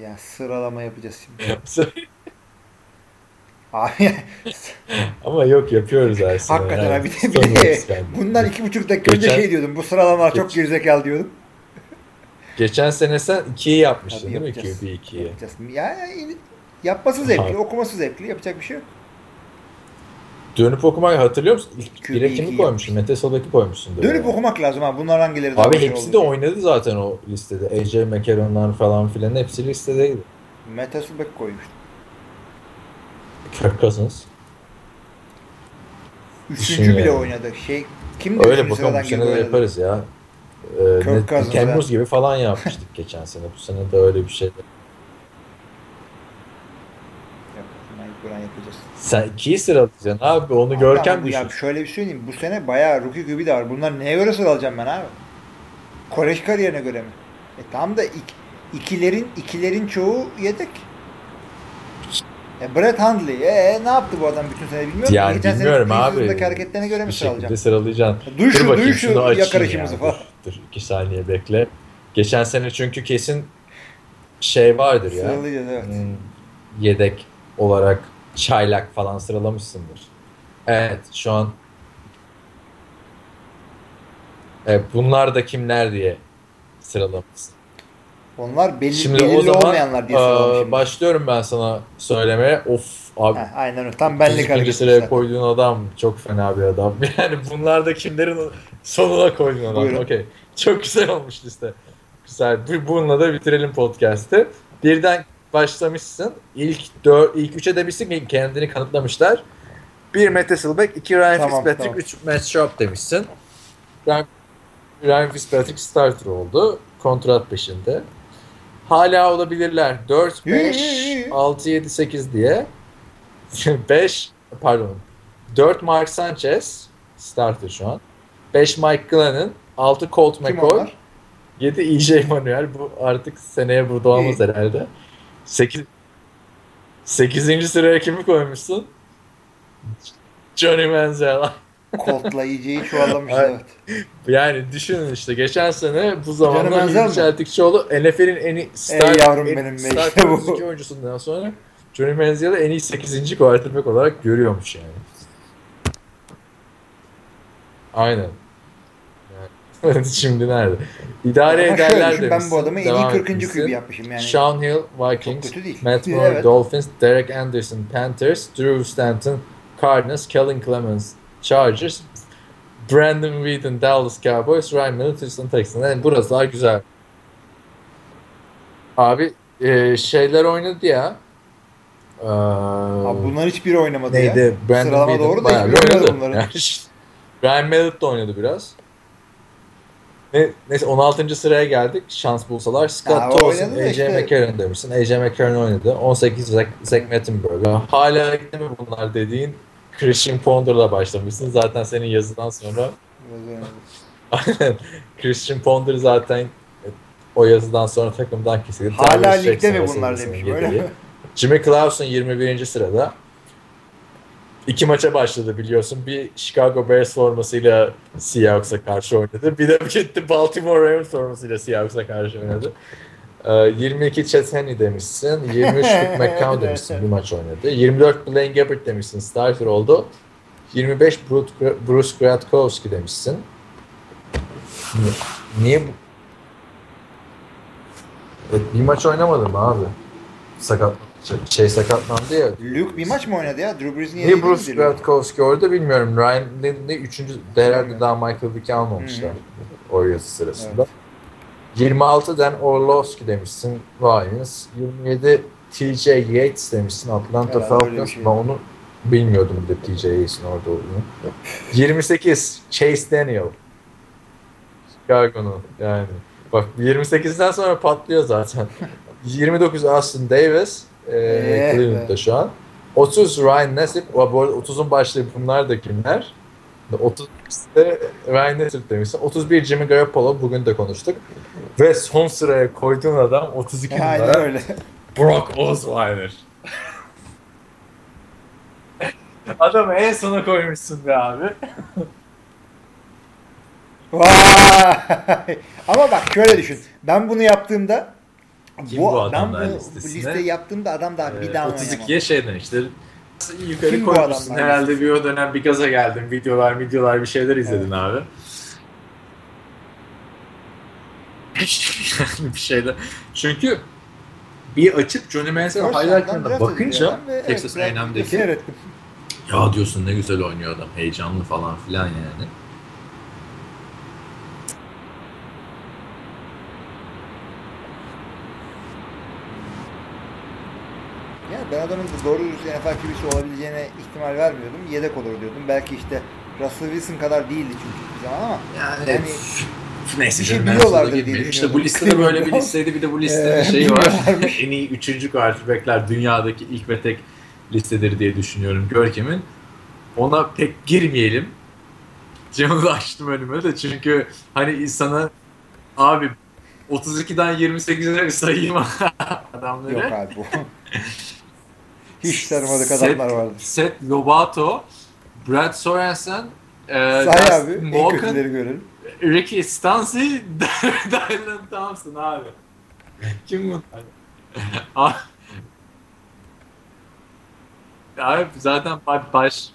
Ya 0.01 0.17
sıralama 0.17 0.83
yapacağız 0.83 1.19
şimdi. 1.25 1.59
Abi 3.73 4.11
ama 5.25 5.45
yok 5.45 5.71
yapıyoruz 5.71 6.19
sene. 6.19 6.49
hakikaten 6.59 6.83
yani. 6.83 6.93
abi 6.95 7.09
bir 7.23 7.33
de, 7.33 7.51
bir 7.51 7.55
de 7.87 8.03
bundan 8.17 8.45
iki 8.45 8.63
buçuk 8.63 8.89
dakika 8.89 9.11
önce 9.11 9.27
Geçen- 9.27 9.35
şey 9.41 9.51
diyordum. 9.51 9.75
Bu 9.75 9.83
sıralamalar 9.83 10.33
çok 10.35 10.49
Geç- 10.49 10.55
gerizekalı 10.55 11.03
diyordum. 11.03 11.29
Geçen 12.57 12.89
sene 12.89 13.19
sen 13.19 13.43
2'yi 13.55 13.77
yapmıştın 13.77 14.21
Tabii 14.21 14.31
değil 14.31 14.41
mi? 14.41 14.47
yapacağız. 14.47 14.79
QB 14.79 14.83
2'yi. 14.87 15.23
Yapacağız. 15.23 15.53
Ya, 15.73 15.83
ya, 15.83 16.07
yapması 16.83 17.25
zevkli, 17.25 17.57
okuması 17.57 17.97
zevkli. 17.97 18.27
Yapacak 18.27 18.59
bir 18.59 18.65
şey 18.65 18.75
yok. 18.77 18.85
Dönüp 20.57 20.85
okumayı 20.85 21.17
hatırlıyor 21.17 21.55
musun? 21.55 21.71
İlk 21.77 22.09
bire 22.09 22.33
kimi 22.33 22.57
koymuştun? 22.57 22.95
Mete 22.95 23.15
Sodaki 23.15 23.51
koymuşsun. 23.51 24.03
Dönüp 24.03 24.25
okumak 24.25 24.61
lazım 24.61 24.81
ha. 24.81 24.97
Bunlar 24.97 25.19
hangileri 25.19 25.53
Abi 25.57 25.79
hepsi 25.79 26.13
de 26.13 26.17
oynadı 26.17 26.61
zaten 26.61 26.95
o 26.95 27.17
listede. 27.29 27.81
AJ 27.81 27.95
McCarron'lar 27.95 28.73
falan 28.73 29.07
filan 29.07 29.35
hepsi 29.35 29.67
listedeydi. 29.67 30.17
Mete 30.75 31.01
Subek 31.01 31.37
koymuştu. 31.37 31.69
Kirk 33.51 33.81
Cousins. 33.81 34.23
Üçüncü 36.49 36.91
bile 36.91 36.99
yani. 36.99 37.11
oynadı. 37.11 37.55
Şey 37.67 37.85
kimdi 38.19 38.47
Öyle 38.47 38.61
üçüncü 38.61 38.83
bakalım 38.83 39.03
bu 39.03 39.07
sene 39.07 39.27
de 39.27 39.39
yaparız 39.39 39.77
ya. 39.77 39.99
Ee, 40.79 40.99
Kirk 41.03 41.29
Cousins, 41.29 41.53
Temmuz 41.53 41.89
gibi 41.89 42.05
falan 42.05 42.35
yapmıştık 42.35 42.93
geçen 42.93 43.25
sene. 43.25 43.43
Bu 43.55 43.59
sene 43.59 43.91
de 43.91 43.97
öyle 43.97 44.23
bir 44.23 44.31
şey. 44.31 44.51
Sen 48.97 49.27
ikiyi 49.33 49.57
sıralayacaksın 49.59 50.17
abi. 50.21 50.53
Onu 50.53 50.73
Abi 50.73 50.79
görkem 50.79 51.21
bu- 51.23 51.27
düşün. 51.27 51.37
Ya 51.39 51.49
şöyle 51.49 51.79
bir 51.81 51.85
şey 51.85 51.95
söyleyeyim. 51.95 52.23
Bu 52.27 52.33
sene 52.33 52.67
bayağı 52.67 53.03
rookie 53.03 53.23
QB 53.25 53.45
de 53.45 53.53
var. 53.53 53.69
Bunlar 53.69 53.99
neye 53.99 54.15
göre 54.17 54.33
sıralayacağım 54.33 54.77
ben 54.77 54.85
abi? 54.85 55.05
Koreş 56.09 56.41
kariyerine 56.41 56.81
göre 56.81 57.01
mi? 57.01 57.07
E 57.59 57.61
tamam 57.71 57.97
da 57.97 58.03
ik, 58.03 58.11
ikilerin 58.73 59.27
ikilerin 59.37 59.87
çoğu 59.87 60.25
yedek. 60.41 60.69
E 62.61 62.75
Brett 62.75 62.99
Hundley. 62.99 63.35
E 63.43 63.79
ne 63.83 63.89
yaptı 63.89 64.17
bu 64.21 64.27
adam 64.27 64.45
bütün 64.55 64.67
sene 64.67 64.87
bilmiyorum. 64.87 65.13
Yani 65.13 65.35
Geçen 65.35 65.51
sene 65.51 65.59
bilmiyorum 65.59 65.87
preseason'daki 65.87 66.33
abi. 66.35 66.43
hareketlerine 66.43 66.87
göre 66.87 67.03
mi 67.03 67.07
bir 67.07 67.13
sıralayacağım? 67.13 67.57
sıralayacaksın. 67.57 68.37
Duy 68.37 68.51
şu, 68.51 68.67
Dur 68.67 68.77
duy 68.77 68.93
şu 68.93 69.11
yakarışımızı 69.37 69.93
ya. 69.93 69.99
falan. 69.99 70.15
Dur 70.45 70.53
iki 70.71 70.79
saniye 70.79 71.27
bekle. 71.27 71.67
Geçen 72.13 72.43
sene 72.43 72.71
çünkü 72.71 73.03
kesin 73.03 73.45
şey 74.41 74.77
vardır 74.77 75.11
ya. 75.11 75.23
Sıralayacağız 75.29 75.67
evet. 75.71 75.85
Hmm, 75.85 76.15
Yedek 76.81 77.25
olarak 77.57 78.03
çaylak 78.35 78.93
falan 78.95 79.17
sıralamışsındır. 79.17 80.01
Evet 80.67 80.99
şu 81.13 81.31
an 81.31 81.49
Evet, 84.67 84.85
bunlar 84.93 85.35
da 85.35 85.45
kimler 85.45 85.91
diye 85.91 86.17
sıralamışsın. 86.79 87.53
Onlar 88.37 88.81
belli, 88.81 88.93
Şimdi 88.93 89.23
belirli 89.23 89.37
o 89.37 89.41
zaman 89.41 89.63
olmayanlar 89.63 90.07
diye 90.07 90.19
e, 90.19 90.21
sıralamışım. 90.21 90.71
başlıyorum 90.71 91.23
ben 91.27 91.41
sana 91.41 91.79
söylemeye. 91.97 92.61
Of 92.67 93.11
abi 93.17 93.39
Heh, 93.39 93.57
aynen 93.57 93.85
öyle. 93.85 93.97
Tam 93.97 94.19
benlik 94.19 94.39
32. 94.39 94.53
hareket. 94.53 94.75
sıraya 94.75 95.09
koyduğun 95.09 95.53
adam 95.53 95.85
çok 95.97 96.19
fena 96.19 96.57
bir 96.57 96.61
adam. 96.61 96.93
Yani 97.17 97.37
bunlar 97.51 97.85
da 97.85 97.93
kimlerin 97.93 98.51
sonuna 98.83 99.35
koyduğun 99.35 99.65
adam. 99.65 99.83
Buyurun. 99.83 100.03
Okey. 100.03 100.25
Çok 100.55 100.83
güzel 100.83 101.09
olmuş 101.09 101.45
liste. 101.45 101.73
Güzel. 102.25 102.57
Bu, 102.67 102.87
bununla 102.87 103.19
da 103.19 103.33
bitirelim 103.33 103.73
podcast'ı. 103.73 104.47
Birden 104.83 105.25
başlamışsın. 105.53 106.33
İlk 106.55 106.81
dör, 107.05 107.29
ilk 107.35 107.55
üçe 107.55 107.75
demişsin 107.75 108.09
ki 108.09 108.25
kendini 108.27 108.69
kanıtlamışlar. 108.69 109.43
Bir 110.13 110.29
Matt 110.29 110.51
Hasselbeck, 110.51 110.97
iki 110.97 111.17
Ryan 111.17 111.37
Tamam, 111.37 111.49
Fitzpatrick, 111.63 111.83
tamam. 111.83 111.99
üç 111.99 112.15
Matt 112.25 112.43
Sharp 112.43 112.79
demişsin. 112.79 113.25
Ryan, 114.07 114.25
Ryan 115.03 115.31
Fitzpatrick 115.31 115.77
starter 115.81 116.25
oldu. 116.25 116.79
Kontrat 116.99 117.49
peşinde. 117.49 118.01
Hala 118.89 119.33
olabilirler. 119.33 119.97
4, 120.09 120.41
Yü, 120.45 120.55
yü, 120.55 120.59
5, 120.63 121.07
yü. 121.15 121.31
6, 121.31 121.69
7, 121.69 121.89
8 121.89 122.33
diye. 122.33 122.65
5 123.89 124.31
pardon. 124.61 124.95
4 125.55 125.83
Mark 125.83 126.09
Sanchez 126.09 126.87
starter 127.17 127.69
şu 127.69 127.87
an. 127.87 128.01
5 128.53 128.77
Mike 128.77 129.03
Glennon, 129.09 129.51
6 129.77 130.09
Colt 130.11 130.41
McCoy, 130.41 130.69
onlar? 130.79 130.93
7 131.59 131.81
EJ 131.81 132.27
Manuel. 132.29 132.73
Bu 132.73 132.91
artık 133.01 133.39
seneye 133.39 133.89
burada 133.89 134.09
olmaz 134.09 134.39
herhalde. 134.39 134.87
8 135.45 135.81
8. 137.05 137.69
sıraya 137.71 137.99
kimi 137.99 138.25
koymuşsun? 138.25 138.87
Johnny 140.55 140.85
Manziel. 140.87 141.49
Çuvallamışlar 142.89 143.43
Ay- 143.43 143.51
evet. 143.51 144.05
Yani 144.27 144.71
düşünün 144.71 145.13
işte 145.13 145.33
geçen 145.33 145.71
sene 145.71 146.15
bu 146.25 146.33
zamanda 146.33 146.69
Manziel 146.69 146.95
Bilgi 147.05 147.09
mi? 147.09 147.13
Çeltikçioğlu 147.15 147.87
NFL'in 147.91 148.35
en 148.35 148.55
iyi 148.55 148.69
Ey 148.91 148.99
yavrum 149.19 149.47
en- 149.47 149.57
benim 149.57 149.73
be, 149.75 149.79
start 149.79 150.07
işte 150.07 150.29
bu. 150.29 150.33
32 150.33 150.63
oyuncusundan 150.65 151.17
sonra 151.17 151.51
Johnny 151.93 152.13
Manziel'i 152.13 152.55
en 152.55 152.69
iyi 152.71 152.79
8. 152.79 153.37
quarterback 153.37 153.87
olarak 153.87 154.23
görüyormuş 154.23 154.75
yani. 154.75 154.85
Aynen. 157.93 158.29
Şimdi 160.13 160.47
nerede? 160.47 160.75
İdare 161.25 161.67
Ama 161.67 161.77
şöyle 161.77 161.91
ederler 161.93 162.11
düşün, 162.11 162.21
demişsin. 162.23 162.51
ben 162.51 162.57
bu 162.57 162.61
adamı 162.63 162.79
en 162.79 162.83
iyi 162.83 162.87
devam 162.87 163.11
40. 163.11 163.29
etmişsin. 163.29 163.61
QB 163.65 163.69
yapmışım 163.69 164.11
yani. 164.11 164.21
Sean 164.21 164.61
Hill, 164.61 164.77
Vikings. 164.99 165.81
Matt 165.83 166.07
Moore, 166.07 166.27
Evet. 166.27 166.43
Dolphins, 166.43 166.87
Derek 167.01 167.31
Anderson, 167.31 167.77
Panthers, 167.93 168.47
Drew 168.57 168.83
Stanton, 168.83 169.39
Cardinals, 169.81 170.27
Kellen 170.27 170.61
Clemens, 170.65 171.11
Chargers, 171.41 171.99
Brandon 172.91 173.43
Whedon, 173.45 173.81
Dallas 173.81 174.21
Cowboys, 174.21 174.73
Ryan 174.73 174.93
Miller, 174.93 175.21
Houston 175.21 175.47
Texans. 175.47 175.83
Yani 175.83 176.03
burası 176.03 176.29
daha 176.29 176.45
güzel. 176.45 176.81
Abi 178.97 179.33
e, 179.61 179.97
şeyler 179.97 180.43
oynadı 180.45 180.85
ya. 180.85 181.15
Ee, 182.21 182.25
Abi 182.27 183.23
bunlar 183.23 183.45
hiçbiri 183.49 183.79
oynamadı 183.79 184.13
neydi? 184.13 184.39
ya. 184.39 184.69
Brandon 184.69 184.83
Sıralama 184.89 185.11
Whedon 185.11 185.29
doğru 185.29 185.39
da 185.39 185.43
bayağı 185.43 185.67
hiçbiri 185.71 185.89
bir 185.89 186.01
oynamadı 186.01 186.25
oynadı. 186.25 186.49
işte, 186.53 186.87
Ryan 187.43 187.69
Mallett 187.69 188.01
de 188.01 188.05
oynadı 188.05 188.33
biraz. 188.37 188.71
Ne, 190.33 190.49
neyse 190.69 190.85
16. 190.85 191.35
sıraya 191.35 191.63
geldik. 191.63 192.03
Şans 192.07 192.49
bulsalar. 192.49 192.87
Scott 192.87 193.21
Ya, 193.21 193.29
o 193.29 193.37
Tolson, 193.37 193.65
oynadı 193.65 193.79
da 193.79 193.83
AJ 193.83 193.91
işte. 193.91 194.21
McCarron 194.21 194.59
demişsin. 194.59 194.91
AJ 194.91 195.09
McCarron 195.11 195.55
oynadı. 195.55 195.93
18 195.93 196.47
Zach, 196.47 196.67
Zach 196.83 197.09
Mettenberger. 197.09 197.71
Hala 197.87 198.31
mi 198.31 198.69
bunlar 198.79 199.13
dediğin 199.13 199.55
Christian 199.99 200.39
Ponder'la 200.39 200.91
başlamışsın. 200.91 201.51
Zaten 201.51 201.83
senin 201.83 202.05
yazıdan 202.05 202.49
sonra. 202.49 202.89
Christian 205.21 205.59
Ponder 205.59 205.95
zaten 205.95 206.47
o 207.35 207.45
yazıdan 207.45 207.85
sonra 207.85 208.11
takımdan 208.11 208.63
kesildi. 208.63 208.93
Hala 208.97 209.31
ligde 209.31 209.71
mi 209.71 209.87
bunlar 209.87 210.09
arasında 210.09 210.27
demişim 210.27 210.55
öyle 210.55 210.65
yedeği. 210.65 210.81
mi? 210.81 210.87
Jimmy 211.35 211.63
Clausen 211.63 212.05
21. 212.05 212.65
sırada. 212.65 213.13
İki 214.67 214.85
maça 214.85 215.13
başladı 215.13 215.57
biliyorsun. 215.57 215.99
Bir 216.05 216.29
Chicago 216.35 216.89
Bears 216.89 217.13
formasıyla 217.13 217.93
Seahawks'a 218.17 218.83
karşı 218.83 219.17
oynadı. 219.17 219.57
Bir 219.57 219.67
de 219.67 219.79
gitti 219.89 220.29
Baltimore 220.29 220.91
Ravens 220.91 221.07
formasıyla 221.07 221.59
Seahawks'a 221.59 222.07
karşı 222.07 222.39
oynadı. 222.39 222.71
Ee, 223.45 223.51
22 223.53 224.27
Chet 224.27 224.53
Henney 224.53 224.79
demişsin. 224.79 225.43
23 225.53 225.85
Luke 225.85 226.17
McCown 226.19 226.61
demişsin. 226.61 227.01
Bir 227.01 227.07
maç 227.09 227.33
oynadı. 227.33 227.69
24 227.69 228.27
Blaine 228.27 228.53
Gabbert 228.53 228.85
demişsin. 228.85 229.19
Starter 229.19 229.65
oldu. 229.65 230.05
25 230.73 231.19
Bruce, 231.87 232.15
Gradkowski 232.19 232.91
demişsin. 232.91 233.37
Niye? 235.61 235.83
Evet, 238.51 238.61
bir 238.73 238.81
maç 238.81 239.05
oynamadım 239.05 239.55
abi? 239.55 239.85
Sakat 240.59 240.93
şey, 241.49 241.69
sakatlandı 241.69 242.39
ya. 242.39 242.47
Luke 242.47 242.97
bir 242.97 243.07
maç 243.07 243.27
mı 243.27 243.37
oynadı 243.37 243.61
ya? 243.61 243.79
Drew 243.79 243.97
Brees'in 243.97 244.17
Niye 244.17 244.27
yediği 244.27 244.43
Bruce 244.43 244.61
miydi 244.61 244.71
Luke? 244.71 244.83
Gradkowski 244.83 245.43
orada 245.43 245.71
bilmiyorum. 245.71 246.17
Ryan 246.17 246.43
ne 246.87 246.95
üçüncü 246.95 247.33
herhalde 247.55 247.99
daha 247.99 248.15
Michael 248.15 248.55
Vick'i 248.55 248.73
almamışlar 248.73 249.31
o 249.91 250.03
yazı 250.03 250.29
sırasında. 250.29 250.85
26 251.75 252.37
Dan 252.37 252.61
Orlovsky 252.61 253.27
demişsin 253.27 253.79
Lions. 254.01 254.65
27 254.79 255.43
TJ 255.71 256.07
Yates 256.07 256.71
demişsin 256.71 257.11
Atlanta 257.11 257.59
Falcons. 257.59 258.09
şey. 258.09 258.25
Ben 258.25 258.29
onu 258.29 258.57
bilmiyordum 259.05 259.65
bir 259.69 259.75
de 259.75 259.95
TJ 259.95 260.03
Yates'in 260.03 260.43
orada 260.43 260.69
olduğunu. 260.69 261.01
28 261.73 262.61
Chase 262.69 263.11
Daniel. 263.11 263.43
Chicago'nun 265.01 265.61
yani. 265.79 266.07
Bak 266.53 266.65
28'den 266.79 267.51
sonra 267.51 267.79
patlıyor 267.79 268.23
zaten. 268.23 268.67
29 269.25 269.85
Austin 269.85 270.29
Davis. 270.29 270.83
E, 271.07 271.17
Eh 271.17 271.73
Cleveland'da 271.73 272.17
şu 272.17 272.35
an. 272.35 272.49
30 272.95 273.37
Ryan 273.39 273.75
Nassib. 273.75 274.03
Bu 274.13 274.21
arada 274.21 274.35
30'un 274.35 274.91
başlığı 274.91 275.25
bunlar 275.35 275.69
da 275.69 275.81
kimler? 275.81 276.33
30 277.01 277.27
de 277.75 277.99
Ryan 278.27 278.59
Nassib 278.59 278.89
demişsin. 278.89 279.19
31 279.19 279.65
Jimmy 279.65 279.85
Garoppolo. 279.85 280.41
Bugün 280.41 280.65
de 280.65 280.75
konuştuk. 280.75 281.15
Ve 281.79 281.93
son 281.93 282.27
sıraya 282.27 282.73
koyduğun 282.73 283.17
adam 283.17 283.51
32 283.55 284.03
Aynen 284.03 284.19
numara. 284.27 284.37
öyle. 284.39 284.61
Brock 285.17 285.57
Osweiler. 285.57 286.33
Adamı 289.59 289.93
en 289.93 290.13
sona 290.13 290.45
koymuşsun 290.45 291.05
be 291.05 291.17
abi. 291.17 291.53
Vay! 294.13 295.57
Ama 295.87 296.11
bak 296.11 296.23
şöyle 296.33 296.57
düşün. 296.57 296.79
Ben 297.03 297.29
bunu 297.29 297.41
yaptığımda 297.41 298.12
Kim 298.89 299.01
bu, 299.01 299.11
bu 299.11 299.15
ben 299.15 299.21
adamlar 299.21 299.67
bu, 299.67 299.71
bu 299.71 299.75
listesine? 299.75 300.13
listeyi 300.13 300.45
yaptığımda 300.45 300.91
adam 300.91 301.17
daha 301.17 301.41
bir 301.41 301.49
Ee, 301.49 301.53
daha 301.53 301.69
32'ye 301.69 302.21
şeyden 302.21 302.55
işte 302.55 302.77
yukarı 303.67 303.91
Kim 303.91 304.05
koymuşsun. 304.05 304.55
Herhalde 304.55 305.01
bir 305.01 305.09
o 305.09 305.23
dönem 305.23 305.53
bir 305.53 305.63
gaza 305.63 305.87
geldin. 305.87 306.31
Videolar, 306.31 306.79
videolar 306.79 307.21
bir 307.21 307.25
şeyler 307.25 307.57
izledin 307.57 307.91
abi. 307.91 308.19
bir 312.39 312.59
şeyde. 312.59 312.95
Çünkü 313.33 313.79
bir 314.75 314.93
açıp 314.93 315.31
Johnny 315.31 315.51
Manziel 315.51 315.85
highlightlarına 315.85 316.59
bakınca 316.59 317.19
Texas 317.47 317.77
A&M'deki 317.77 318.29
Seyrettim. 318.29 318.75
ya 319.51 319.73
diyorsun 319.73 320.05
ne 320.05 320.13
güzel 320.13 320.41
oynuyor 320.41 320.75
adam. 320.77 320.87
Heyecanlı 320.95 321.43
falan 321.43 321.75
filan 321.85 322.05
yani. 322.05 322.47
Ben 331.71 331.87
adamın 331.87 332.03
da 332.03 332.09
doğru 332.25 332.39
dürüst 332.39 332.65
NFL 332.65 332.93
QB'si 333.01 333.35
olabileceğine 333.37 333.87
ihtimal 334.01 334.35
vermiyordum. 334.35 334.79
Yedek 334.91 335.17
olur 335.17 335.41
diyordum. 335.41 335.63
Belki 335.67 335.95
işte 335.95 336.21
Russell 336.59 336.89
Wilson 336.91 337.17
kadar 337.17 337.49
değildi 337.49 337.69
çünkü 337.71 337.97
hiçbir 338.15 338.29
zaman 338.29 338.43
ama 338.43 338.57
Yani, 338.79 339.09
Yani 339.09 339.21
neyse 340.17 340.41
bir 340.41 340.47
şey 340.47 340.57
canım, 340.57 340.67
ben 340.67 340.75
biliyorlardır 340.75 341.11
sana 341.11 341.25
diye. 341.25 341.49
İşte 341.49 341.73
bu 341.73 341.81
listede 341.81 342.17
böyle 342.19 342.45
bir 342.45 342.51
listeydi 342.53 342.95
bir 342.95 343.01
de 343.01 343.11
bu 343.11 343.21
listede 343.21 343.59
Ee, 343.59 343.63
şey 343.63 343.91
var. 343.91 344.13
en 344.61 344.71
iyi 344.71 344.89
üçüncü 344.89 345.31
quarterbackler 345.31 346.07
dünyadaki 346.07 346.65
ilk 346.65 346.89
ve 346.89 347.01
tek 347.01 347.19
listedir 347.73 348.19
diye 348.19 348.35
düşünüyorum 348.35 348.87
Görkem'in. 348.91 349.41
Ona 350.17 350.47
pek 350.57 350.85
girmeyelim. 350.85 351.49
Camı 352.53 352.91
açtım 352.91 353.27
önüme 353.27 353.63
de 353.63 353.75
çünkü 353.75 354.27
hani 354.53 354.73
insana 354.73 355.29
abi 355.97 356.29
32'den 356.91 357.55
28'e 357.55 358.29
sayayım 358.29 358.75
adamları. 359.53 359.93
Yok 359.93 360.03
abi 360.11 360.35
bu. 360.35 360.45
Hiç 362.23 362.47
tanımadık 362.47 362.91
adamlar 362.91 363.29
vardı. 363.29 363.53
Seth 363.57 364.03
Lobato, 364.09 364.83
Brad 365.47 365.73
Sorensen, 365.73 366.45
e, 366.87 366.93
Say 366.93 367.61
abi. 367.61 367.71
En 367.71 367.85
Morgan, 367.85 368.19
kötüleri 368.19 368.49
görelim. 368.51 368.83
Ricky 369.23 369.63
Stanzi, 369.63 370.19
Dylan 371.11 371.59
Thompson 371.71 372.15
abi. 372.15 372.45
Kim 373.47 373.63
bunlar? 373.69 374.03
Abi- 374.95 375.13
abi 378.21 378.45
zaten 378.57 378.99
baş- 379.07 379.33
baş 379.33 379.69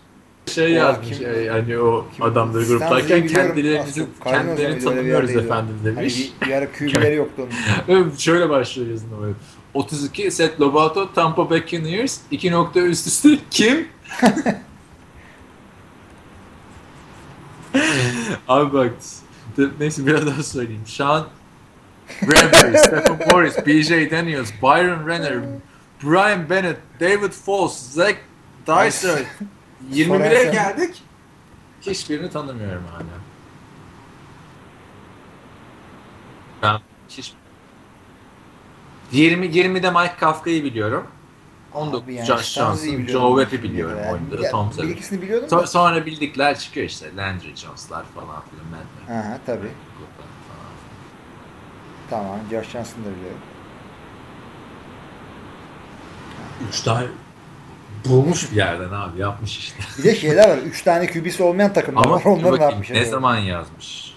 şey 0.46 0.66
O 0.72 0.84
yazmış 0.84 1.18
kim? 1.18 1.28
e, 1.34 1.48
hani 1.48 1.78
o 1.78 2.06
Kim? 2.16 2.24
adamları 2.24 2.64
gruplarken 2.64 3.26
Cardinals'a 3.26 4.04
kendilerini 4.24 4.84
tanımıyoruz 4.84 5.36
o. 5.36 5.40
efendim 5.40 5.76
Hani 5.84 5.96
demiş. 5.96 6.32
bir, 6.42 6.46
bir 6.46 6.52
ara 6.52 6.72
QB'leri 6.72 7.14
yoktu 7.16 7.48
onun. 7.88 8.10
Şöyle 8.18 8.48
başlıyor 8.50 8.90
yazın 8.90 9.08
ama. 9.16 9.26
32 9.74 10.30
Seth 10.30 10.60
Lobato, 10.60 11.14
Tampa 11.14 11.50
Bay 11.50 11.62
Buccaneers, 11.62 12.20
2 12.30 12.50
nokta 12.52 12.80
üst 12.80 13.06
üste 13.06 13.38
kim? 13.50 13.88
Abi 18.48 18.72
bak 18.72 18.92
neyse 19.80 20.06
biraz 20.06 20.26
daha 20.26 20.42
söyleyeyim. 20.42 20.82
Sean 20.86 21.26
Bradbury, 22.22 22.78
Stephen 22.86 23.18
Morris, 23.30 23.66
BJ 23.66 24.10
Daniels, 24.10 24.52
Byron 24.62 25.06
Renner, 25.08 25.40
Brian 26.02 26.50
Bennett, 26.50 26.78
David 27.00 27.32
Foss, 27.32 27.90
Zach 27.92 28.16
Dyser. 28.66 29.24
21'e 29.92 30.04
Sorensen. 30.06 30.52
geldik. 30.52 31.02
Hiçbirini 31.82 32.30
tanımıyorum 32.30 32.84
hala. 32.92 33.04
Ben 36.62 36.80
hiç 37.08 37.32
20 39.12 39.46
20'de 39.46 39.90
Mike 39.90 40.16
Kafka'yı 40.20 40.64
biliyorum. 40.64 41.06
19 41.74 42.02
Abi 42.04 42.14
yani 42.14 42.26
Josh 42.26 42.52
Johnson. 42.54 43.06
Joe 43.06 43.40
Webb'i 43.42 43.62
biliyorum 43.70 43.98
Yani. 44.02 44.12
oyunda. 44.12 44.44
Ya, 44.44 44.50
Tom 44.50 44.70
Bir 44.78 44.88
ikisini 44.88 45.22
biliyordum 45.22 45.48
So- 45.48 45.62
da. 45.62 45.66
sonra 45.66 46.06
bildikler 46.06 46.58
çıkıyor 46.58 46.86
işte. 46.86 47.16
Landry 47.16 47.56
Jones'lar 47.56 48.04
falan 48.14 48.42
filan. 48.50 48.66
Matt 48.70 49.08
Matt- 49.08 49.26
Aha 49.26 49.38
tabii. 49.46 49.70
Tamam. 52.10 52.38
Josh 52.50 52.68
Johnson'ı 52.68 53.04
da 53.04 53.08
biliyorum. 53.16 53.38
Üç 56.68 56.80
tane 56.80 57.06
bulmuş 58.08 58.50
bir 58.52 58.56
yerden 58.56 58.90
abi 58.92 59.20
yapmış 59.20 59.58
işte. 59.58 59.74
Bir 59.98 60.04
de 60.04 60.14
şeyler 60.14 60.48
var. 60.50 60.58
Üç 60.58 60.82
tane 60.82 61.06
QB'si 61.06 61.42
olmayan 61.42 61.72
takımlar 61.72 62.04
Ama 62.06 62.14
var. 62.16 62.22
Onları 62.24 62.46
ne 62.46 62.50
bakayım, 62.52 62.70
yapmış? 62.70 62.90
ne 62.90 63.04
zaman 63.04 63.36
yazmış? 63.36 64.14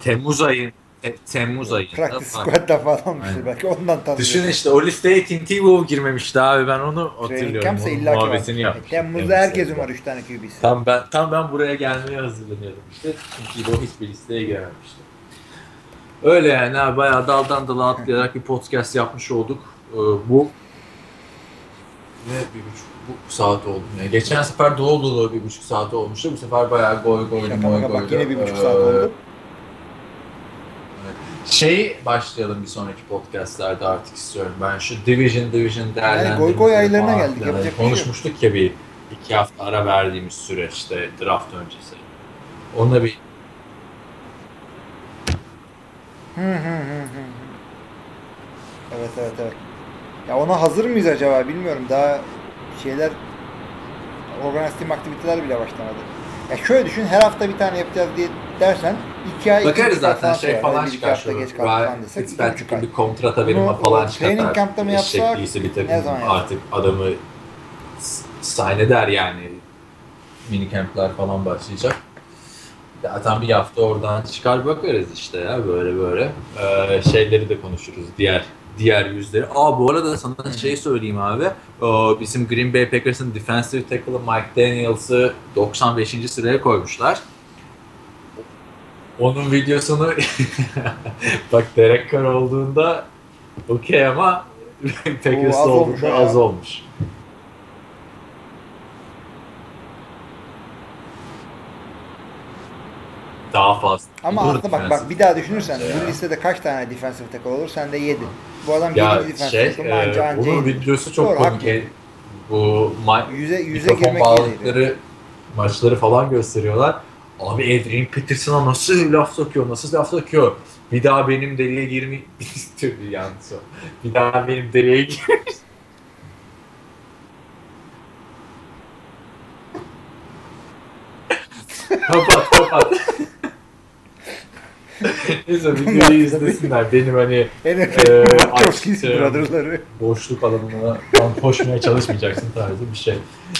Temmuz 0.00 0.42
ayın 0.42 0.72
e, 1.04 1.16
Temmuz 1.16 1.72
ayında. 1.72 1.96
Practice 1.96 2.24
squad'da 2.24 2.78
falanmıştır 2.78 3.34
Aynen. 3.34 3.46
belki. 3.46 3.66
Ondan 3.66 4.00
tanıyor. 4.00 4.18
Düşün 4.18 4.48
işte 4.48 4.70
o 4.70 4.82
listeye 4.82 5.24
Tim 5.24 5.44
Tebow 5.44 5.94
girmemişti 5.94 6.40
abi 6.40 6.66
ben 6.68 6.80
onu 6.80 6.94
Training 6.94 7.22
hatırlıyorum. 7.22 7.80
Onun 7.82 7.90
illa 7.90 8.14
muhabbetini 8.14 8.60
yapmış. 8.60 8.90
Temmuz'da 8.90 9.36
herkesin 9.36 9.78
var 9.78 9.88
üç 9.88 10.00
tane 10.00 10.20
QB'si. 10.22 10.60
Tam 10.60 10.86
ben 10.86 11.02
tam 11.10 11.32
ben 11.32 11.52
buraya 11.52 11.74
gelmeye 11.74 12.20
hazırlanıyordum 12.20 12.82
işte. 12.92 13.12
Çünkü 13.36 13.62
Tebow 13.62 13.86
hiçbir 13.86 14.08
listeye 14.08 14.42
girememişti. 14.42 15.02
Öyle 16.22 16.48
yani 16.48 16.78
abi 16.78 16.96
bayağı 16.96 17.26
daldan 17.26 17.68
dala 17.68 17.88
atlayarak 17.88 18.34
bir 18.34 18.40
podcast 18.40 18.96
yapmış 18.96 19.30
olduk. 19.30 19.58
Ee, 19.92 19.96
bu 20.28 20.48
ne 22.26 22.34
bir 22.34 22.60
buçuk 22.60 22.86
bu 23.08 23.32
saat 23.32 23.66
oldu. 23.66 23.82
Yani 23.98 24.10
geçen 24.10 24.42
sefer 24.42 24.78
dolu 24.78 25.02
dolu 25.02 25.32
bir 25.32 25.44
buçuk 25.44 25.64
saat 25.64 25.94
olmuştu. 25.94 26.30
Bu 26.32 26.36
sefer 26.36 26.70
bayağı 26.70 27.02
goy 27.02 27.28
goy 27.28 27.48
goy 27.48 27.60
goy. 27.60 27.92
bak 27.92 28.12
yine 28.12 28.30
bir 28.30 28.42
buçuk 28.42 28.56
saat 28.56 28.76
oldu. 28.76 29.12
Şey 31.46 31.96
başlayalım 32.06 32.62
bir 32.62 32.66
sonraki 32.66 33.02
podcastlerde 33.08 33.86
artık 33.86 34.16
istiyorum. 34.16 34.52
Ben 34.60 34.78
şu 34.78 34.94
Division 35.06 35.52
Division 35.52 35.94
değerlendirmeleri 35.94 36.38
goy 36.38 36.56
goy 36.56 36.76
aylarına 36.76 37.16
geldik, 37.16 37.46
bir 37.46 37.62
şey. 37.62 37.76
Konuşmuştuk 37.76 38.42
ya 38.42 38.54
bir 38.54 38.72
iki 39.12 39.34
hafta 39.34 39.64
ara 39.64 39.86
verdiğimiz 39.86 40.32
süreçte 40.32 41.10
draft 41.20 41.54
öncesi. 41.54 41.96
Ona 42.78 43.04
bir 43.04 43.18
Hı 46.34 46.40
hı 46.40 46.76
hı 46.76 47.02
hı. 47.02 47.22
Evet 48.98 49.10
evet 49.18 49.32
evet. 49.42 49.52
Ya 50.28 50.38
ona 50.38 50.62
hazır 50.62 50.84
mıyız 50.84 51.06
acaba 51.06 51.48
bilmiyorum. 51.48 51.82
Daha 51.90 52.20
şeyler 52.82 53.10
organize 54.44 54.78
team 54.78 54.92
aktiviteler 54.92 55.44
bile 55.44 55.60
başlamadı. 55.60 55.98
Ya 56.50 56.56
şöyle 56.56 56.86
düşün 56.86 57.06
her 57.06 57.22
hafta 57.22 57.48
bir 57.48 57.58
tane 57.58 57.78
yapacağız 57.78 58.08
diye 58.16 58.28
dersen 58.62 58.96
iki 59.38 59.52
ay 59.52 59.64
bakarız 59.64 59.98
zaten 59.98 60.34
şey 60.34 60.60
falan 60.60 60.86
iki 60.86 60.94
çıkar 60.94 61.16
şu. 61.16 61.38
Fitzpatrick'in 62.14 62.82
bir 62.82 62.92
kontrata 62.92 63.46
Bunu 63.46 63.76
falan 63.82 64.06
o 64.06 64.10
çıkartar. 64.10 64.36
training 64.36 64.54
camp'ta 64.56 64.84
mı 64.84 64.92
yapsak, 64.92 65.20
Eşekliyse 65.20 65.62
bir 65.62 65.68
takım 65.74 65.88
ne 65.88 66.02
zaman 66.02 66.20
yapsak? 66.20 66.36
artık 66.36 66.58
adamı 66.72 67.04
sign 68.42 68.78
eder 68.78 69.08
yani. 69.08 69.48
Mini 70.50 70.70
camp'ler 70.70 71.12
falan 71.12 71.44
başlayacak. 71.44 71.96
Zaten 73.02 73.42
bir 73.42 73.50
hafta 73.50 73.82
oradan 73.82 74.22
çıkar 74.22 74.66
bakarız 74.66 75.06
işte 75.14 75.38
ya 75.38 75.68
böyle 75.68 75.98
böyle. 75.98 76.32
Ee, 76.58 77.02
şeyleri 77.02 77.48
de 77.48 77.60
konuşuruz 77.60 78.04
diğer 78.18 78.44
diğer 78.78 79.06
yüzleri. 79.06 79.46
Aa 79.54 79.78
bu 79.78 79.90
arada 79.90 80.16
sana 80.16 80.52
şey 80.52 80.76
söyleyeyim 80.76 81.20
abi. 81.20 81.44
Ee, 81.44 82.20
bizim 82.20 82.48
Green 82.48 82.74
Bay 82.74 82.90
Packers'ın 82.90 83.34
defensive 83.34 83.82
tackle'ı 83.82 84.18
Mike 84.18 84.46
Daniels'ı 84.56 85.34
95. 85.56 86.30
sıraya 86.30 86.60
koymuşlar. 86.60 87.18
Onun 89.18 89.52
videosunu 89.52 90.10
bak 91.52 91.64
Derek 91.76 92.10
Carr 92.12 92.24
olduğunda 92.24 93.04
okey 93.68 94.06
ama 94.06 94.44
Packers'ta 95.24 95.62
az 95.62 95.68
olmuş 95.68 96.02
ya. 96.02 96.14
az 96.14 96.36
olmuş. 96.36 96.82
Daha 103.52 103.74
fazla. 103.80 104.06
Ama 104.24 104.44
Olur 104.44 104.54
aslında 104.58 104.72
bak 104.72 104.90
bak 104.90 105.10
bir 105.10 105.18
daha 105.18 105.36
düşünürsen 105.36 105.78
ya. 105.78 105.86
bu 106.02 106.06
listede 106.06 106.40
kaç 106.40 106.60
tane 106.60 106.90
defensive 106.90 107.28
tackle 107.32 107.50
olur? 107.50 107.68
Sende 107.68 107.98
7. 107.98 108.18
Bu 108.66 108.74
adam 108.74 108.88
7 108.90 108.98
Ya 108.98 109.22
defensive 109.28 109.50
şey, 109.50 109.74
tackle 109.76 109.94
anca 109.94 110.24
e, 110.24 110.28
anca 110.28 110.42
bunun 110.42 110.56
yedi. 110.56 110.66
videosu 110.80 111.12
çok 111.12 111.26
Doğru, 111.28 111.36
komik. 111.38 111.52
haklı. 111.52 111.80
Bu 112.50 112.92
ma- 113.06 113.32
Yüze, 113.32 113.56
yüze 113.60 113.92
mikrofon 113.94 114.48
iyiydi. 114.64 114.96
maçları 115.56 115.96
falan 115.96 116.30
gösteriyorlar. 116.30 116.96
Abi 117.42 117.80
Adrian 117.80 118.06
Peterson'a 118.06 118.66
nasıl 118.66 119.12
laf 119.12 119.34
sokuyor, 119.34 119.68
nasıl 119.68 119.98
laf 119.98 120.10
sokuyor. 120.10 120.56
Bir 120.92 121.02
daha 121.02 121.28
benim 121.28 121.58
deliğe 121.58 121.84
girme... 121.84 122.18
Tüh 122.78 123.10
yanlış 123.10 123.52
o. 123.52 123.56
Bir 124.04 124.14
daha 124.14 124.48
benim 124.48 124.72
deliğe 124.72 125.02
gir... 125.02 125.20
kapat 132.12 132.50
kapat. 132.50 132.92
Neyse 135.48 135.72
videoyu 135.72 136.24
izlesinler. 136.24 136.92
Benim 136.92 137.14
hani 137.14 137.48
Wachowski 137.62 138.92
açtım. 138.92 139.10
brother'ları. 139.10 139.80
boşluk 140.00 140.44
alanına 140.44 140.98
koşmaya 141.40 141.80
çalışmayacaksın 141.80 142.50
tarzı 142.54 142.92
bir 142.92 142.98
şey. 142.98 143.14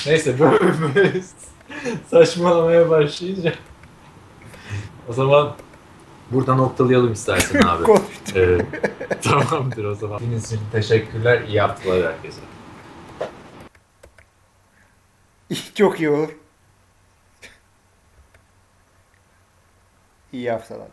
Neyse 0.07 0.39
böyle, 0.39 0.95
böyle 0.95 1.12
saçmalamaya 2.11 2.91
başlayınca 2.91 3.53
o 5.09 5.13
zaman 5.13 5.55
burada 6.31 6.55
noktalayalım 6.55 7.13
istersen 7.13 7.63
abi. 7.69 7.85
Konuştuk. 7.85 8.67
Tamamdır 9.23 9.85
o 9.85 9.95
zaman. 9.95 10.19
Dinlediğiniz 10.19 10.53
için 10.53 10.61
teşekkürler. 10.73 11.43
İyi 11.43 11.61
haftalar 11.61 12.13
herkese. 12.13 12.41
Çok 15.75 16.01
iyi 16.01 16.11
olur. 16.11 16.29
İyi 20.33 20.51
haftalar. 20.51 20.89